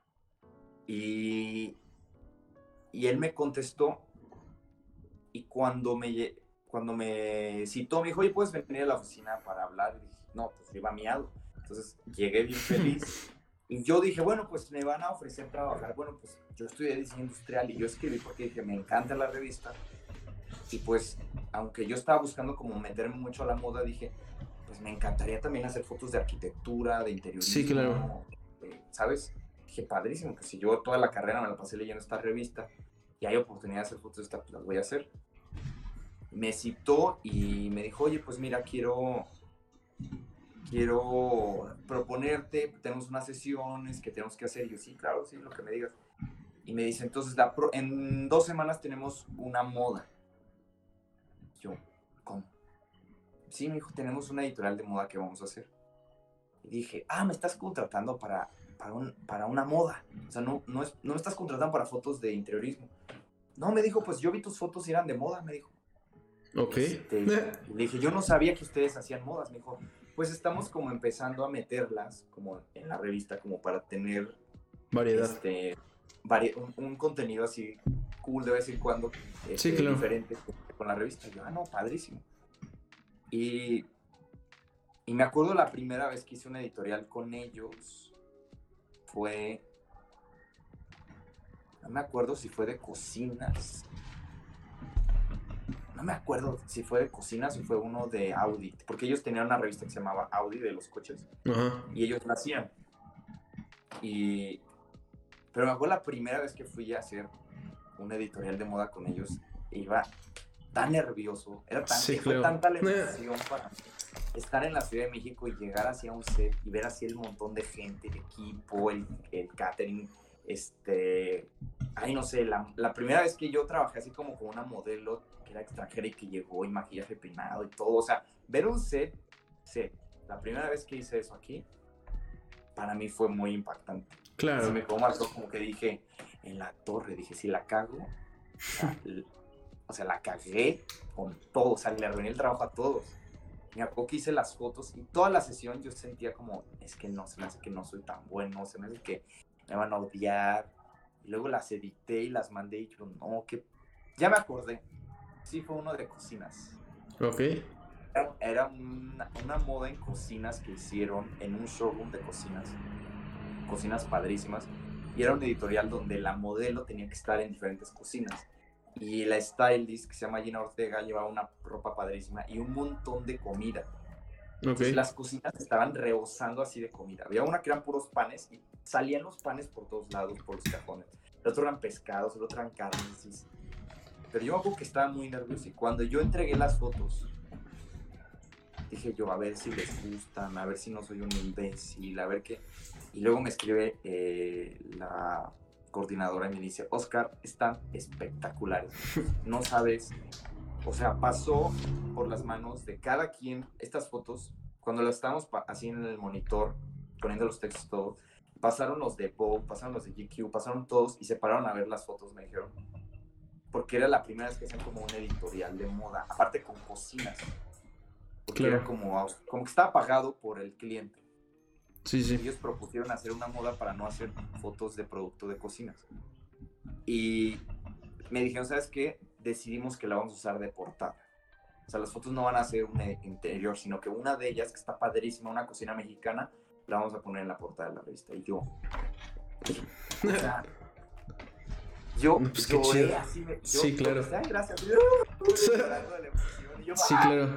y 0.92 1.78
y 2.92 3.08
él 3.08 3.18
me 3.18 3.34
contestó 3.34 4.02
y 5.32 5.44
cuando 5.44 5.96
me, 5.96 6.36
cuando 6.68 6.94
me 6.94 7.66
citó, 7.68 8.02
me 8.02 8.08
dijo, 8.08 8.22
oye, 8.22 8.32
¿puedes 8.32 8.52
venir 8.52 8.84
a 8.84 8.88
la 8.88 8.96
oficina 8.96 9.40
para 9.46 9.64
hablar? 9.64 9.96
Y 9.98 10.08
dije, 10.08 10.18
no, 10.34 10.52
pues 10.58 10.74
iba 10.76 10.92
miado. 10.92 11.32
Entonces 11.58 11.98
llegué 12.16 12.44
bien 12.44 12.60
feliz. 12.60 13.32
Y 13.72 13.84
yo 13.84 14.02
dije, 14.02 14.20
bueno, 14.20 14.50
pues 14.50 14.72
me 14.72 14.84
van 14.84 15.04
a 15.04 15.12
ofrecer 15.12 15.48
trabajar. 15.52 15.94
Bueno, 15.94 16.18
pues 16.20 16.36
yo 16.56 16.66
estudié 16.66 16.96
diseño 16.96 17.26
industrial 17.26 17.70
y 17.70 17.78
yo 17.78 17.86
escribí 17.86 18.18
porque 18.18 18.46
dije, 18.46 18.64
me 18.64 18.74
encanta 18.74 19.14
la 19.14 19.28
revista. 19.28 19.74
Y 20.72 20.80
pues, 20.80 21.20
aunque 21.52 21.86
yo 21.86 21.96
estaba 21.96 22.20
buscando 22.20 22.56
como 22.56 22.80
meterme 22.80 23.18
mucho 23.18 23.44
a 23.44 23.46
la 23.46 23.56
moda, 23.56 23.84
dije, 23.84 24.12
pues 24.66 24.82
me 24.82 24.90
encantaría 24.90 25.40
también 25.40 25.68
hacer 25.68 25.84
fotos 25.84 26.14
de 26.14 26.18
arquitectura, 26.18 27.04
de 27.04 27.12
interiorismo. 27.12 27.54
Sí, 27.54 27.68
claro. 27.68 28.26
¿Sabes? 28.90 29.32
Dije, 29.70 29.84
padrísimo, 29.84 30.36
que 30.36 30.44
si 30.44 30.58
yo 30.58 30.80
toda 30.80 30.98
la 30.98 31.12
carrera 31.12 31.42
me 31.42 31.48
la 31.48 31.56
pasé 31.56 31.78
leyendo 31.78 32.02
esta 32.02 32.18
revista 32.18 32.68
y 33.20 33.28
hay 33.28 33.36
oportunidad 33.36 33.82
de 33.82 33.86
hacer 33.86 34.00
fotos 34.00 34.18
de 34.18 34.24
esta, 34.24 34.40
pues 34.40 34.50
las 34.52 34.66
voy 34.66 34.78
a 34.78 34.80
hacer. 34.80 35.12
Me 36.32 36.52
citó 36.54 37.20
y 37.22 37.70
me 37.70 37.84
dijo, 37.84 38.06
oye, 38.06 38.18
pues 38.18 38.40
mira, 38.40 38.64
quiero 38.64 39.28
quiero 40.68 41.76
proponerte, 41.88 42.74
tenemos 42.82 43.10
unas 43.10 43.28
sesiones 43.28 44.02
que 44.02 44.10
tenemos 44.10 44.36
que 44.36 44.46
hacer. 44.46 44.66
Y 44.66 44.70
yo, 44.72 44.78
sí, 44.80 44.96
claro, 44.96 45.24
sí, 45.24 45.38
lo 45.38 45.52
que 45.52 45.62
me 45.62 45.70
digas. 45.70 45.92
Y 46.66 46.74
me 46.74 46.82
dice, 46.82 47.04
entonces, 47.04 47.36
en 47.74 48.28
dos 48.28 48.48
semanas 48.48 48.82
tenemos 48.82 49.28
una 49.38 49.62
moda. 49.62 50.08
Yo, 51.60 51.76
¿cómo? 52.24 52.44
Sí, 53.50 53.68
me 53.68 53.76
dijo, 53.76 53.92
tenemos 53.94 54.32
una 54.32 54.44
editorial 54.44 54.78
de 54.78 54.84
moda 54.84 55.08
que 55.08 55.20
vamos 55.20 55.44
a 55.44 55.46
hacer. 55.46 55.68
Y 56.64 56.70
dije, 56.70 57.06
ah, 57.08 57.24
me 57.24 57.34
estás 57.34 57.56
contratando 57.56 58.18
para, 58.18 58.50
para, 58.80 58.94
un, 58.94 59.14
para 59.28 59.46
una 59.46 59.66
moda. 59.66 60.04
O 60.28 60.32
sea, 60.32 60.42
no, 60.42 60.64
no, 60.66 60.82
es, 60.82 60.96
no 61.04 61.12
me 61.12 61.18
estás 61.18 61.36
contratando 61.36 61.72
para 61.74 61.86
fotos 61.86 62.20
de 62.22 62.32
interiorismo. 62.32 62.88
No, 63.58 63.72
me 63.74 63.82
dijo, 63.82 64.02
pues 64.02 64.20
yo 64.20 64.32
vi 64.32 64.42
tus 64.42 64.58
fotos 64.58 64.88
y 64.88 64.92
eran 64.92 65.06
de 65.06 65.14
moda, 65.14 65.42
me 65.42 65.52
dijo. 65.52 65.70
Ok. 66.56 66.78
Este, 66.78 67.22
le 67.26 67.52
dije, 67.76 68.00
yo 68.00 68.10
no 68.10 68.22
sabía 68.22 68.56
que 68.56 68.64
ustedes 68.64 68.96
hacían 68.96 69.24
modas. 69.26 69.52
Me 69.52 69.58
dijo, 69.58 69.80
pues 70.16 70.32
estamos 70.32 70.70
como 70.70 70.92
empezando 70.92 71.44
a 71.44 71.50
meterlas 71.50 72.26
como 72.30 72.62
en 72.74 72.88
la 72.88 72.98
revista 72.98 73.38
como 73.38 73.62
para 73.62 73.82
tener 73.82 74.34
variedad. 74.92 75.30
Este, 75.30 75.78
un, 76.78 76.96
contenido 76.96 77.44
así 77.44 77.76
cool 78.22 78.46
de 78.46 78.52
vez 78.52 78.70
en 78.70 78.80
cuando 78.80 79.12
este, 79.50 79.72
diferente 79.72 80.38
con 80.78 80.88
la 80.88 80.96
revista. 80.96 81.28
yo, 81.28 81.44
ah, 81.44 81.52
no, 81.52 81.66
padrísimo. 81.66 82.24
Y, 83.30 83.86
y 85.06 85.14
me 85.14 85.24
acuerdo 85.24 85.54
la 85.54 85.70
primera 85.70 86.08
vez 86.08 86.24
que 86.24 86.36
hice 86.36 86.48
una 86.48 86.62
editorial 86.62 87.08
con 87.10 87.34
ellos 87.34 88.10
fue, 89.12 89.62
no 91.82 91.90
me 91.90 92.00
acuerdo 92.00 92.36
si 92.36 92.50
fue 92.50 92.66
de 92.66 92.78
cocinas. 92.78 93.84
No 95.96 96.04
me 96.04 96.14
acuerdo 96.14 96.60
si 96.66 96.84
fue 96.84 97.02
de 97.02 97.10
cocinas 97.10 97.58
o 97.58 97.64
fue 97.64 97.76
uno 97.76 98.08
de 98.08 98.34
Audi, 98.34 98.74
porque 98.86 99.06
ellos 99.06 99.22
tenían 99.22 99.48
una 99.48 99.58
revista 99.58 99.84
que 99.84 99.92
se 99.92 100.00
llamaba 100.00 100.30
Audi 100.32 100.60
de 100.60 100.72
los 100.72 100.88
coches 100.88 101.26
y 101.94 102.06
ellos 102.06 102.26
la 102.26 102.34
hacían. 102.34 102.72
Y, 104.02 104.62
pero 105.52 105.66
me 105.66 105.74
acuerdo 105.74 105.96
la 105.96 106.04
primera 106.04 106.40
vez 106.40 106.54
que 106.54 106.64
fui 106.64 106.94
a 106.94 107.00
hacer 107.00 107.28
un 107.98 108.12
editorial 108.14 108.58
de 108.58 108.64
moda 108.64 108.90
con 108.90 109.08
ellos, 109.08 109.42
iba 109.72 110.04
tan 110.72 110.94
nervioso, 110.94 111.64
era 111.68 111.84
tan, 111.84 112.00
fue 112.00 112.42
tanta 112.42 112.70
la 112.70 112.80
emoción 112.80 113.36
para 113.50 113.70
estar 114.36 114.64
en 114.66 114.74
la 114.74 114.82
Ciudad 114.82 115.06
de 115.06 115.12
México 115.12 115.48
y 115.48 115.56
llegar 115.56 115.88
hacia 115.88 116.12
un 116.12 116.24
set 116.24 116.56
y 116.66 116.70
ver 116.70 116.86
así 116.86 117.06
el 117.06 117.16
montón 117.16 117.54
de 117.54 117.64
gente, 117.64 118.08
el 118.08 118.18
equipo, 118.18 118.92
el, 118.92 119.08
el 119.32 119.48
catering, 119.54 120.10
este, 120.46 121.50
ay 121.96 122.14
no 122.14 122.24
sé, 122.24 122.46
la, 122.46 122.72
la, 122.76 122.94
primera 122.94 123.22
vez 123.22 123.36
que 123.36 123.50
yo 123.50 123.66
trabajé 123.66 124.00
así 124.00 124.12
como 124.12 124.36
con 124.38 124.48
una 124.48 124.64
modelo 124.64 125.22
era 125.50 125.62
extranjera 125.62 126.08
y 126.08 126.12
que 126.12 126.28
llegó 126.28 126.66
y 126.66 126.70
maquillaje 126.70 127.16
peinado 127.16 127.64
y 127.64 127.70
todo. 127.70 127.96
O 127.96 128.02
sea, 128.02 128.24
ver 128.48 128.68
un 128.68 128.80
set, 128.80 129.14
set, 129.64 129.94
la 130.28 130.40
primera 130.40 130.70
vez 130.70 130.86
que 130.86 130.96
hice 130.96 131.20
eso 131.20 131.34
aquí, 131.34 131.64
para 132.76 132.94
mí 132.94 133.10
fue 133.10 133.28
muy 133.28 133.54
impactante. 133.54 134.16
Claro. 134.36 134.72
me 134.72 134.84
como 134.84 135.06
como 135.34 135.50
que 135.50 135.60
dije, 135.60 136.02
en 136.44 136.60
la 136.60 136.72
torre, 136.86 137.16
dije, 137.16 137.36
si 137.36 137.48
la 137.48 137.66
cago, 137.66 137.98
o 139.88 139.94
sea, 139.94 140.06
la 140.06 140.22
cagué 140.22 140.86
con 141.16 141.38
todo, 141.52 141.74
o 141.74 141.78
sea, 141.78 141.92
le 141.92 142.06
arruiné 142.06 142.30
el 142.30 142.38
trabajo 142.38 142.64
a 142.64 142.72
todos. 142.72 143.04
Me 143.80 143.86
acuerdo 143.86 144.08
que 144.08 144.16
hice 144.18 144.32
las 144.32 144.56
fotos 144.56 144.94
y 144.96 145.04
toda 145.04 145.30
la 145.30 145.42
sesión 145.42 145.82
yo 145.82 145.92
sentía 145.92 146.34
como, 146.34 146.64
es 146.82 146.96
que 146.96 147.10
no, 147.10 147.28
se 147.28 147.40
me 147.40 147.48
hace 147.48 147.60
que 147.60 147.70
no 147.70 147.86
soy 147.86 148.02
tan 148.02 148.28
bueno, 148.28 148.66
se 148.66 148.78
me 148.78 148.88
hace 148.88 149.02
que 149.02 149.24
me 149.68 149.76
van 149.76 149.94
a 149.94 149.98
odiar. 149.98 150.70
Y 151.24 151.30
luego 151.30 151.48
las 151.48 151.72
edité 151.72 152.24
y 152.24 152.30
las 152.30 152.52
mandé 152.52 152.80
y 152.80 152.88
yo, 152.90 153.06
no, 153.06 153.44
que 153.48 153.66
ya 154.18 154.30
me 154.30 154.38
acordé 154.38 154.82
sí 155.50 155.62
fue 155.62 155.78
uno 155.78 155.94
de 155.94 156.08
cocinas. 156.08 156.72
Ok. 157.20 157.42
Era, 158.40 158.68
una, 158.68 159.58
moda 159.66 159.90
en 159.90 159.96
cocinas 159.96 160.60
que 160.60 160.72
hicieron 160.72 161.26
en 161.40 161.56
un 161.56 161.66
showroom 161.66 162.12
de 162.12 162.20
cocinas. 162.20 162.70
Cocinas 163.70 164.06
padrísimas. 164.06 164.68
Y 165.16 165.24
era 165.24 165.34
un 165.34 165.42
editorial 165.42 165.90
donde 165.90 166.20
la 166.20 166.36
modelo 166.36 166.84
tenía 166.84 167.08
que 167.08 167.14
estar 167.14 167.40
en 167.42 167.52
diferentes 167.52 167.90
cocinas. 167.92 168.46
Y 168.96 169.26
la 169.26 169.40
stylist, 169.40 170.10
que 170.10 170.16
se 170.16 170.26
llama 170.26 170.42
Gina 170.42 170.62
Ortega, 170.62 171.02
llevaba 171.02 171.28
una 171.28 171.50
ropa 171.64 171.96
padrísima 171.96 172.46
y 172.48 172.60
un 172.60 172.74
montón 172.74 173.26
de 173.26 173.38
comida. 173.38 173.86
Okay. 174.62 174.92
las 174.92 175.14
cocinas 175.14 175.54
estaban 175.58 175.96
rebosando 175.96 176.62
así 176.62 176.82
de 176.82 176.92
comida. 176.92 177.24
Había 177.26 177.44
una 177.44 177.62
que 177.62 177.70
eran 177.70 177.82
puros 177.84 178.08
panes 178.08 178.52
y 178.52 178.62
salían 178.84 179.24
los 179.24 179.38
panes 179.38 179.70
por 179.70 179.88
todos 179.88 180.12
lados, 180.12 180.38
por 180.46 180.56
los 180.56 180.66
cajones. 180.66 181.08
El 181.44 181.52
otro 181.52 181.64
eran 181.64 181.80
pescados, 181.80 182.36
el 182.36 182.44
otro 182.44 182.60
eran 182.60 182.72
carnes. 182.72 183.46
Pero 184.32 184.46
yo 184.46 184.54
me 184.54 184.60
acuerdo 184.60 184.78
que 184.78 184.84
estaba 184.84 185.08
muy 185.08 185.30
nervioso 185.30 185.70
y 185.70 185.72
cuando 185.72 186.04
yo 186.04 186.20
entregué 186.20 186.56
las 186.56 186.78
fotos, 186.78 187.26
dije 188.92 189.14
yo, 189.14 189.32
a 189.32 189.38
ver 189.38 189.56
si 189.56 189.72
les 189.72 190.04
gustan, 190.04 190.58
a 190.58 190.66
ver 190.66 190.78
si 190.78 190.92
no 190.92 191.04
soy 191.04 191.22
un 191.22 191.32
imbécil, 191.32 192.20
a 192.20 192.28
ver 192.28 192.44
qué. 192.44 192.60
Y 193.14 193.22
luego 193.22 193.40
me 193.40 193.50
escribe 193.50 193.96
eh, 194.04 194.78
la 194.98 195.52
coordinadora 195.90 196.52
y 196.52 196.56
me 196.56 196.60
dice, 196.60 196.88
Oscar, 196.92 197.38
están 197.44 197.80
espectaculares. 197.94 198.94
No 199.46 199.64
sabes, 199.64 200.12
o 200.86 200.94
sea, 200.94 201.16
pasó 201.20 201.72
por 202.16 202.28
las 202.28 202.44
manos 202.44 202.86
de 202.86 203.00
cada 203.00 203.32
quien 203.32 203.66
estas 203.80 204.10
fotos, 204.10 204.52
cuando 204.80 205.04
las 205.04 205.16
estábamos 205.16 205.48
así 205.68 205.90
en 205.90 206.06
el 206.06 206.18
monitor, 206.18 206.76
poniendo 207.22 207.46
los 207.46 207.60
textos 207.60 207.90
todo, 207.90 208.18
pasaron 208.60 209.00
los 209.00 209.18
de 209.18 209.30
Vogue, 209.30 209.66
pasaron 209.68 209.94
los 209.94 210.06
de 210.06 210.12
GQ, 210.12 210.52
pasaron 210.52 210.88
todos 210.88 211.18
y 211.20 211.26
se 211.26 211.36
pararon 211.36 211.68
a 211.68 211.74
ver 211.74 211.88
las 211.88 212.06
fotos, 212.06 212.34
me 212.34 212.44
dijeron, 212.44 212.72
porque 213.72 213.98
era 213.98 214.08
la 214.08 214.24
primera 214.24 214.50
vez 214.50 214.58
que 214.58 214.66
hacían 214.66 214.84
como 214.84 215.02
un 215.02 215.10
editorial 215.12 215.78
de 215.78 215.88
moda, 215.88 216.26
aparte 216.28 216.64
con 216.64 216.76
cocinas. 216.88 217.38
Porque 218.46 218.66
era 218.66 218.84
como, 218.84 219.28
como 219.48 219.64
que 219.64 219.70
estaba 219.70 219.94
pagado 219.94 220.36
por 220.36 220.60
el 220.60 220.74
cliente. 220.74 221.20
Sí, 222.10 222.24
sí. 222.24 222.34
Ellos 222.34 222.56
propusieron 222.56 223.12
hacer 223.12 223.32
una 223.32 223.46
moda 223.46 223.78
para 223.78 223.94
no 223.94 224.08
hacer 224.08 224.32
fotos 224.60 224.96
de 224.96 225.04
producto 225.04 225.48
de 225.48 225.58
cocinas. 225.58 226.08
Y 227.06 227.60
me 228.32 228.44
dijeron, 228.44 228.66
¿sabes 228.66 228.88
qué? 228.88 229.20
Decidimos 229.38 229.96
que 229.96 230.08
la 230.08 230.16
vamos 230.16 230.34
a 230.34 230.38
usar 230.38 230.58
de 230.58 230.70
portada. 230.70 231.16
O 231.86 231.90
sea, 231.92 232.00
las 232.00 232.12
fotos 232.12 232.34
no 232.34 232.46
van 232.46 232.56
a 232.56 232.64
ser 232.64 232.86
un 232.86 233.00
interior, 233.22 233.78
sino 233.78 234.00
que 234.00 234.10
una 234.10 234.36
de 234.38 234.50
ellas, 234.50 234.72
que 234.72 234.80
está 234.80 234.98
padrísima, 234.98 235.52
una 235.52 235.68
cocina 235.68 235.94
mexicana, 235.94 236.50
la 236.88 236.98
vamos 236.98 237.14
a 237.14 237.22
poner 237.22 237.44
en 237.44 237.48
la 237.48 237.60
portada 237.60 237.90
de 237.90 237.96
la 237.98 238.02
revista. 238.02 238.34
Y 238.34 238.42
yo, 238.42 238.58
o 238.58 240.40
sea, 240.40 240.64
yo 242.18 242.40
pues 242.40 242.74
así. 243.14 243.46
sí, 243.62 243.96
claro. 243.96 244.26
gracias. 244.48 244.82
sí, 246.96 247.16
claro. 247.22 247.50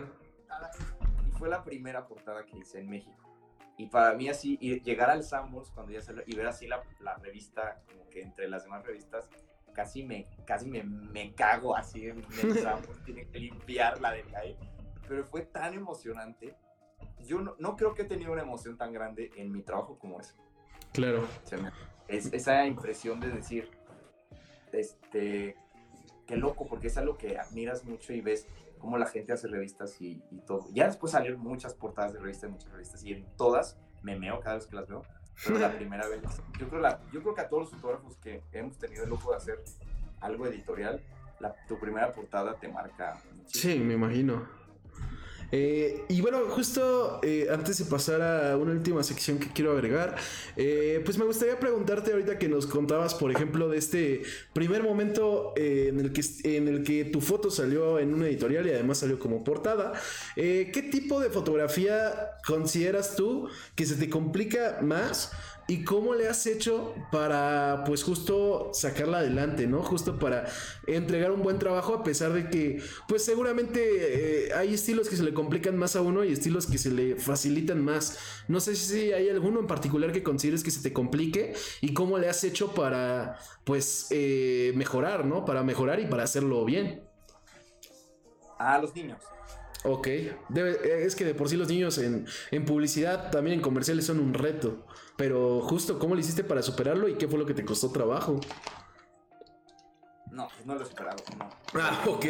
Y 1.26 1.30
fue 1.38 1.48
la 1.48 1.64
primera 1.64 2.06
portada 2.06 2.44
que 2.44 2.58
hice 2.58 2.80
en 2.80 2.90
México. 2.90 3.31
Y 3.76 3.86
para 3.86 4.14
mí 4.14 4.28
así, 4.28 4.56
llegar 4.58 5.10
al 5.10 5.24
Sambors 5.24 5.70
cuando 5.70 5.92
ya 5.92 6.00
se 6.00 6.14
y 6.26 6.36
ver 6.36 6.46
así 6.46 6.66
la, 6.66 6.82
la, 7.00 7.16
revista, 7.16 7.82
como 7.88 8.08
que 8.10 8.22
entre 8.22 8.48
las 8.48 8.64
demás 8.64 8.84
revistas, 8.84 9.28
casi 9.72 10.04
me, 10.04 10.28
casi 10.44 10.68
me, 10.68 10.82
me 10.82 11.34
cago 11.34 11.76
así 11.76 12.06
en 12.06 12.24
el 12.42 12.58
Sambors, 12.58 13.02
tiene 13.04 13.26
que 13.26 13.38
limpiarla 13.38 14.12
de 14.12 14.24
ahí. 14.36 14.56
Pero 15.08 15.24
fue 15.24 15.42
tan 15.42 15.74
emocionante. 15.74 16.54
Yo 17.26 17.40
no, 17.40 17.56
no, 17.58 17.76
creo 17.76 17.94
que 17.94 18.02
he 18.02 18.04
tenido 18.04 18.32
una 18.32 18.42
emoción 18.42 18.76
tan 18.76 18.92
grande 18.92 19.30
en 19.36 19.50
mi 19.50 19.62
trabajo 19.62 19.98
como 19.98 20.20
esa. 20.20 20.34
Claro. 20.92 21.26
es, 22.08 22.32
esa 22.32 22.66
impresión 22.66 23.20
de 23.20 23.30
decir, 23.30 23.70
este, 24.72 25.56
qué 26.26 26.36
loco, 26.36 26.66
porque 26.66 26.88
es 26.88 26.98
algo 26.98 27.16
que 27.16 27.38
admiras 27.38 27.84
mucho 27.84 28.12
y 28.12 28.20
ves 28.20 28.46
cómo 28.82 28.98
la 28.98 29.06
gente 29.06 29.32
hace 29.32 29.46
revistas 29.46 29.98
y, 30.00 30.20
todo. 30.44 30.66
Ya 30.72 30.86
después 30.86 31.12
salieron 31.12 31.40
muchas 31.40 31.72
portadas 31.72 32.12
de 32.12 32.18
revistas, 32.18 32.50
muchas 32.50 32.70
revistas, 32.72 33.04
y 33.04 33.12
en 33.12 33.24
todas 33.36 33.78
me 34.02 34.18
meo 34.18 34.40
cada 34.40 34.56
vez 34.56 34.66
que 34.66 34.74
las 34.74 34.88
veo. 34.88 35.04
Pero 35.46 35.58
la 35.60 35.72
primera 35.76 36.06
vez, 36.08 36.20
yo 36.58 36.68
creo, 36.68 36.80
la, 36.80 37.00
yo 37.12 37.22
creo 37.22 37.34
que 37.34 37.40
a 37.40 37.48
todos 37.48 37.70
los 37.70 37.80
fotógrafos 37.80 38.16
que 38.16 38.42
hemos 38.52 38.76
tenido 38.76 39.04
el 39.04 39.10
lujo 39.10 39.30
de 39.30 39.36
hacer 39.36 39.62
algo 40.20 40.46
editorial, 40.48 41.00
la, 41.38 41.54
tu 41.68 41.78
primera 41.78 42.12
portada 42.12 42.54
te 42.56 42.68
marca. 42.68 43.22
Sí, 43.46 43.78
me 43.78 43.94
imagino. 43.94 44.46
Eh, 45.54 46.06
y 46.08 46.22
bueno, 46.22 46.38
justo 46.48 47.20
eh, 47.22 47.48
antes 47.52 47.76
de 47.76 47.84
pasar 47.84 48.22
a 48.22 48.56
una 48.56 48.72
última 48.72 49.02
sección 49.02 49.38
que 49.38 49.48
quiero 49.52 49.72
agregar, 49.72 50.16
eh, 50.56 51.02
pues 51.04 51.18
me 51.18 51.26
gustaría 51.26 51.60
preguntarte 51.60 52.12
ahorita 52.12 52.38
que 52.38 52.48
nos 52.48 52.66
contabas, 52.66 53.14
por 53.14 53.30
ejemplo, 53.30 53.68
de 53.68 53.76
este 53.76 54.22
primer 54.54 54.82
momento 54.82 55.52
en, 55.56 56.00
el 56.00 56.12
que, 56.12 56.22
en 56.44 56.68
el 56.68 56.82
que 56.82 57.04
tu 57.04 57.20
foto 57.20 57.50
salió 57.50 57.98
en 57.98 58.14
una 58.14 58.26
editorial 58.28 58.66
y 58.66 58.70
además 58.70 58.98
salió 58.98 59.18
como 59.18 59.44
portada. 59.44 59.92
¿Qué 60.34 60.88
tipo 60.90 61.20
de 61.20 61.28
fotografía 61.28 62.30
consideras 62.46 63.14
tú 63.14 63.48
que 63.74 63.84
se 63.84 63.96
te 63.96 64.08
complica 64.08 64.78
más? 64.80 65.32
¿Y 65.72 65.84
cómo 65.84 66.14
le 66.14 66.28
has 66.28 66.46
hecho 66.46 66.94
para, 67.10 67.84
pues 67.86 68.02
justo 68.04 68.72
sacarla 68.74 69.20
adelante, 69.20 69.66
¿no? 69.66 69.82
Justo 69.82 70.18
para 70.18 70.44
entregar 70.86 71.32
un 71.32 71.40
buen 71.40 71.58
trabajo 71.58 71.94
a 71.94 72.04
pesar 72.04 72.34
de 72.34 72.50
que, 72.50 72.82
pues 73.08 73.24
seguramente 73.24 73.80
eh, 74.48 74.52
hay 74.52 74.74
estilos 74.74 75.08
que 75.08 75.16
se 75.16 75.22
le 75.22 75.32
complican 75.32 75.78
más 75.78 75.96
a 75.96 76.02
uno 76.02 76.24
y 76.24 76.32
estilos 76.32 76.66
que 76.66 76.76
se 76.76 76.90
le 76.90 77.16
facilitan 77.16 77.82
más. 77.82 78.18
No 78.48 78.60
sé 78.60 78.76
si 78.76 79.14
hay 79.14 79.30
alguno 79.30 79.60
en 79.60 79.66
particular 79.66 80.12
que 80.12 80.22
consideres 80.22 80.62
que 80.62 80.70
se 80.70 80.82
te 80.82 80.92
complique 80.92 81.54
y 81.80 81.94
cómo 81.94 82.18
le 82.18 82.28
has 82.28 82.44
hecho 82.44 82.74
para, 82.74 83.38
pues, 83.64 84.08
eh, 84.10 84.74
mejorar, 84.76 85.24
¿no? 85.24 85.46
Para 85.46 85.62
mejorar 85.62 86.00
y 86.00 86.04
para 86.04 86.24
hacerlo 86.24 86.66
bien. 86.66 87.02
A 88.58 88.76
los 88.76 88.94
niños. 88.94 89.22
Ok, 89.84 90.06
es 90.06 91.16
que 91.16 91.24
de 91.24 91.34
por 91.34 91.48
sí 91.48 91.56
los 91.56 91.68
niños 91.68 91.98
en, 91.98 92.26
en, 92.52 92.64
publicidad, 92.64 93.30
también 93.30 93.56
en 93.56 93.62
comerciales 93.62 94.06
son 94.06 94.20
un 94.20 94.32
reto. 94.32 94.86
Pero 95.16 95.60
justo, 95.60 95.98
¿cómo 95.98 96.14
lo 96.14 96.20
hiciste 96.20 96.44
para 96.44 96.62
superarlo 96.62 97.08
y 97.08 97.16
qué 97.16 97.26
fue 97.26 97.38
lo 97.38 97.46
que 97.46 97.54
te 97.54 97.64
costó 97.64 97.90
trabajo? 97.90 98.38
No, 100.30 100.48
pues 100.48 100.64
no 100.64 100.76
lo 100.76 100.82
he 100.82 100.86
superado, 100.86 101.22
no. 101.36 101.50
Ah, 101.74 102.04
ok. 102.06 102.26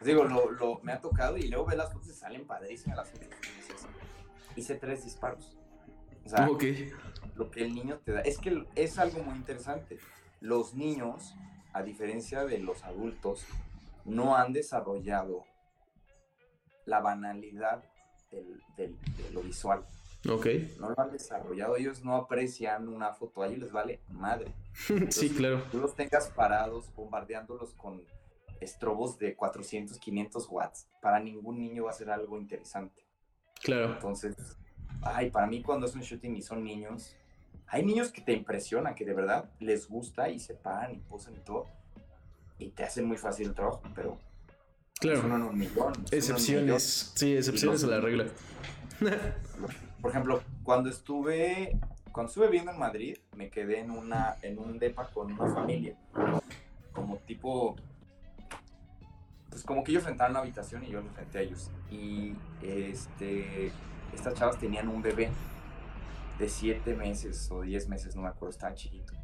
Digo, 0.00 0.24
lo, 0.24 0.50
lo, 0.50 0.80
me 0.82 0.92
ha 0.92 1.00
tocado 1.00 1.36
y 1.36 1.48
luego 1.48 1.66
ve 1.66 1.76
las 1.76 1.92
fotos 1.92 2.08
y 2.08 2.14
salen 2.14 2.46
padrísimas 2.46 2.96
las 2.96 3.10
fotos. 3.10 3.28
Hice 4.56 4.74
tres 4.76 5.04
disparos. 5.04 5.56
O 6.24 6.28
sea, 6.28 6.46
lo 6.46 7.50
que 7.50 7.62
el 7.62 7.74
niño 7.74 7.98
te 8.04 8.12
da. 8.12 8.20
Es 8.20 8.38
que 8.38 8.66
es 8.74 8.98
algo 8.98 9.22
muy 9.22 9.36
interesante. 9.36 9.98
Los 10.40 10.74
niños, 10.74 11.34
a 11.72 11.82
diferencia 11.82 12.44
de 12.44 12.58
los 12.58 12.82
adultos, 12.84 13.44
no 14.04 14.36
han 14.36 14.52
desarrollado 14.52 15.44
la 16.84 17.00
banalidad 17.00 17.84
del, 18.30 18.96
de 19.16 19.30
lo 19.32 19.42
visual. 19.42 19.84
Ok. 20.28 20.46
No 20.78 20.90
lo 20.90 21.00
han 21.00 21.10
desarrollado, 21.10 21.76
ellos 21.76 22.04
no 22.04 22.14
aprecian 22.14 22.88
una 22.88 23.12
foto, 23.12 23.42
a 23.42 23.48
ellos 23.48 23.58
les 23.58 23.72
vale 23.72 24.00
madre. 24.08 24.52
sí, 25.10 25.30
claro. 25.30 25.62
Tú 25.70 25.78
los 25.78 25.94
tengas 25.94 26.30
parados 26.30 26.92
bombardeándolos 26.94 27.74
con 27.74 28.02
estrobos 28.60 29.18
de 29.18 29.34
400, 29.34 29.98
500 29.98 30.46
watts, 30.48 30.88
para 31.00 31.18
ningún 31.18 31.58
niño 31.58 31.84
va 31.84 31.90
a 31.90 31.94
ser 31.94 32.10
algo 32.10 32.38
interesante. 32.38 33.02
Claro. 33.62 33.94
Entonces, 33.94 34.36
ay, 35.02 35.30
para 35.30 35.46
mí 35.46 35.62
cuando 35.62 35.86
es 35.86 35.94
un 35.94 36.02
shooting 36.02 36.36
y 36.36 36.42
son 36.42 36.62
niños, 36.62 37.16
hay 37.66 37.84
niños 37.84 38.12
que 38.12 38.20
te 38.20 38.32
impresionan, 38.32 38.94
que 38.94 39.04
de 39.04 39.14
verdad 39.14 39.50
les 39.58 39.88
gusta 39.88 40.28
y 40.28 40.38
se 40.38 40.54
paran 40.54 40.94
y 40.94 40.98
posan 40.98 41.34
y 41.34 41.40
todo, 41.40 41.66
y 42.62 42.70
te 42.70 42.84
hacen 42.84 43.06
muy 43.06 43.16
fácil 43.16 43.48
el 43.48 43.54
trabajo, 43.54 43.82
pero 43.94 44.18
claro. 45.00 45.22
son 45.22 45.32
un 45.32 45.58
millón. 45.58 45.92
Excepciones, 46.10 47.12
sí, 47.14 47.36
excepciones 47.36 47.82
a 47.84 47.88
la 47.88 48.00
regla. 48.00 48.26
Por 50.00 50.10
ejemplo, 50.10 50.42
cuando 50.62 50.88
estuve, 50.88 51.78
cuando 52.12 52.28
estuve 52.28 52.46
viviendo 52.46 52.72
en 52.72 52.78
Madrid, 52.78 53.16
me 53.36 53.50
quedé 53.50 53.80
en, 53.80 53.90
una, 53.90 54.36
en 54.42 54.58
un 54.58 54.78
depa 54.78 55.08
con 55.08 55.32
una 55.32 55.52
familia. 55.52 55.96
Como 56.92 57.16
tipo, 57.18 57.76
pues 59.48 59.62
como 59.64 59.82
que 59.84 59.92
ellos 59.92 60.04
rentaron 60.04 60.32
una 60.32 60.40
habitación 60.40 60.84
y 60.84 60.90
yo 60.90 61.00
los 61.00 61.14
renté 61.14 61.38
a 61.38 61.40
ellos. 61.42 61.70
Y 61.90 62.34
este, 62.62 63.72
estas 64.14 64.34
chavas 64.34 64.58
tenían 64.58 64.88
un 64.88 65.02
bebé 65.02 65.30
de 66.38 66.48
7 66.48 66.94
meses 66.94 67.50
o 67.50 67.62
10 67.62 67.88
meses, 67.88 68.16
no 68.16 68.22
me 68.22 68.28
acuerdo, 68.28 68.50
estaba 68.50 68.74
chiquito. 68.74 69.21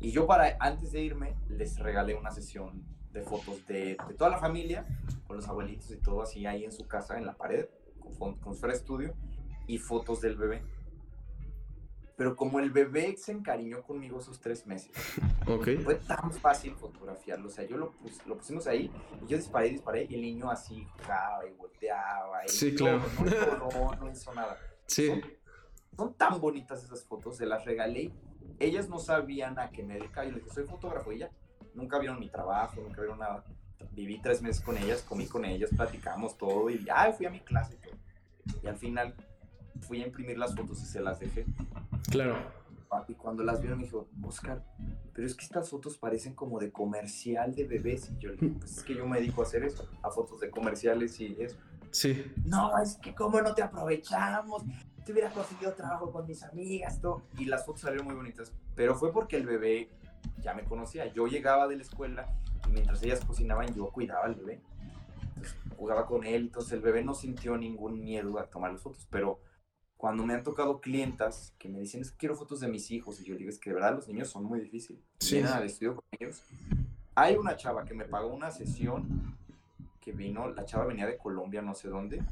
Y 0.00 0.12
yo 0.12 0.26
para, 0.26 0.56
antes 0.60 0.92
de 0.92 1.02
irme, 1.02 1.34
les 1.48 1.78
regalé 1.78 2.14
una 2.14 2.30
sesión 2.30 2.82
de 3.12 3.22
fotos 3.22 3.66
de, 3.66 3.96
de 4.08 4.14
toda 4.14 4.30
la 4.30 4.38
familia, 4.38 4.86
con 5.26 5.36
los 5.36 5.48
abuelitos 5.48 5.90
y 5.90 5.96
todo 5.96 6.22
así 6.22 6.46
ahí 6.46 6.64
en 6.64 6.72
su 6.72 6.86
casa, 6.86 7.18
en 7.18 7.26
la 7.26 7.34
pared, 7.34 7.66
con, 8.18 8.38
con 8.38 8.54
su 8.54 8.66
estudio 8.66 9.14
y 9.66 9.78
fotos 9.78 10.20
del 10.20 10.36
bebé. 10.36 10.62
Pero 12.20 12.36
como 12.36 12.60
el 12.60 12.70
bebé 12.70 13.16
se 13.16 13.32
encariñó 13.32 13.82
conmigo 13.82 14.20
esos 14.20 14.38
tres 14.40 14.66
meses, 14.66 14.90
fue 15.84 15.94
tan 15.94 16.30
fácil 16.30 16.74
fotografiarlo. 16.74 17.48
O 17.48 17.50
sea, 17.50 17.64
yo 17.66 17.78
lo, 17.78 17.94
lo 18.26 18.36
pusimos 18.36 18.66
ahí 18.66 18.90
y 19.24 19.26
yo 19.26 19.38
disparé, 19.38 19.70
disparé 19.70 20.06
y 20.06 20.16
el 20.16 20.20
niño 20.20 20.50
así 20.50 20.86
jugaba 20.98 21.46
y 21.48 21.52
volteaba. 21.54 22.44
Y 22.44 22.48
sí, 22.50 22.74
claro. 22.74 23.00
No, 23.58 23.94
no, 23.94 24.10
hizo 24.10 24.34
nada. 24.34 24.58
Sí. 24.86 25.18
Son, 25.96 26.12
tan 26.12 26.38
bonitas 26.42 26.84
esas 26.84 27.02
fotos, 27.04 27.38
se 27.38 27.46
las 27.46 27.64
regalé. 27.64 28.12
Ellas 28.58 28.88
no 28.88 28.98
sabían 28.98 29.58
a 29.58 29.70
qué 29.70 29.82
me 29.82 29.94
dedicaba. 29.94 30.26
Yo 30.26 30.32
les 30.32 30.44
dije, 30.44 30.54
soy 30.54 30.64
fotógrafo 30.64 31.12
y 31.12 31.18
ya. 31.18 31.30
Nunca 31.74 31.98
vieron 31.98 32.18
mi 32.18 32.28
trabajo, 32.28 32.80
nunca 32.80 33.00
vieron 33.00 33.18
nada. 33.18 33.44
Viví 33.92 34.20
tres 34.20 34.42
meses 34.42 34.62
con 34.62 34.76
ellas, 34.76 35.02
comí 35.08 35.26
con 35.26 35.44
ellas, 35.44 35.70
platicamos 35.74 36.36
todo 36.36 36.68
y 36.68 36.84
ya 36.84 37.12
fui 37.12 37.26
a 37.26 37.30
mi 37.30 37.40
clase. 37.40 37.78
Y 38.62 38.66
al 38.66 38.76
final 38.76 39.14
fui 39.80 40.02
a 40.02 40.06
imprimir 40.06 40.38
las 40.38 40.54
fotos 40.54 40.82
y 40.82 40.86
se 40.86 41.00
las 41.00 41.20
dejé. 41.20 41.46
Claro. 42.10 42.36
Y 43.06 43.14
cuando 43.14 43.44
las 43.44 43.60
vieron 43.60 43.78
me 43.78 43.84
dijo, 43.84 44.08
Oscar, 44.24 44.64
pero 45.14 45.26
es 45.26 45.34
que 45.34 45.44
estas 45.44 45.70
fotos 45.70 45.96
parecen 45.96 46.34
como 46.34 46.58
de 46.58 46.72
comercial 46.72 47.54
de 47.54 47.64
bebés. 47.64 48.10
Y 48.10 48.18
yo 48.18 48.30
le 48.30 48.36
dije, 48.36 48.56
pues 48.58 48.78
es 48.78 48.82
que 48.82 48.94
yo 48.94 49.06
me 49.06 49.20
dedico 49.20 49.42
a 49.42 49.44
hacer 49.44 49.62
eso, 49.64 49.88
a 50.02 50.10
fotos 50.10 50.40
de 50.40 50.50
comerciales 50.50 51.20
y 51.20 51.36
eso. 51.38 51.56
Sí. 51.92 52.24
No, 52.44 52.76
es 52.80 52.96
que 52.96 53.14
cómo 53.14 53.40
no 53.40 53.54
te 53.54 53.62
aprovechamos. 53.62 54.64
Te 55.04 55.12
hubiera 55.12 55.30
conseguido 55.30 55.72
trabajo 55.74 56.10
con 56.12 56.26
mis 56.26 56.42
amigas, 56.42 57.00
todo. 57.00 57.22
Y 57.38 57.46
las 57.46 57.64
fotos 57.64 57.82
salieron 57.82 58.06
muy 58.06 58.14
bonitas. 58.14 58.52
Pero 58.74 58.94
fue 58.94 59.12
porque 59.12 59.36
el 59.36 59.46
bebé 59.46 59.90
ya 60.42 60.54
me 60.54 60.64
conocía. 60.64 61.06
Yo 61.12 61.26
llegaba 61.26 61.68
de 61.68 61.76
la 61.76 61.82
escuela 61.82 62.26
y 62.68 62.70
mientras 62.70 63.02
ellas 63.02 63.24
cocinaban 63.24 63.74
yo 63.74 63.90
cuidaba 63.90 64.26
al 64.26 64.34
bebé. 64.34 64.60
Entonces, 65.28 65.56
jugaba 65.76 66.06
con 66.06 66.24
él. 66.24 66.42
Entonces 66.42 66.72
el 66.72 66.80
bebé 66.80 67.02
no 67.02 67.14
sintió 67.14 67.56
ningún 67.56 68.00
miedo 68.00 68.38
a 68.38 68.46
tomar 68.46 68.72
las 68.72 68.82
fotos. 68.82 69.06
Pero 69.10 69.40
cuando 70.00 70.24
me 70.24 70.32
han 70.32 70.42
tocado 70.42 70.80
clientas 70.80 71.54
que 71.58 71.68
me 71.68 71.78
dicen, 71.78 72.00
es 72.00 72.10
que 72.10 72.16
quiero 72.16 72.34
fotos 72.34 72.60
de 72.60 72.68
mis 72.68 72.90
hijos, 72.90 73.20
y 73.20 73.24
yo 73.24 73.36
digo, 73.36 73.50
es 73.50 73.58
que 73.58 73.68
de 73.68 73.74
verdad 73.74 73.94
los 73.94 74.08
niños 74.08 74.28
son 74.28 74.44
muy 74.44 74.58
difíciles. 74.58 75.02
Sí. 75.20 75.40
Al 75.40 75.64
estudio 75.64 75.96
con 75.96 76.04
ellos. 76.18 76.42
Hay 77.14 77.36
una 77.36 77.54
chava 77.54 77.84
que 77.84 77.92
me 77.92 78.06
pagó 78.06 78.28
una 78.28 78.50
sesión 78.50 79.36
que 80.00 80.12
vino, 80.12 80.48
la 80.48 80.64
chava 80.64 80.86
venía 80.86 81.06
de 81.06 81.18
Colombia, 81.18 81.60
no 81.60 81.74
sé 81.74 81.88
dónde, 81.88 82.22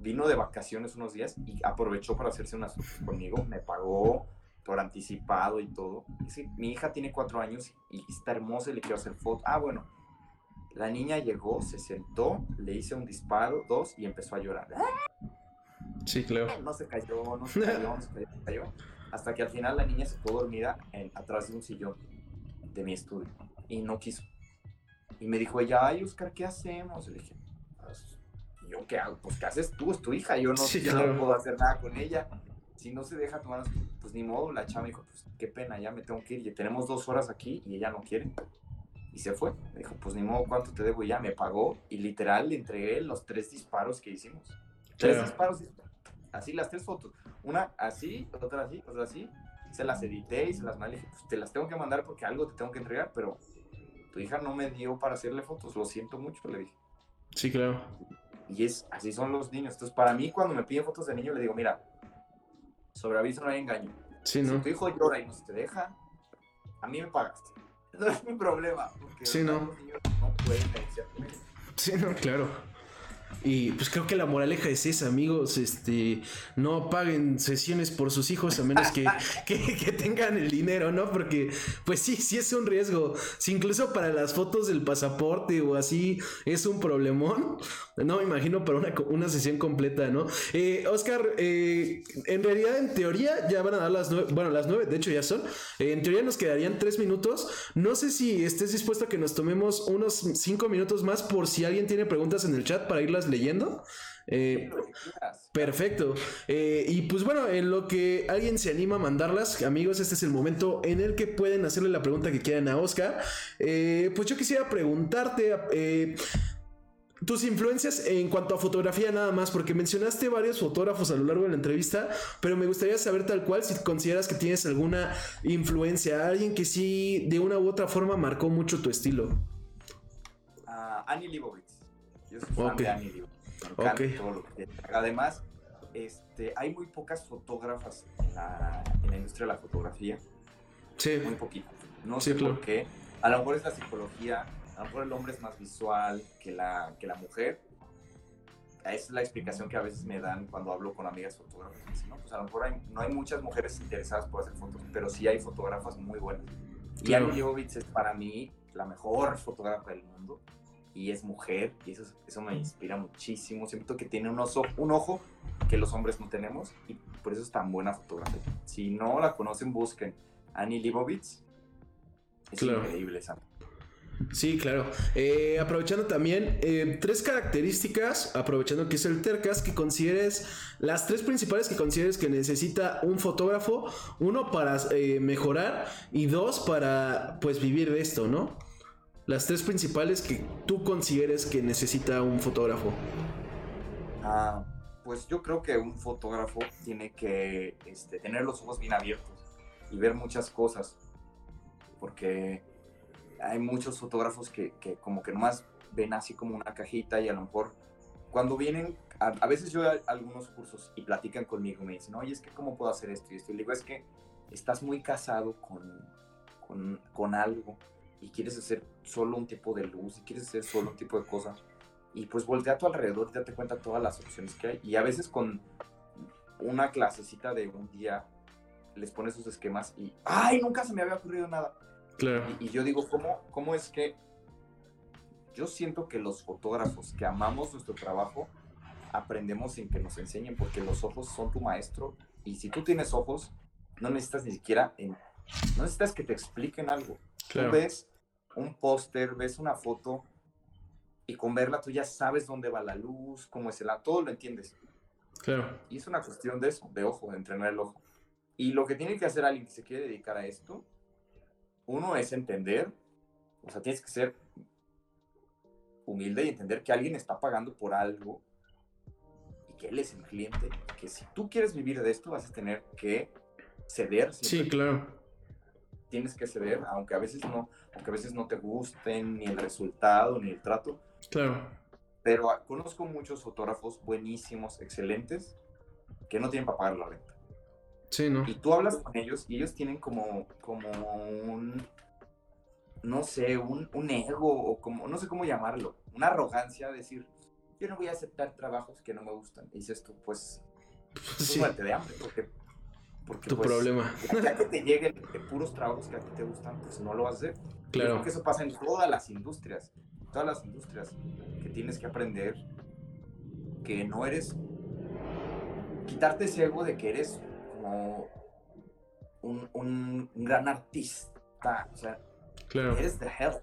vino 0.00 0.26
de 0.28 0.34
vacaciones 0.34 0.96
unos 0.96 1.12
días 1.12 1.36
y 1.46 1.60
aprovechó 1.64 2.16
para 2.16 2.28
hacerse 2.28 2.56
unas 2.56 2.74
conmigo, 3.04 3.44
me 3.44 3.58
pagó 3.58 4.26
por 4.64 4.80
anticipado 4.80 5.60
y 5.60 5.68
todo. 5.68 6.04
Dice, 6.20 6.50
mi 6.56 6.72
hija 6.72 6.92
tiene 6.92 7.12
cuatro 7.12 7.40
años 7.40 7.72
y 7.90 8.04
está 8.08 8.32
hermosa 8.32 8.70
y 8.70 8.74
le 8.74 8.80
quiero 8.80 8.96
hacer 8.96 9.14
fotos. 9.14 9.44
Ah, 9.46 9.58
bueno. 9.58 9.86
La 10.74 10.90
niña 10.90 11.18
llegó, 11.18 11.62
se 11.62 11.78
sentó, 11.78 12.44
le 12.58 12.74
hice 12.74 12.94
un 12.94 13.06
disparo, 13.06 13.62
dos, 13.66 13.98
y 13.98 14.04
empezó 14.04 14.36
a 14.36 14.40
llorar. 14.40 14.68
Sí, 16.04 16.22
claro. 16.22 16.60
No 16.60 16.74
se 16.74 16.86
cayó, 16.86 17.22
no 17.38 17.46
se 17.46 17.60
cayó, 17.60 17.94
no 17.94 18.00
se 18.02 18.26
cayó, 18.44 18.62
Hasta 19.10 19.32
que 19.32 19.42
al 19.42 19.48
final 19.48 19.76
la 19.78 19.86
niña 19.86 20.04
se 20.04 20.20
quedó 20.20 20.40
dormida 20.40 20.76
en, 20.92 21.10
atrás 21.14 21.48
de 21.48 21.56
un 21.56 21.62
sillón 21.62 21.96
de 22.74 22.84
mi 22.84 22.92
estudio 22.92 23.28
y 23.68 23.80
no 23.80 23.98
quiso. 23.98 24.22
Y 25.18 25.26
me 25.26 25.38
dijo 25.38 25.60
ella, 25.60 25.86
ay, 25.86 26.04
Oscar, 26.04 26.32
¿qué 26.32 26.44
hacemos? 26.44 27.08
Le 27.08 27.14
dije, 27.14 27.34
¿yo 28.70 28.86
qué 28.86 28.98
hago? 28.98 29.18
Pues, 29.18 29.38
¿qué 29.38 29.46
haces 29.46 29.70
tú? 29.72 29.90
Es 29.90 30.00
tu 30.00 30.12
hija, 30.12 30.36
yo 30.36 30.52
no, 30.52 30.62
no 31.06 31.18
puedo 31.18 31.34
hacer 31.34 31.56
nada 31.58 31.78
con 31.78 31.96
ella. 31.96 32.28
Si 32.76 32.92
no 32.92 33.02
se 33.02 33.16
deja 33.16 33.40
tomar, 33.40 33.64
pues 34.00 34.14
ni 34.14 34.22
modo. 34.22 34.52
La 34.52 34.66
chava 34.66 34.86
dijo, 34.86 35.04
pues 35.04 35.24
qué 35.38 35.48
pena, 35.48 35.78
ya 35.78 35.90
me 35.90 36.02
tengo 36.02 36.22
que 36.22 36.34
ir. 36.34 36.46
Y 36.46 36.50
tenemos 36.52 36.86
dos 36.86 37.08
horas 37.08 37.30
aquí 37.30 37.62
y 37.66 37.76
ella 37.76 37.90
no 37.90 38.02
quiere. 38.02 38.30
Y 39.12 39.18
se 39.18 39.32
fue. 39.32 39.52
Me 39.72 39.78
dijo, 39.78 39.94
pues 40.00 40.14
ni 40.14 40.22
modo, 40.22 40.44
¿cuánto 40.44 40.72
te 40.72 40.82
debo? 40.82 41.02
Y 41.02 41.08
ya 41.08 41.18
me 41.18 41.32
pagó. 41.32 41.78
Y 41.88 41.98
literal 41.98 42.50
le 42.50 42.56
entregué 42.56 43.00
los 43.00 43.24
tres 43.24 43.50
disparos 43.50 44.00
que 44.00 44.10
hicimos. 44.10 44.46
Tres 44.96 45.20
disparos 45.22 45.62
así 46.32 46.52
las 46.52 46.70
tres 46.70 46.84
fotos. 46.84 47.12
Una 47.42 47.72
así, 47.78 48.28
otra 48.32 48.62
así, 48.62 48.82
otra 48.86 49.04
así. 49.04 49.28
Se 49.72 49.84
las 49.84 50.02
edité 50.02 50.48
y 50.48 50.54
se 50.54 50.62
las 50.62 50.78
mandé. 50.78 50.98
Pues 50.98 51.28
te 51.28 51.36
las 51.36 51.52
tengo 51.52 51.68
que 51.68 51.76
mandar 51.76 52.04
porque 52.04 52.24
algo 52.24 52.46
te 52.46 52.54
tengo 52.54 52.70
que 52.70 52.78
entregar, 52.78 53.12
pero 53.14 53.38
tu 54.12 54.20
hija 54.20 54.38
no 54.38 54.54
me 54.54 54.70
dio 54.70 54.98
para 54.98 55.14
hacerle 55.14 55.42
fotos. 55.42 55.76
Lo 55.76 55.84
siento 55.84 56.18
mucho, 56.18 56.48
le 56.48 56.60
dije. 56.60 56.72
Sí, 57.34 57.50
claro. 57.50 57.80
Y 58.48 58.64
es, 58.64 58.86
así 58.90 59.12
son 59.12 59.32
los 59.32 59.50
niños. 59.52 59.74
Entonces, 59.74 59.94
para 59.94 60.14
mí, 60.14 60.30
cuando 60.32 60.54
me 60.54 60.62
piden 60.62 60.84
fotos 60.84 61.06
de 61.06 61.14
niño, 61.14 61.34
le 61.34 61.40
digo, 61.40 61.54
mira, 61.54 61.82
sobre 62.92 63.18
aviso 63.18 63.42
no 63.42 63.50
hay 63.50 63.60
engaño. 63.60 63.90
Sí, 64.22 64.42
¿no? 64.42 64.54
Si 64.54 64.60
tu 64.60 64.68
hijo 64.68 64.88
llora 64.88 65.18
y 65.18 65.26
no 65.26 65.32
se 65.32 65.44
te 65.44 65.52
deja, 65.52 65.94
a 66.80 66.86
mí 66.86 67.00
me 67.00 67.08
pagas. 67.08 67.42
No 67.98 68.08
es 68.08 68.22
mi 68.24 68.34
problema. 68.34 68.90
Porque 69.00 69.24
sí, 69.24 69.42
no. 69.42 69.52
los 69.52 69.78
niños 69.78 69.98
no 70.20 70.30
pueden 70.44 70.70
Sí, 71.76 71.92
no, 71.94 72.14
claro. 72.14 72.46
Y 73.46 73.70
pues 73.72 73.90
creo 73.90 74.08
que 74.08 74.16
la 74.16 74.26
moraleja 74.26 74.68
es 74.68 74.86
esa, 74.86 75.06
amigos. 75.06 75.56
Este, 75.56 76.20
no 76.56 76.90
paguen 76.90 77.38
sesiones 77.38 77.92
por 77.92 78.10
sus 78.10 78.30
hijos 78.30 78.58
a 78.58 78.64
menos 78.64 78.88
que, 78.92 79.06
que, 79.46 79.92
tengan 79.92 80.36
el 80.36 80.50
dinero, 80.50 80.90
¿no? 80.90 81.12
Porque, 81.12 81.50
pues 81.84 82.00
sí, 82.00 82.16
sí 82.16 82.38
es 82.38 82.52
un 82.52 82.66
riesgo. 82.66 83.14
Si 83.38 83.52
incluso 83.52 83.92
para 83.92 84.12
las 84.12 84.34
fotos 84.34 84.66
del 84.66 84.82
pasaporte 84.82 85.60
o 85.60 85.76
así 85.76 86.18
es 86.44 86.66
un 86.66 86.80
problemón, 86.80 87.58
no 87.96 88.18
me 88.18 88.24
imagino 88.24 88.64
para 88.64 88.78
una, 88.78 88.94
una 89.08 89.28
sesión 89.28 89.58
completa, 89.58 90.08
¿no? 90.08 90.26
Eh, 90.52 90.84
Oscar, 90.90 91.34
eh, 91.38 92.02
en 92.26 92.42
realidad, 92.42 92.78
en 92.78 92.94
teoría, 92.94 93.48
ya 93.48 93.62
van 93.62 93.74
a 93.74 93.78
dar 93.78 93.90
las 93.90 94.10
nueve, 94.10 94.28
bueno, 94.32 94.50
las 94.50 94.66
nueve, 94.66 94.86
de 94.86 94.96
hecho 94.96 95.10
ya 95.10 95.22
son. 95.22 95.42
Eh, 95.78 95.92
en 95.92 96.02
teoría 96.02 96.22
nos 96.22 96.36
quedarían 96.36 96.78
tres 96.78 96.98
minutos. 96.98 97.48
No 97.74 97.94
sé 97.94 98.10
si 98.10 98.44
estés 98.44 98.72
dispuesto 98.72 99.04
a 99.04 99.08
que 99.08 99.18
nos 99.18 99.34
tomemos 99.34 99.82
unos 99.88 100.24
cinco 100.34 100.68
minutos 100.68 101.04
más 101.04 101.22
por 101.22 101.46
si 101.46 101.64
alguien 101.64 101.86
tiene 101.86 102.06
preguntas 102.06 102.44
en 102.44 102.54
el 102.54 102.64
chat 102.64 102.88
para 102.88 103.00
leyendo. 103.28 103.82
Eh, 104.26 104.70
perfecto. 105.52 106.14
Eh, 106.48 106.84
y 106.88 107.02
pues 107.02 107.24
bueno, 107.24 107.48
en 107.48 107.70
lo 107.70 107.86
que 107.86 108.26
alguien 108.28 108.58
se 108.58 108.70
anima 108.70 108.96
a 108.96 108.98
mandarlas, 108.98 109.62
amigos, 109.62 110.00
este 110.00 110.14
es 110.14 110.22
el 110.22 110.30
momento 110.30 110.82
en 110.84 111.00
el 111.00 111.14
que 111.14 111.26
pueden 111.26 111.64
hacerle 111.64 111.88
la 111.88 112.02
pregunta 112.02 112.32
que 112.32 112.40
quieran 112.40 112.68
a 112.68 112.76
Oscar. 112.76 113.20
Eh, 113.58 114.12
pues 114.14 114.28
yo 114.28 114.36
quisiera 114.36 114.68
preguntarte 114.68 116.16
tus 117.24 117.44
influencias 117.44 118.04
en 118.06 118.28
cuanto 118.28 118.54
a 118.54 118.58
fotografía 118.58 119.10
nada 119.10 119.32
más, 119.32 119.50
porque 119.50 119.74
mencionaste 119.74 120.28
varios 120.28 120.60
fotógrafos 120.60 121.10
a 121.10 121.16
lo 121.16 121.24
largo 121.24 121.44
de 121.44 121.48
la 121.50 121.54
entrevista, 121.54 122.10
pero 122.40 122.56
me 122.56 122.66
gustaría 122.66 122.98
saber 122.98 123.24
tal 123.24 123.44
cual 123.44 123.64
si 123.64 123.74
consideras 123.82 124.28
que 124.28 124.34
tienes 124.34 124.66
alguna 124.66 125.14
influencia, 125.42 126.28
alguien 126.28 126.54
que 126.54 126.64
sí 126.64 127.26
de 127.28 127.38
una 127.38 127.58
u 127.58 127.68
otra 127.68 127.88
forma 127.88 128.16
marcó 128.16 128.48
mucho 128.48 128.82
tu 128.82 128.90
estilo. 128.90 129.28
Annie 131.06 131.28
Leibovitz. 131.28 131.65
Yo 132.36 132.46
soy 132.46 132.54
fan 132.54 132.76
de 132.76 132.88
Annie 132.88 133.12
Leibovitz. 133.12 134.68
Además, 134.92 135.42
este, 135.94 136.52
hay 136.56 136.74
muy 136.74 136.86
pocas 136.86 137.24
fotógrafas 137.24 138.04
en 138.18 138.34
la, 138.34 138.84
industria 139.16 139.46
de 139.46 139.52
la 139.52 139.58
fotografía. 139.58 140.18
Sí. 140.98 141.20
Muy 141.24 141.34
poquitas. 141.34 141.72
No 142.04 142.20
sé 142.20 142.34
por 142.34 142.60
qué. 142.60 142.86
A 143.22 143.30
lo 143.30 143.38
mejor 143.38 143.56
es 143.56 143.64
la 143.64 143.70
psicología, 143.70 144.44
a 144.76 144.80
lo 144.80 144.84
mejor 144.84 145.02
el 145.04 145.12
hombre 145.12 145.32
es 145.32 145.40
más 145.40 145.58
visual 145.58 146.22
que 146.40 146.52
la, 146.52 146.94
que 147.00 147.06
la 147.06 147.14
mujer. 147.14 147.60
Esa 148.80 148.94
es 148.94 149.10
la 149.10 149.20
explicación 149.20 149.68
que 149.68 149.76
a 149.76 149.80
veces 149.80 150.04
me 150.04 150.20
dan 150.20 150.46
cuando 150.46 150.72
hablo 150.72 150.94
con 150.94 151.06
amigas 151.06 151.36
fotógrafas. 151.36 152.06
no, 152.08 152.16
pues 152.16 152.32
a 152.32 152.36
lo 152.36 152.44
mejor 152.44 152.70
no 152.92 153.00
hay 153.00 153.12
muchas 153.12 153.42
mujeres 153.42 153.80
interesadas 153.80 154.26
por 154.26 154.42
hacer 154.42 154.54
fotos, 154.54 154.82
pero 154.92 155.08
sí 155.08 155.26
hay 155.26 155.40
fotógrafas 155.40 155.96
muy 155.96 156.20
buenas. 156.20 156.44
Y 157.02 157.14
Annie 157.14 157.32
Leibovitz 157.32 157.76
es 157.76 157.84
para 157.84 158.14
mí 158.14 158.52
la 158.74 158.84
mejor 158.84 159.38
fotógrafa 159.38 159.90
del 159.90 160.04
mundo 160.04 160.40
y 160.96 161.10
es 161.10 161.24
mujer, 161.24 161.72
y 161.84 161.92
eso, 161.92 162.04
eso 162.26 162.40
me 162.40 162.54
inspira 162.56 162.96
muchísimo. 162.96 163.66
Siento 163.66 163.98
que 163.98 164.06
tiene 164.06 164.30
un, 164.30 164.38
oso, 164.38 164.62
un 164.78 164.90
ojo 164.90 165.20
que 165.68 165.76
los 165.76 165.92
hombres 165.92 166.18
no 166.20 166.30
tenemos, 166.30 166.72
y 166.88 166.94
por 167.22 167.34
eso 167.34 167.42
es 167.42 167.50
tan 167.50 167.70
buena 167.70 167.92
fotografía. 167.92 168.40
Si 168.64 168.90
no 168.90 169.20
la 169.20 169.34
conocen, 169.34 169.74
busquen 169.74 170.14
Annie 170.54 170.80
Leibovitz. 170.80 171.42
Es 172.50 172.62
increíble 172.62 173.18
esa. 173.18 173.36
Sí, 174.32 174.56
claro. 174.56 174.86
Eh, 175.14 175.58
aprovechando 175.60 176.06
también 176.06 176.58
eh, 176.62 176.96
tres 176.98 177.20
características, 177.20 178.34
aprovechando 178.34 178.88
que 178.88 178.96
es 178.96 179.04
el 179.04 179.20
Tercas, 179.20 179.60
que 179.60 179.74
consideres 179.74 180.46
las 180.78 181.06
tres 181.06 181.22
principales 181.22 181.68
que 181.68 181.76
consideres 181.76 182.16
que 182.16 182.30
necesita 182.30 183.00
un 183.02 183.18
fotógrafo, 183.18 183.92
uno 184.18 184.50
para 184.50 184.78
eh, 184.92 185.20
mejorar 185.20 185.86
y 186.10 186.24
dos 186.24 186.60
para 186.60 187.38
pues 187.42 187.60
vivir 187.60 187.92
de 187.92 188.00
esto, 188.00 188.26
¿no? 188.26 188.56
Las 189.26 189.46
tres 189.46 189.62
principales 189.62 190.22
que 190.22 190.44
tú 190.66 190.84
consideres 190.84 191.46
que 191.46 191.60
necesita 191.60 192.22
un 192.22 192.38
fotógrafo. 192.38 192.92
Ah, 194.22 194.64
pues 195.04 195.26
yo 195.26 195.42
creo 195.42 195.62
que 195.62 195.76
un 195.76 195.98
fotógrafo 195.98 196.60
tiene 196.84 197.12
que 197.12 197.76
este, 197.86 198.20
tener 198.20 198.42
los 198.42 198.62
ojos 198.62 198.78
bien 198.78 198.92
abiertos 198.92 199.44
y 199.90 199.98
ver 199.98 200.14
muchas 200.14 200.50
cosas, 200.50 200.96
porque 201.98 202.62
hay 203.40 203.58
muchos 203.58 203.98
fotógrafos 203.98 204.48
que, 204.48 204.72
como 205.00 205.22
que 205.22 205.32
nomás 205.32 205.64
ven 205.92 206.12
así 206.12 206.34
como 206.34 206.54
una 206.54 206.74
cajita 206.74 207.20
y 207.20 207.28
a 207.28 207.32
lo 207.32 207.42
mejor 207.42 207.74
cuando 208.30 208.56
vienen, 208.56 208.96
a, 209.18 209.46
veces 209.46 209.72
yo 209.72 209.82
doy 209.82 210.00
algunos 210.06 210.48
cursos 210.48 210.92
y 210.94 211.02
platican 211.02 211.46
conmigo, 211.46 211.84
me 211.84 211.94
dicen, 211.94 212.14
oye, 212.14 212.32
es 212.32 212.40
que 212.40 212.50
cómo 212.50 212.76
puedo 212.76 212.90
hacer 212.90 213.10
esto 213.10 213.32
y 213.32 213.36
esto. 213.36 213.50
Y 213.50 213.54
le 213.54 213.62
digo, 213.62 213.72
es 213.72 213.82
que 213.82 214.04
estás 214.50 214.82
muy 214.82 215.00
casado 215.00 215.54
con, 215.60 216.06
con, 216.66 217.00
con 217.12 217.34
algo 217.34 217.78
y 218.20 218.30
quieres 218.30 218.56
hacer 218.58 218.82
solo 219.02 219.36
un 219.36 219.46
tipo 219.46 219.74
de 219.74 219.84
luz 219.86 220.18
y 220.18 220.20
quieres 220.22 220.48
hacer 220.48 220.64
solo 220.64 220.90
un 220.90 220.96
tipo 220.96 221.18
de 221.18 221.26
cosa. 221.26 221.54
Y 222.14 222.26
pues 222.26 222.46
voltea 222.46 222.74
a 222.74 222.78
tu 222.78 222.86
alrededor 222.86 223.28
y 223.30 223.34
date 223.34 223.52
cuenta 223.52 223.80
todas 223.80 224.02
las 224.02 224.18
opciones 224.20 224.54
que 224.54 224.68
hay. 224.68 224.80
Y 224.82 224.96
a 224.96 225.02
veces 225.02 225.28
con 225.28 225.60
una 226.58 226.90
clasecita 226.90 227.52
de 227.52 227.68
un 227.68 227.88
día 227.90 228.24
les 228.94 229.10
pones 229.10 229.34
sus 229.34 229.46
esquemas 229.46 229.94
y 229.98 230.14
¡ay! 230.24 230.60
Nunca 230.62 230.84
se 230.84 230.94
me 230.94 231.02
había 231.02 231.16
ocurrido 231.16 231.46
nada. 231.46 231.74
Claro. 232.16 232.46
Y, 232.58 232.70
yo 232.70 232.82
digo, 232.82 233.06
¿cómo, 233.08 233.42
¿cómo 233.50 233.74
es 233.74 233.90
que 233.90 234.16
yo 235.54 235.66
siento 235.66 236.08
que 236.08 236.18
los 236.18 236.42
fotógrafos 236.42 237.12
que 237.12 237.26
amamos 237.26 237.72
nuestro 237.72 237.94
trabajo 237.94 238.48
aprendemos 239.12 239.72
sin 239.72 239.88
que 239.88 239.98
nos 239.98 240.16
enseñen 240.18 240.56
porque 240.56 240.80
los 240.80 241.04
ojos 241.04 241.28
son 241.28 241.50
tu 241.50 241.60
maestro 241.60 242.16
y 242.44 242.56
si 242.56 242.68
tú 242.70 242.82
tienes 242.82 243.14
ojos 243.14 243.52
no 244.00 244.10
necesitas 244.10 244.44
ni 244.44 244.52
siquiera 244.52 244.94
en, 244.98 245.12
no 245.76 245.82
necesitas 245.82 246.12
que 246.12 246.24
te 246.24 246.34
expliquen 246.34 246.90
algo 246.90 247.16
Tú 247.52 247.70
ves 247.70 248.08
un 248.54 248.74
póster, 248.74 249.34
ves 249.34 249.58
una 249.58 249.74
foto 249.74 250.24
y 251.26 251.34
con 251.34 251.54
verla 251.54 251.80
tú 251.80 251.90
ya 251.90 252.04
sabes 252.04 252.46
dónde 252.46 252.68
va 252.68 252.82
la 252.82 252.94
luz, 252.94 253.46
cómo 253.46 253.70
es 253.70 253.80
el... 253.80 253.88
Todo 254.02 254.22
lo 254.22 254.30
entiendes. 254.30 254.74
Claro. 255.42 255.78
Y 255.90 255.98
es 255.98 256.06
una 256.06 256.22
cuestión 256.22 256.60
de 256.60 256.68
eso, 256.68 256.88
de 256.92 257.04
ojo, 257.04 257.30
de 257.30 257.36
entrenar 257.36 257.72
el 257.72 257.78
ojo. 257.78 258.00
Y 258.56 258.72
lo 258.72 258.86
que 258.86 258.94
tiene 258.94 259.18
que 259.18 259.26
hacer 259.26 259.44
alguien 259.44 259.66
que 259.66 259.72
se 259.72 259.82
quiere 259.82 260.04
dedicar 260.04 260.36
a 260.36 260.46
esto, 260.46 260.84
uno 261.84 262.16
es 262.16 262.32
entender, 262.32 262.90
o 263.62 263.70
sea, 263.70 263.82
tienes 263.82 264.00
que 264.00 264.08
ser 264.08 264.34
humilde 266.06 266.44
y 266.44 266.48
entender 266.48 266.82
que 266.82 266.92
alguien 266.92 267.14
está 267.14 267.38
pagando 267.38 267.74
por 267.74 267.92
algo 267.92 268.40
y 269.68 269.74
que 269.74 269.88
él 269.88 269.98
es 269.98 270.14
el 270.14 270.22
cliente, 270.22 270.70
que 270.98 271.08
si 271.08 271.24
tú 271.34 271.50
quieres 271.50 271.74
vivir 271.74 272.00
de 272.00 272.10
esto 272.10 272.30
vas 272.30 272.48
a 272.48 272.52
tener 272.52 272.82
que 272.96 273.28
ceder. 273.88 274.32
Sí, 274.32 274.68
claro 274.68 275.25
tienes 276.08 276.34
que 276.34 276.46
ceder, 276.46 276.82
aunque 276.88 277.14
a 277.14 277.18
veces 277.18 277.44
no, 277.44 277.68
aunque 277.94 278.10
a 278.10 278.12
veces 278.12 278.34
no 278.34 278.46
te 278.46 278.56
gusten 278.56 279.34
ni 279.34 279.44
el 279.44 279.56
resultado 279.56 280.38
ni 280.38 280.50
el 280.50 280.62
trato. 280.62 281.00
Claro. 281.30 281.68
Pero 282.22 282.48
conozco 282.66 283.04
muchos 283.04 283.42
fotógrafos 283.42 284.00
buenísimos, 284.04 284.80
excelentes, 284.80 285.56
que 286.28 286.40
no 286.40 286.50
tienen 286.50 286.66
para 286.66 286.78
pagar 286.78 286.96
la 286.96 287.08
renta. 287.08 287.34
Sí, 288.10 288.30
¿no? 288.30 288.48
Y 288.48 288.54
tú 288.54 288.72
hablas 288.72 288.96
con 288.96 289.16
ellos 289.16 289.46
y 289.48 289.56
ellos 289.56 289.74
tienen 289.74 289.98
como, 289.98 290.46
como 290.60 290.88
un, 290.90 291.86
no 293.02 293.22
sé, 293.22 293.58
un, 293.58 293.88
un 293.92 294.10
ego 294.10 294.48
o 294.48 294.80
como, 294.80 295.08
no 295.08 295.18
sé 295.18 295.28
cómo 295.28 295.44
llamarlo, 295.44 295.96
una 296.14 296.28
arrogancia 296.28 296.88
de 296.88 296.98
decir, 296.98 297.26
yo 297.78 297.88
no 297.88 297.96
voy 297.96 298.08
a 298.08 298.12
aceptar 298.12 298.54
trabajos 298.56 299.02
que 299.02 299.12
no 299.12 299.22
me 299.22 299.32
gustan. 299.32 299.66
Y 299.72 299.78
dices 299.78 300.02
tú, 300.02 300.14
pues, 300.24 300.62
sí. 301.38 301.60
de 301.60 301.92
hambre, 301.92 302.14
porque 302.20 302.48
porque, 303.26 303.48
tu 303.48 303.56
pues, 303.56 303.68
problema. 303.68 304.14
Ya, 304.42 304.54
que 304.54 304.64
te 304.66 304.82
lleguen 304.82 305.14
de 305.32 305.40
puros 305.40 305.74
trabajos 305.74 306.06
que 306.06 306.16
a 306.16 306.20
ti 306.20 306.30
te 306.36 306.44
gustan, 306.44 306.80
pues 306.80 307.00
no 307.00 307.12
lo 307.12 307.24
vas 307.24 307.34
a 307.34 307.36
hacer. 307.36 307.54
Claro. 307.90 308.10
Creo 308.10 308.22
que 308.22 308.28
eso 308.28 308.42
pasa 308.42 308.62
en 308.62 308.72
todas 308.72 309.10
las 309.10 309.28
industrias. 309.30 309.92
Todas 310.32 310.46
las 310.46 310.64
industrias 310.64 311.14
que 311.62 311.70
tienes 311.70 311.98
que 311.98 312.06
aprender 312.06 312.54
que 313.84 314.04
no 314.04 314.26
eres. 314.26 314.54
Quitarte 316.06 316.44
ese 316.44 316.64
ego 316.64 316.84
de 316.84 316.96
que 316.96 317.10
eres 317.10 317.40
como 317.74 318.28
un, 319.42 319.68
un, 319.72 320.30
gran 320.34 320.68
artista. 320.68 321.88
O 321.92 321.96
sea, 321.96 322.20
claro. 322.68 322.96
eres 322.96 323.18
the 323.18 323.26
help. 323.26 323.62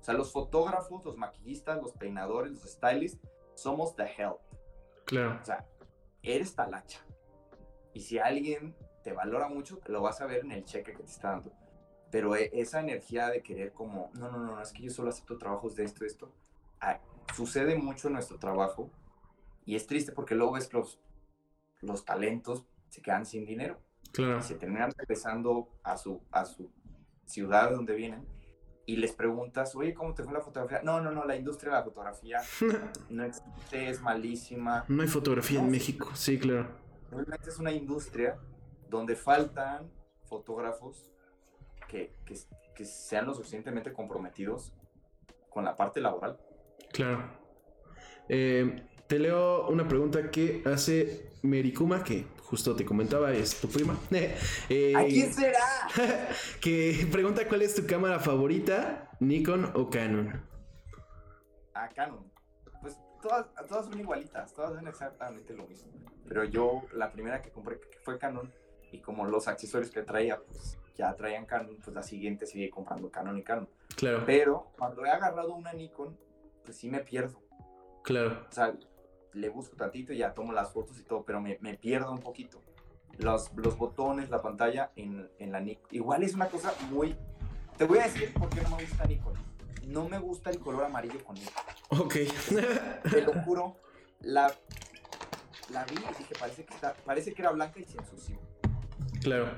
O 0.00 0.04
sea, 0.04 0.14
los 0.14 0.32
fotógrafos, 0.32 1.04
los 1.04 1.16
maquillistas, 1.16 1.80
los 1.80 1.92
peinadores, 1.92 2.52
los 2.52 2.70
stylists, 2.70 3.20
somos 3.54 3.94
the 3.94 4.04
help. 4.04 4.40
Claro. 5.04 5.38
O 5.40 5.44
sea, 5.44 5.64
eres 6.22 6.54
talacha. 6.54 7.00
Y 7.92 8.00
si 8.00 8.18
alguien 8.18 8.74
te 9.04 9.12
valora 9.12 9.48
mucho, 9.48 9.80
lo 9.86 10.00
vas 10.00 10.20
a 10.20 10.26
ver 10.26 10.40
en 10.44 10.52
el 10.52 10.64
cheque 10.64 10.92
que 10.92 11.02
te 11.02 11.10
está 11.10 11.30
dando. 11.30 11.52
Pero 12.10 12.34
e, 12.34 12.50
esa 12.54 12.80
energía 12.80 13.28
de 13.28 13.42
querer 13.42 13.72
como, 13.72 14.10
no, 14.14 14.30
no, 14.30 14.38
no, 14.38 14.60
es 14.60 14.72
que 14.72 14.82
yo 14.82 14.90
solo 14.90 15.10
acepto 15.10 15.38
trabajos 15.38 15.76
de 15.76 15.84
esto, 15.84 16.04
esto, 16.04 16.32
ah, 16.80 16.98
sucede 17.36 17.76
mucho 17.76 18.08
en 18.08 18.14
nuestro 18.14 18.38
trabajo 18.38 18.90
y 19.66 19.76
es 19.76 19.86
triste 19.86 20.12
porque 20.12 20.34
luego 20.34 20.52
ves 20.52 20.68
que 20.68 20.78
los, 20.78 20.98
los 21.82 22.04
talentos 22.04 22.64
se 22.88 23.02
quedan 23.02 23.26
sin 23.26 23.44
dinero. 23.44 23.78
Claro. 24.12 24.38
Y 24.38 24.42
se 24.42 24.54
terminan 24.54 24.92
regresando 24.96 25.68
a 25.82 25.96
su, 25.96 26.22
a 26.30 26.44
su 26.44 26.70
ciudad 27.26 27.72
donde 27.72 27.94
vienen 27.94 28.24
y 28.86 28.96
les 28.96 29.12
preguntas, 29.12 29.74
oye, 29.74 29.92
¿cómo 29.92 30.14
te 30.14 30.22
fue 30.22 30.32
la 30.32 30.40
fotografía? 30.40 30.82
No, 30.82 31.00
no, 31.00 31.10
no, 31.10 31.24
la 31.24 31.36
industria 31.36 31.72
de 31.72 31.78
la 31.78 31.84
fotografía 31.84 32.40
no 33.10 33.24
existe, 33.24 33.88
es 33.88 34.00
malísima. 34.00 34.84
No 34.88 35.02
hay 35.02 35.08
fotografía 35.08 35.60
en 35.60 35.70
México, 35.70 36.10
sí, 36.14 36.38
claro. 36.38 36.68
Realmente 37.10 37.48
es 37.48 37.58
una 37.58 37.72
industria 37.72 38.38
donde 38.94 39.16
faltan 39.16 39.90
fotógrafos 40.24 41.10
que, 41.88 42.14
que, 42.24 42.84
sean 42.84 43.26
lo 43.26 43.34
suficientemente 43.34 43.92
comprometidos 43.92 44.72
con 45.50 45.64
la 45.64 45.76
parte 45.76 46.00
laboral. 46.00 46.38
Claro. 46.92 47.24
Eh, 48.28 48.84
te 49.06 49.18
leo 49.18 49.68
una 49.68 49.86
pregunta 49.86 50.30
que 50.30 50.62
hace 50.66 51.30
Merikuma, 51.42 52.02
que 52.02 52.26
justo 52.42 52.74
te 52.74 52.84
comentaba, 52.84 53.32
es 53.32 53.60
tu 53.60 53.68
prima. 53.68 53.96
Eh, 54.68 54.94
¿A 54.96 55.04
quién 55.04 55.32
será? 55.32 55.88
que 56.60 57.06
pregunta 57.12 57.46
cuál 57.48 57.62
es 57.62 57.74
tu 57.74 57.86
cámara 57.86 58.18
favorita, 58.18 59.10
Nikon 59.20 59.72
o 59.74 59.90
Canon. 59.90 60.42
Ah, 61.74 61.88
Canon. 61.94 62.30
Pues 62.80 62.98
todas, 63.20 63.46
todas 63.68 63.86
son 63.86 64.00
igualitas, 64.00 64.52
todas 64.54 64.74
son 64.74 64.88
exactamente 64.88 65.54
lo 65.54 65.66
mismo. 65.66 65.92
Pero 66.26 66.44
yo, 66.44 66.82
la 66.92 67.12
primera 67.12 67.42
que 67.42 67.50
compré 67.50 67.78
fue 68.02 68.18
Canon, 68.18 68.52
y 68.94 69.00
como 69.00 69.24
los 69.24 69.48
accesorios 69.48 69.90
que 69.90 70.02
traía, 70.02 70.38
pues 70.38 70.78
ya 70.94 71.12
traían 71.16 71.46
Canon, 71.46 71.76
pues 71.82 71.94
la 71.94 72.02
siguiente 72.02 72.46
sigue 72.46 72.70
comprando 72.70 73.10
Canon 73.10 73.36
y 73.36 73.42
Canon. 73.42 73.68
Claro. 73.96 74.22
Pero 74.24 74.70
cuando 74.78 75.04
he 75.04 75.10
agarrado 75.10 75.52
una 75.54 75.72
Nikon, 75.72 76.16
pues 76.64 76.76
sí 76.76 76.88
me 76.88 77.00
pierdo. 77.00 77.42
Claro. 78.04 78.46
O 78.48 78.52
sea, 78.52 78.72
le 79.32 79.48
busco 79.48 79.76
tantito 79.76 80.12
y 80.12 80.18
ya 80.18 80.32
tomo 80.32 80.52
las 80.52 80.72
fotos 80.72 80.98
y 81.00 81.02
todo, 81.02 81.24
pero 81.24 81.40
me, 81.40 81.58
me 81.60 81.74
pierdo 81.74 82.12
un 82.12 82.20
poquito. 82.20 82.62
Los, 83.18 83.52
los 83.56 83.76
botones, 83.76 84.30
la 84.30 84.40
pantalla 84.40 84.92
en, 84.94 85.28
en 85.38 85.50
la 85.50 85.60
Nikon. 85.60 85.88
Igual 85.90 86.22
es 86.22 86.34
una 86.34 86.46
cosa 86.46 86.72
muy... 86.90 87.16
Te 87.76 87.84
voy 87.84 87.98
a 87.98 88.04
decir 88.04 88.32
por 88.34 88.48
qué 88.48 88.60
no 88.62 88.76
me 88.76 88.84
gusta 88.84 89.04
Nikon. 89.06 89.34
No 89.88 90.08
me 90.08 90.18
gusta 90.20 90.50
el 90.50 90.60
color 90.60 90.84
amarillo 90.84 91.22
con 91.24 91.34
Nikon. 91.34 92.04
Ok. 92.04 92.14
Te 93.10 93.22
lo 93.22 93.32
juro. 93.42 93.76
La, 94.20 94.54
la 95.70 95.84
vi 95.84 95.96
y 95.96 96.18
dije, 96.18 96.34
parece 96.38 96.64
que, 96.64 96.74
está, 96.74 96.94
parece 97.04 97.34
que 97.34 97.42
era 97.42 97.50
blanca 97.50 97.80
y 97.80 97.84
se 97.84 97.98
ensució. 97.98 98.38
Claro. 99.24 99.48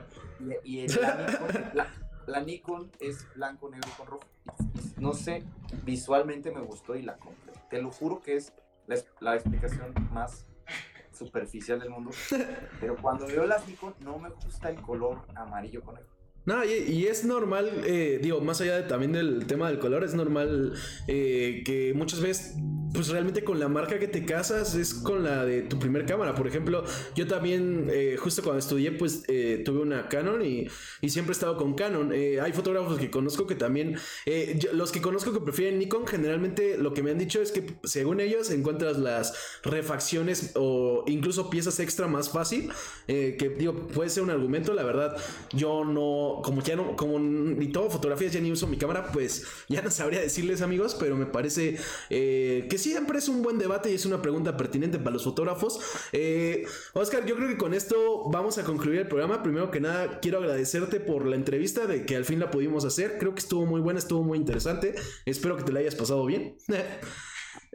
Y, 0.63 0.87
la, 0.87 1.27
Nikon, 1.27 1.89
la, 2.27 2.41
Nikon, 2.41 2.93
es 3.01 3.27
blanco, 3.35 3.69
negro 3.69 3.91
con 3.97 4.07
rojo. 4.07 4.25
no 4.97 5.13
sé, 5.13 5.43
visualmente 5.83 6.53
me 6.53 6.61
gustó 6.61 6.95
y 6.95 7.03
la 7.03 7.17
compré. 7.17 7.53
Te 7.69 7.83
lo 7.83 7.91
juro 7.91 8.21
que 8.23 8.37
es 8.37 8.53
la, 9.21 9.35
explicación 9.35 9.93
más 10.13 10.47
superficial 11.13 11.81
del 11.81 11.91
mundo. 11.91 12.13
Pero 12.81 12.97
cuando 12.97 13.27
veo 13.27 13.45
las 13.45 13.67
Nikon, 13.67 13.95
no 14.01 14.19
me 14.19 14.29
gusta 14.29 14.71
el 14.71 14.81
color 14.81 15.27
amarillo 15.35 15.83
con 15.83 15.97
negro. 15.97 16.16
No, 16.47 16.65
y, 16.65 17.07
es 17.07 17.25
normal, 17.25 17.83
eh, 17.85 18.21
digo, 18.23 18.41
más 18.41 18.61
allá 18.61 18.77
de, 18.77 18.85
también 18.85 19.13
del 19.13 19.47
tema 19.47 19.69
del 19.69 19.81
color, 19.81 20.05
es 20.05 20.15
normal 20.15 20.75
eh, 21.09 21.63
que 21.65 21.93
muchas 21.93 22.21
veces 22.21 22.55
pues 22.97 23.09
realmente 23.09 23.45
con 23.45 23.61
la 23.61 23.69
marca 23.69 23.99
que 23.99 24.09
te 24.09 24.25
casas 24.25 24.75
es 24.75 24.95
con 24.95 25.23
la 25.23 25.45
de 25.45 25.63
tu 25.63 25.79
primer 25.79 26.07
cámara. 26.07 26.35
Por 26.35 26.49
ejemplo, 26.49 26.85
yo 27.15 27.27
también, 27.27 27.89
eh, 27.91 28.17
justo 28.19 28.43
cuando 28.43 28.59
estudié, 28.59 28.93
pues 28.93 29.23
eh, 29.29 29.63
tuve 29.65 29.81
una 29.81 30.09
Canon 30.09 30.45
y, 30.45 30.69
siempre 31.09 31.33
he 31.33 31.35
estado 31.37 31.57
con 31.57 31.75
Canon. 31.75 32.13
Eh, 32.13 32.41
hay 32.41 32.53
fotógrafos 32.53 32.99
que 32.99 33.11
conozco 33.11 33.47
que 33.47 33.55
también, 33.55 33.97
los 34.73 34.91
que 34.91 35.01
conozco 35.01 35.33
que 35.33 35.41
prefieren 35.41 35.79
Nikon, 35.79 36.07
generalmente 36.07 36.79
lo 36.79 36.95
que 36.95 37.03
me 37.03 37.11
han 37.11 37.19
dicho 37.19 37.41
es 37.41 37.53
que 37.53 37.77
según 37.85 38.21
ellos 38.21 38.51
encuentras 38.51 38.99
las 38.99 39.35
refacciones 39.63 40.53
o 40.57 41.05
incluso 41.07 41.49
piezas 41.51 41.79
extra 41.81 42.07
más 42.09 42.31
fácil. 42.31 42.71
que 43.07 43.55
digo, 43.59 43.87
puede 43.89 44.11
ser 44.11 44.23
un 44.23 44.31
argumento, 44.31 44.75
la 44.75 44.83
verdad. 44.83 45.17
Yo 45.53 45.85
no, 45.85 46.36
como 46.43 46.63
ya 46.63 46.77
no, 46.77 46.97
como 46.97 47.19
ni 47.19 47.69
todo 47.69 47.91
fotografías, 47.91 48.33
ya 48.33 48.41
ni 48.41 48.53
uso 48.53 48.67
mi 48.67 48.77
cámara, 48.77 49.11
pues 49.13 49.45
ya 49.69 49.83
no 49.83 49.91
sabría 49.91 50.21
decirles 50.21 50.63
amigos, 50.63 50.95
pero 50.99 51.17
me 51.17 51.27
parece 51.27 51.79
que 52.09 52.79
siempre 52.79 53.19
es 53.19 53.29
un 53.29 53.43
buen 53.43 53.59
debate 53.59 53.91
y 53.91 53.95
es 53.95 54.07
una 54.07 54.23
pregunta 54.23 54.57
pertinente 54.57 54.99
para 54.99 55.13
los 55.13 55.25
fotógrafos. 55.25 55.81
Eh, 56.13 56.65
Oscar, 56.93 57.27
yo 57.27 57.37
creo 57.37 57.49
que 57.49 57.57
con 57.57 57.75
esto 57.75 58.29
vamos 58.31 58.59
a 58.59 58.65
concluir 58.65 59.01
el 59.01 59.09
programa. 59.09 59.43
Primero 59.43 59.71
que 59.71 59.81
nada, 59.81 60.21
quiero 60.21 60.39
agradecerte 60.39 61.01
por 61.01 61.27
la 61.27 61.37
entrevista 61.37 61.87
de 61.87 62.05
que 62.07 62.17
al 62.17 62.25
fin 62.25 62.41
la 62.41 62.51
pudimos 62.51 62.85
hacer. 62.85 63.19
Creo 63.19 63.35
que 63.35 63.41
estuvo 63.41 63.67
muy 63.67 63.81
buena, 63.81 63.99
estuvo 63.99 64.23
muy 64.23 64.39
interesante. 64.39 64.95
Espero 65.25 65.57
que 65.57 65.65
te 65.65 65.73
la 65.73 65.81
hayas 65.81 65.95
pasado 65.95 66.25
bien. 66.27 66.57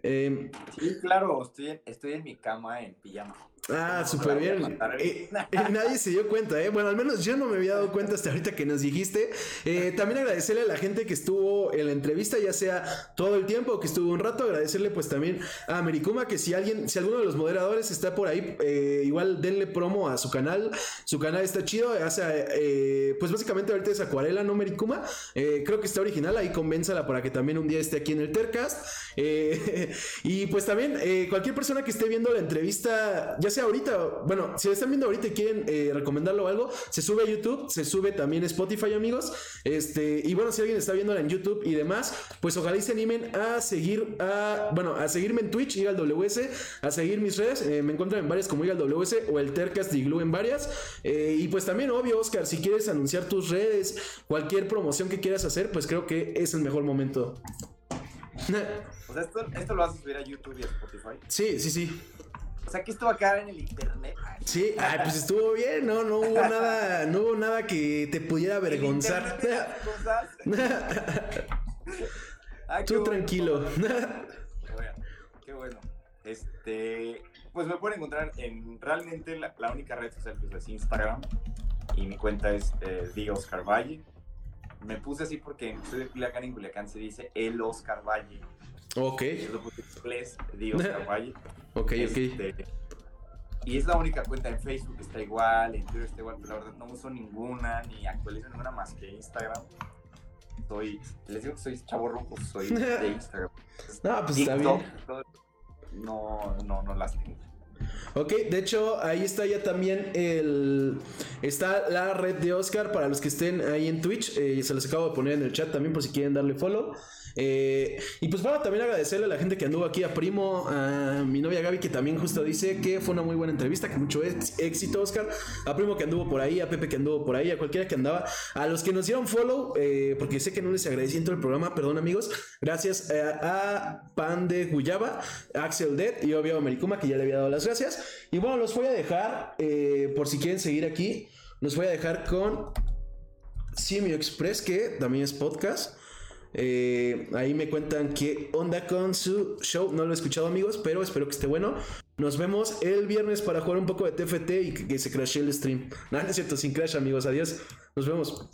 Eh, 0.03 0.49
sí, 0.79 0.97
claro, 0.99 1.43
estoy 1.43 1.79
estoy 1.85 2.13
en 2.13 2.23
mi 2.23 2.35
cama 2.35 2.81
en 2.81 2.95
pijama. 2.95 3.35
Ah, 3.69 4.03
súper 4.07 4.39
bien. 4.39 4.77
Eh, 4.99 5.29
nadie 5.69 5.97
se 5.97 6.09
dio 6.09 6.27
cuenta, 6.27 6.61
¿eh? 6.61 6.69
Bueno, 6.69 6.89
al 6.89 6.95
menos 6.95 7.23
yo 7.23 7.37
no 7.37 7.45
me 7.45 7.57
había 7.57 7.75
dado 7.75 7.91
cuenta 7.91 8.15
hasta 8.15 8.29
ahorita 8.29 8.55
que 8.55 8.65
nos 8.65 8.81
dijiste. 8.81 9.29
Eh, 9.65 9.93
también 9.95 10.19
agradecerle 10.19 10.63
a 10.63 10.65
la 10.65 10.77
gente 10.77 11.05
que 11.05 11.13
estuvo 11.13 11.71
en 11.73 11.85
la 11.85 11.91
entrevista, 11.91 12.37
ya 12.39 12.53
sea 12.53 13.13
todo 13.15 13.35
el 13.35 13.45
tiempo 13.45 13.73
o 13.73 13.79
que 13.79 13.85
estuvo 13.85 14.11
un 14.11 14.19
rato. 14.19 14.45
Agradecerle 14.45 14.89
pues 14.89 15.09
también 15.09 15.39
a 15.67 15.81
Mericuma 15.83 16.27
que 16.27 16.39
si 16.39 16.55
alguien, 16.55 16.89
si 16.89 16.97
alguno 16.97 17.19
de 17.19 17.25
los 17.25 17.35
moderadores 17.35 17.91
está 17.91 18.15
por 18.15 18.27
ahí, 18.27 18.57
eh, 18.61 19.03
igual 19.05 19.41
denle 19.41 19.67
promo 19.67 20.09
a 20.09 20.17
su 20.17 20.31
canal. 20.31 20.71
Su 21.05 21.19
canal 21.19 21.43
está 21.43 21.63
chido. 21.63 21.93
Hace, 21.93 23.15
pues 23.19 23.31
básicamente 23.31 23.73
ahorita 23.73 23.91
es 23.91 23.99
acuarela, 23.99 24.43
¿no, 24.43 24.55
Mericuma? 24.55 25.03
creo 25.33 25.79
que 25.79 25.85
está 25.85 26.01
original. 26.01 26.35
Ahí 26.35 26.51
convénzala 26.51 27.05
para 27.05 27.21
que 27.21 27.29
también 27.29 27.59
un 27.59 27.67
día 27.67 27.79
esté 27.79 27.97
aquí 27.97 28.13
en 28.13 28.21
el 28.21 28.31
Tercast. 28.31 28.87
y 30.23 30.47
pues 30.47 30.65
también 30.65 30.97
cualquier 31.29 31.53
persona 31.53 31.83
que 31.83 31.91
esté 31.91 32.07
viendo 32.07 32.33
la 32.33 32.39
entrevista, 32.39 33.37
ya 33.39 33.50
sea 33.51 33.65
ahorita, 33.65 34.23
bueno, 34.25 34.57
si 34.57 34.67
lo 34.67 34.73
están 34.73 34.89
viendo 34.89 35.05
ahorita 35.05 35.27
y 35.27 35.31
quieren 35.31 35.65
eh, 35.67 35.91
recomendarlo 35.93 36.45
o 36.45 36.47
algo, 36.47 36.71
se 36.89 37.01
sube 37.01 37.23
a 37.23 37.25
YouTube, 37.27 37.69
se 37.69 37.85
sube 37.85 38.11
también 38.11 38.43
a 38.43 38.47
Spotify, 38.47 38.93
amigos. 38.93 39.31
Este, 39.63 40.21
y 40.25 40.33
bueno, 40.33 40.51
si 40.51 40.61
alguien 40.61 40.79
está 40.79 40.93
viéndola 40.93 41.19
en 41.19 41.29
YouTube 41.29 41.61
y 41.63 41.75
demás, 41.75 42.15
pues 42.39 42.57
ojalá 42.57 42.81
se 42.81 42.91
animen 42.93 43.35
a 43.35 43.61
seguir, 43.61 44.15
a, 44.19 44.71
bueno, 44.73 44.95
a 44.95 45.07
seguirme 45.07 45.41
en 45.41 45.51
Twitch, 45.51 45.77
al 45.85 45.97
WS, 45.97 46.49
a 46.81 46.91
seguir 46.91 47.19
mis 47.21 47.37
redes. 47.37 47.61
Eh, 47.61 47.83
me 47.83 47.93
encuentran 47.93 48.23
en 48.23 48.29
varias 48.29 48.47
como 48.47 48.63
al 48.63 48.77
WS 48.77 49.27
o 49.31 49.39
el 49.39 49.53
Tercast 49.53 49.93
y 49.93 50.03
Glue 50.03 50.21
en 50.21 50.31
varias. 50.31 50.69
Eh, 51.03 51.35
y 51.39 51.47
pues 51.47 51.65
también, 51.65 51.91
obvio, 51.91 52.19
Oscar, 52.19 52.45
si 52.45 52.57
quieres 52.57 52.87
anunciar 52.89 53.25
tus 53.25 53.49
redes, 53.49 54.21
cualquier 54.27 54.67
promoción 54.67 55.09
que 55.09 55.19
quieras 55.19 55.45
hacer, 55.45 55.71
pues 55.71 55.87
creo 55.87 56.05
que 56.05 56.33
es 56.37 56.53
el 56.53 56.61
mejor 56.61 56.83
momento. 56.83 57.41
o 59.09 59.13
sea, 59.13 59.21
esto, 59.21 59.45
esto 59.55 59.75
lo 59.75 59.81
vas 59.81 59.95
a 59.95 60.01
subir 60.01 60.17
a 60.17 60.23
YouTube 60.23 60.57
y 60.59 60.63
a 60.63 60.65
Spotify. 60.65 61.17
Sí, 61.27 61.59
sí, 61.59 61.69
sí. 61.69 62.01
O 62.65 62.69
sea, 62.69 62.83
que 62.83 62.91
esto 62.91 63.05
va 63.05 63.13
a 63.13 63.17
quedar 63.17 63.39
en 63.39 63.49
el 63.49 63.59
internet. 63.59 64.15
Sí, 64.45 64.75
ay, 64.77 64.99
pues 65.03 65.17
estuvo 65.17 65.53
bien, 65.53 65.85
¿no? 65.85 66.03
No 66.03 66.19
hubo 66.19 66.35
nada, 66.35 67.05
no 67.05 67.21
hubo 67.21 67.35
nada 67.35 67.67
que 67.67 68.07
te 68.11 68.21
pudiera 68.21 68.57
avergonzar. 68.57 69.39
Tú 72.85 73.03
tranquilo. 73.03 73.65
Qué 73.75 74.73
bueno, 74.73 74.93
qué 75.45 75.53
bueno. 75.53 75.79
Este, 76.23 77.21
pues 77.51 77.67
me 77.67 77.77
pueden 77.77 77.97
encontrar 77.97 78.31
en 78.37 78.79
realmente 78.79 79.37
la, 79.37 79.53
única 79.71 79.95
red 79.95 80.13
social 80.13 80.37
que 80.39 80.57
es 80.57 80.69
Instagram 80.69 81.21
y 81.95 82.05
mi 82.05 82.15
cuenta 82.15 82.51
es 82.51 82.73
eh, 82.81 83.09
The 83.13 83.31
Oscar 83.31 83.67
Valle. 83.67 84.01
Me 84.85 84.97
puse 84.97 85.23
así 85.23 85.37
porque 85.37 85.77
soy 85.89 85.99
de 85.99 86.07
Culiacán 86.07 86.43
y 86.43 86.47
en 86.47 86.53
Culiacán 86.53 86.87
se 86.87 86.99
dice 86.99 87.31
el 87.35 87.61
Oscar 87.61 88.03
Valle. 88.07 88.39
Ok. 88.95 89.21
Yo 89.21 89.53
lo 89.53 89.61
puse 89.61 89.81
en 89.81 89.87
inglés, 89.97 90.37
The 90.57 90.75
Oscar 90.75 91.05
Valle. 91.09 91.33
Ok, 91.73 91.93
ok. 92.09 92.17
Este, 92.17 92.65
y 93.65 93.77
es 93.77 93.85
la 93.85 93.97
única 93.97 94.23
cuenta 94.23 94.49
en 94.49 94.59
Facebook 94.59 94.97
está 94.99 95.21
igual, 95.21 95.75
en 95.75 95.85
Twitter 95.85 96.03
está 96.03 96.21
igual, 96.21 96.37
pero 96.41 96.55
la 96.55 96.63
verdad 96.63 96.77
no 96.79 96.85
uso 96.85 97.09
ninguna, 97.09 97.81
ni 97.83 98.07
actualizo 98.07 98.49
ninguna 98.49 98.71
más 98.71 98.93
que 98.95 99.09
Instagram. 99.09 99.63
Soy, 100.67 100.99
les 101.27 101.43
digo 101.43 101.55
que 101.55 101.61
soy 101.61 101.79
chavo 101.85 102.09
rojo, 102.09 102.35
soy 102.51 102.69
de 102.69 103.07
Instagram. 103.13 103.51
no, 104.03 104.25
pues 104.25 104.37
está 104.37 104.55
bien. 104.55 104.83
No, 105.93 106.57
no, 106.65 106.81
no 106.81 106.95
las 106.95 107.13
tengo. 107.13 107.37
Ok, 108.13 108.33
de 108.49 108.59
hecho, 108.59 109.01
ahí 109.03 109.23
está 109.23 109.45
ya 109.45 109.63
también 109.63 110.11
el. 110.13 110.99
Está 111.41 111.89
la 111.89 112.13
red 112.13 112.35
de 112.35 112.53
Oscar 112.53 112.91
para 112.91 113.07
los 113.07 113.21
que 113.21 113.27
estén 113.27 113.61
ahí 113.61 113.87
en 113.87 114.01
Twitch. 114.01 114.37
Eh, 114.37 114.61
se 114.63 114.73
los 114.73 114.85
acabo 114.85 115.09
de 115.09 115.15
poner 115.15 115.33
en 115.33 115.43
el 115.43 115.53
chat 115.53 115.71
también 115.71 115.93
por 115.93 116.03
si 116.03 116.09
quieren 116.09 116.33
darle 116.33 116.55
follow. 116.55 116.93
Eh, 117.35 117.99
y 118.19 118.27
pues 118.27 118.43
bueno, 118.43 118.59
también 118.61 118.83
agradecerle 118.83 119.25
a 119.25 119.29
la 119.29 119.37
gente 119.37 119.57
que 119.57 119.65
anduvo 119.65 119.85
aquí, 119.85 120.03
a 120.03 120.13
Primo, 120.13 120.67
a 120.67 121.23
mi 121.25 121.41
novia 121.41 121.61
Gaby, 121.61 121.79
que 121.79 121.89
también 121.89 122.17
justo 122.17 122.43
dice 122.43 122.81
que 122.81 122.99
fue 122.99 123.13
una 123.13 123.21
muy 123.21 123.35
buena 123.35 123.51
entrevista, 123.51 123.89
que 123.89 123.97
mucho 123.97 124.21
éxito, 124.23 125.01
Oscar. 125.01 125.29
A 125.65 125.75
Primo 125.75 125.97
que 125.97 126.03
anduvo 126.03 126.29
por 126.29 126.41
ahí, 126.41 126.59
a 126.59 126.69
Pepe 126.69 126.89
que 126.89 126.97
anduvo 126.97 127.25
por 127.25 127.35
ahí, 127.35 127.51
a 127.51 127.57
cualquiera 127.57 127.87
que 127.87 127.95
andaba, 127.95 128.25
a 128.53 128.67
los 128.67 128.83
que 128.83 128.93
nos 128.93 129.05
dieron 129.05 129.27
follow, 129.27 129.73
eh, 129.77 130.15
porque 130.19 130.39
sé 130.39 130.53
que 130.53 130.61
no 130.61 130.71
les 130.71 130.85
agradecí 130.87 131.17
en 131.17 131.27
el 131.27 131.39
programa, 131.39 131.75
perdón 131.75 131.97
amigos. 131.97 132.29
Gracias 132.61 133.09
eh, 133.09 133.21
a, 133.21 134.11
Pan 134.15 134.47
de 134.47 134.65
Guyaba, 134.65 135.21
Axel 135.53 135.95
Dead 135.97 136.21
y 136.23 136.33
obvio 136.33 136.57
a 136.57 136.61
Mericuma, 136.61 136.99
que 136.99 137.07
ya 137.07 137.17
le 137.17 137.23
había 137.23 137.37
dado 137.37 137.49
las 137.49 137.65
gracias. 137.65 138.03
Y 138.31 138.39
bueno, 138.39 138.57
los 138.57 138.75
voy 138.75 138.87
a 138.87 138.91
dejar, 138.91 139.55
por 140.15 140.27
si 140.27 140.37
quieren 140.37 140.59
seguir 140.59 140.85
aquí, 140.85 141.27
los 141.59 141.75
voy 141.75 141.85
a 141.85 141.89
dejar 141.89 142.23
con 142.23 142.71
Simio 143.75 144.15
Express, 144.15 144.61
que 144.61 144.97
también 144.99 145.23
es 145.23 145.33
podcast. 145.33 146.00
Eh, 146.53 147.29
ahí 147.33 147.53
me 147.53 147.69
cuentan 147.69 148.13
qué 148.13 148.49
onda 148.53 148.87
con 148.87 149.13
su 149.13 149.57
show. 149.61 149.91
No 149.93 150.05
lo 150.05 150.11
he 150.11 150.13
escuchado, 150.13 150.47
amigos, 150.47 150.77
pero 150.77 151.01
espero 151.01 151.25
que 151.25 151.31
esté 151.31 151.47
bueno. 151.47 151.75
Nos 152.17 152.37
vemos 152.37 152.77
el 152.81 153.07
viernes 153.07 153.41
para 153.41 153.61
jugar 153.61 153.79
un 153.79 153.85
poco 153.85 154.05
de 154.05 154.11
TFT 154.11 154.49
y 154.61 154.73
que, 154.73 154.99
se 154.99 155.11
crashe 155.11 155.39
el 155.39 155.53
stream. 155.53 155.89
No, 156.11 156.21
no 156.21 156.29
es 156.29 156.35
cierto, 156.35 156.57
sin 156.57 156.73
crash, 156.73 156.95
amigos. 156.95 157.25
Adiós. 157.25 157.61
Nos 157.95 158.07
vemos. 158.07 158.49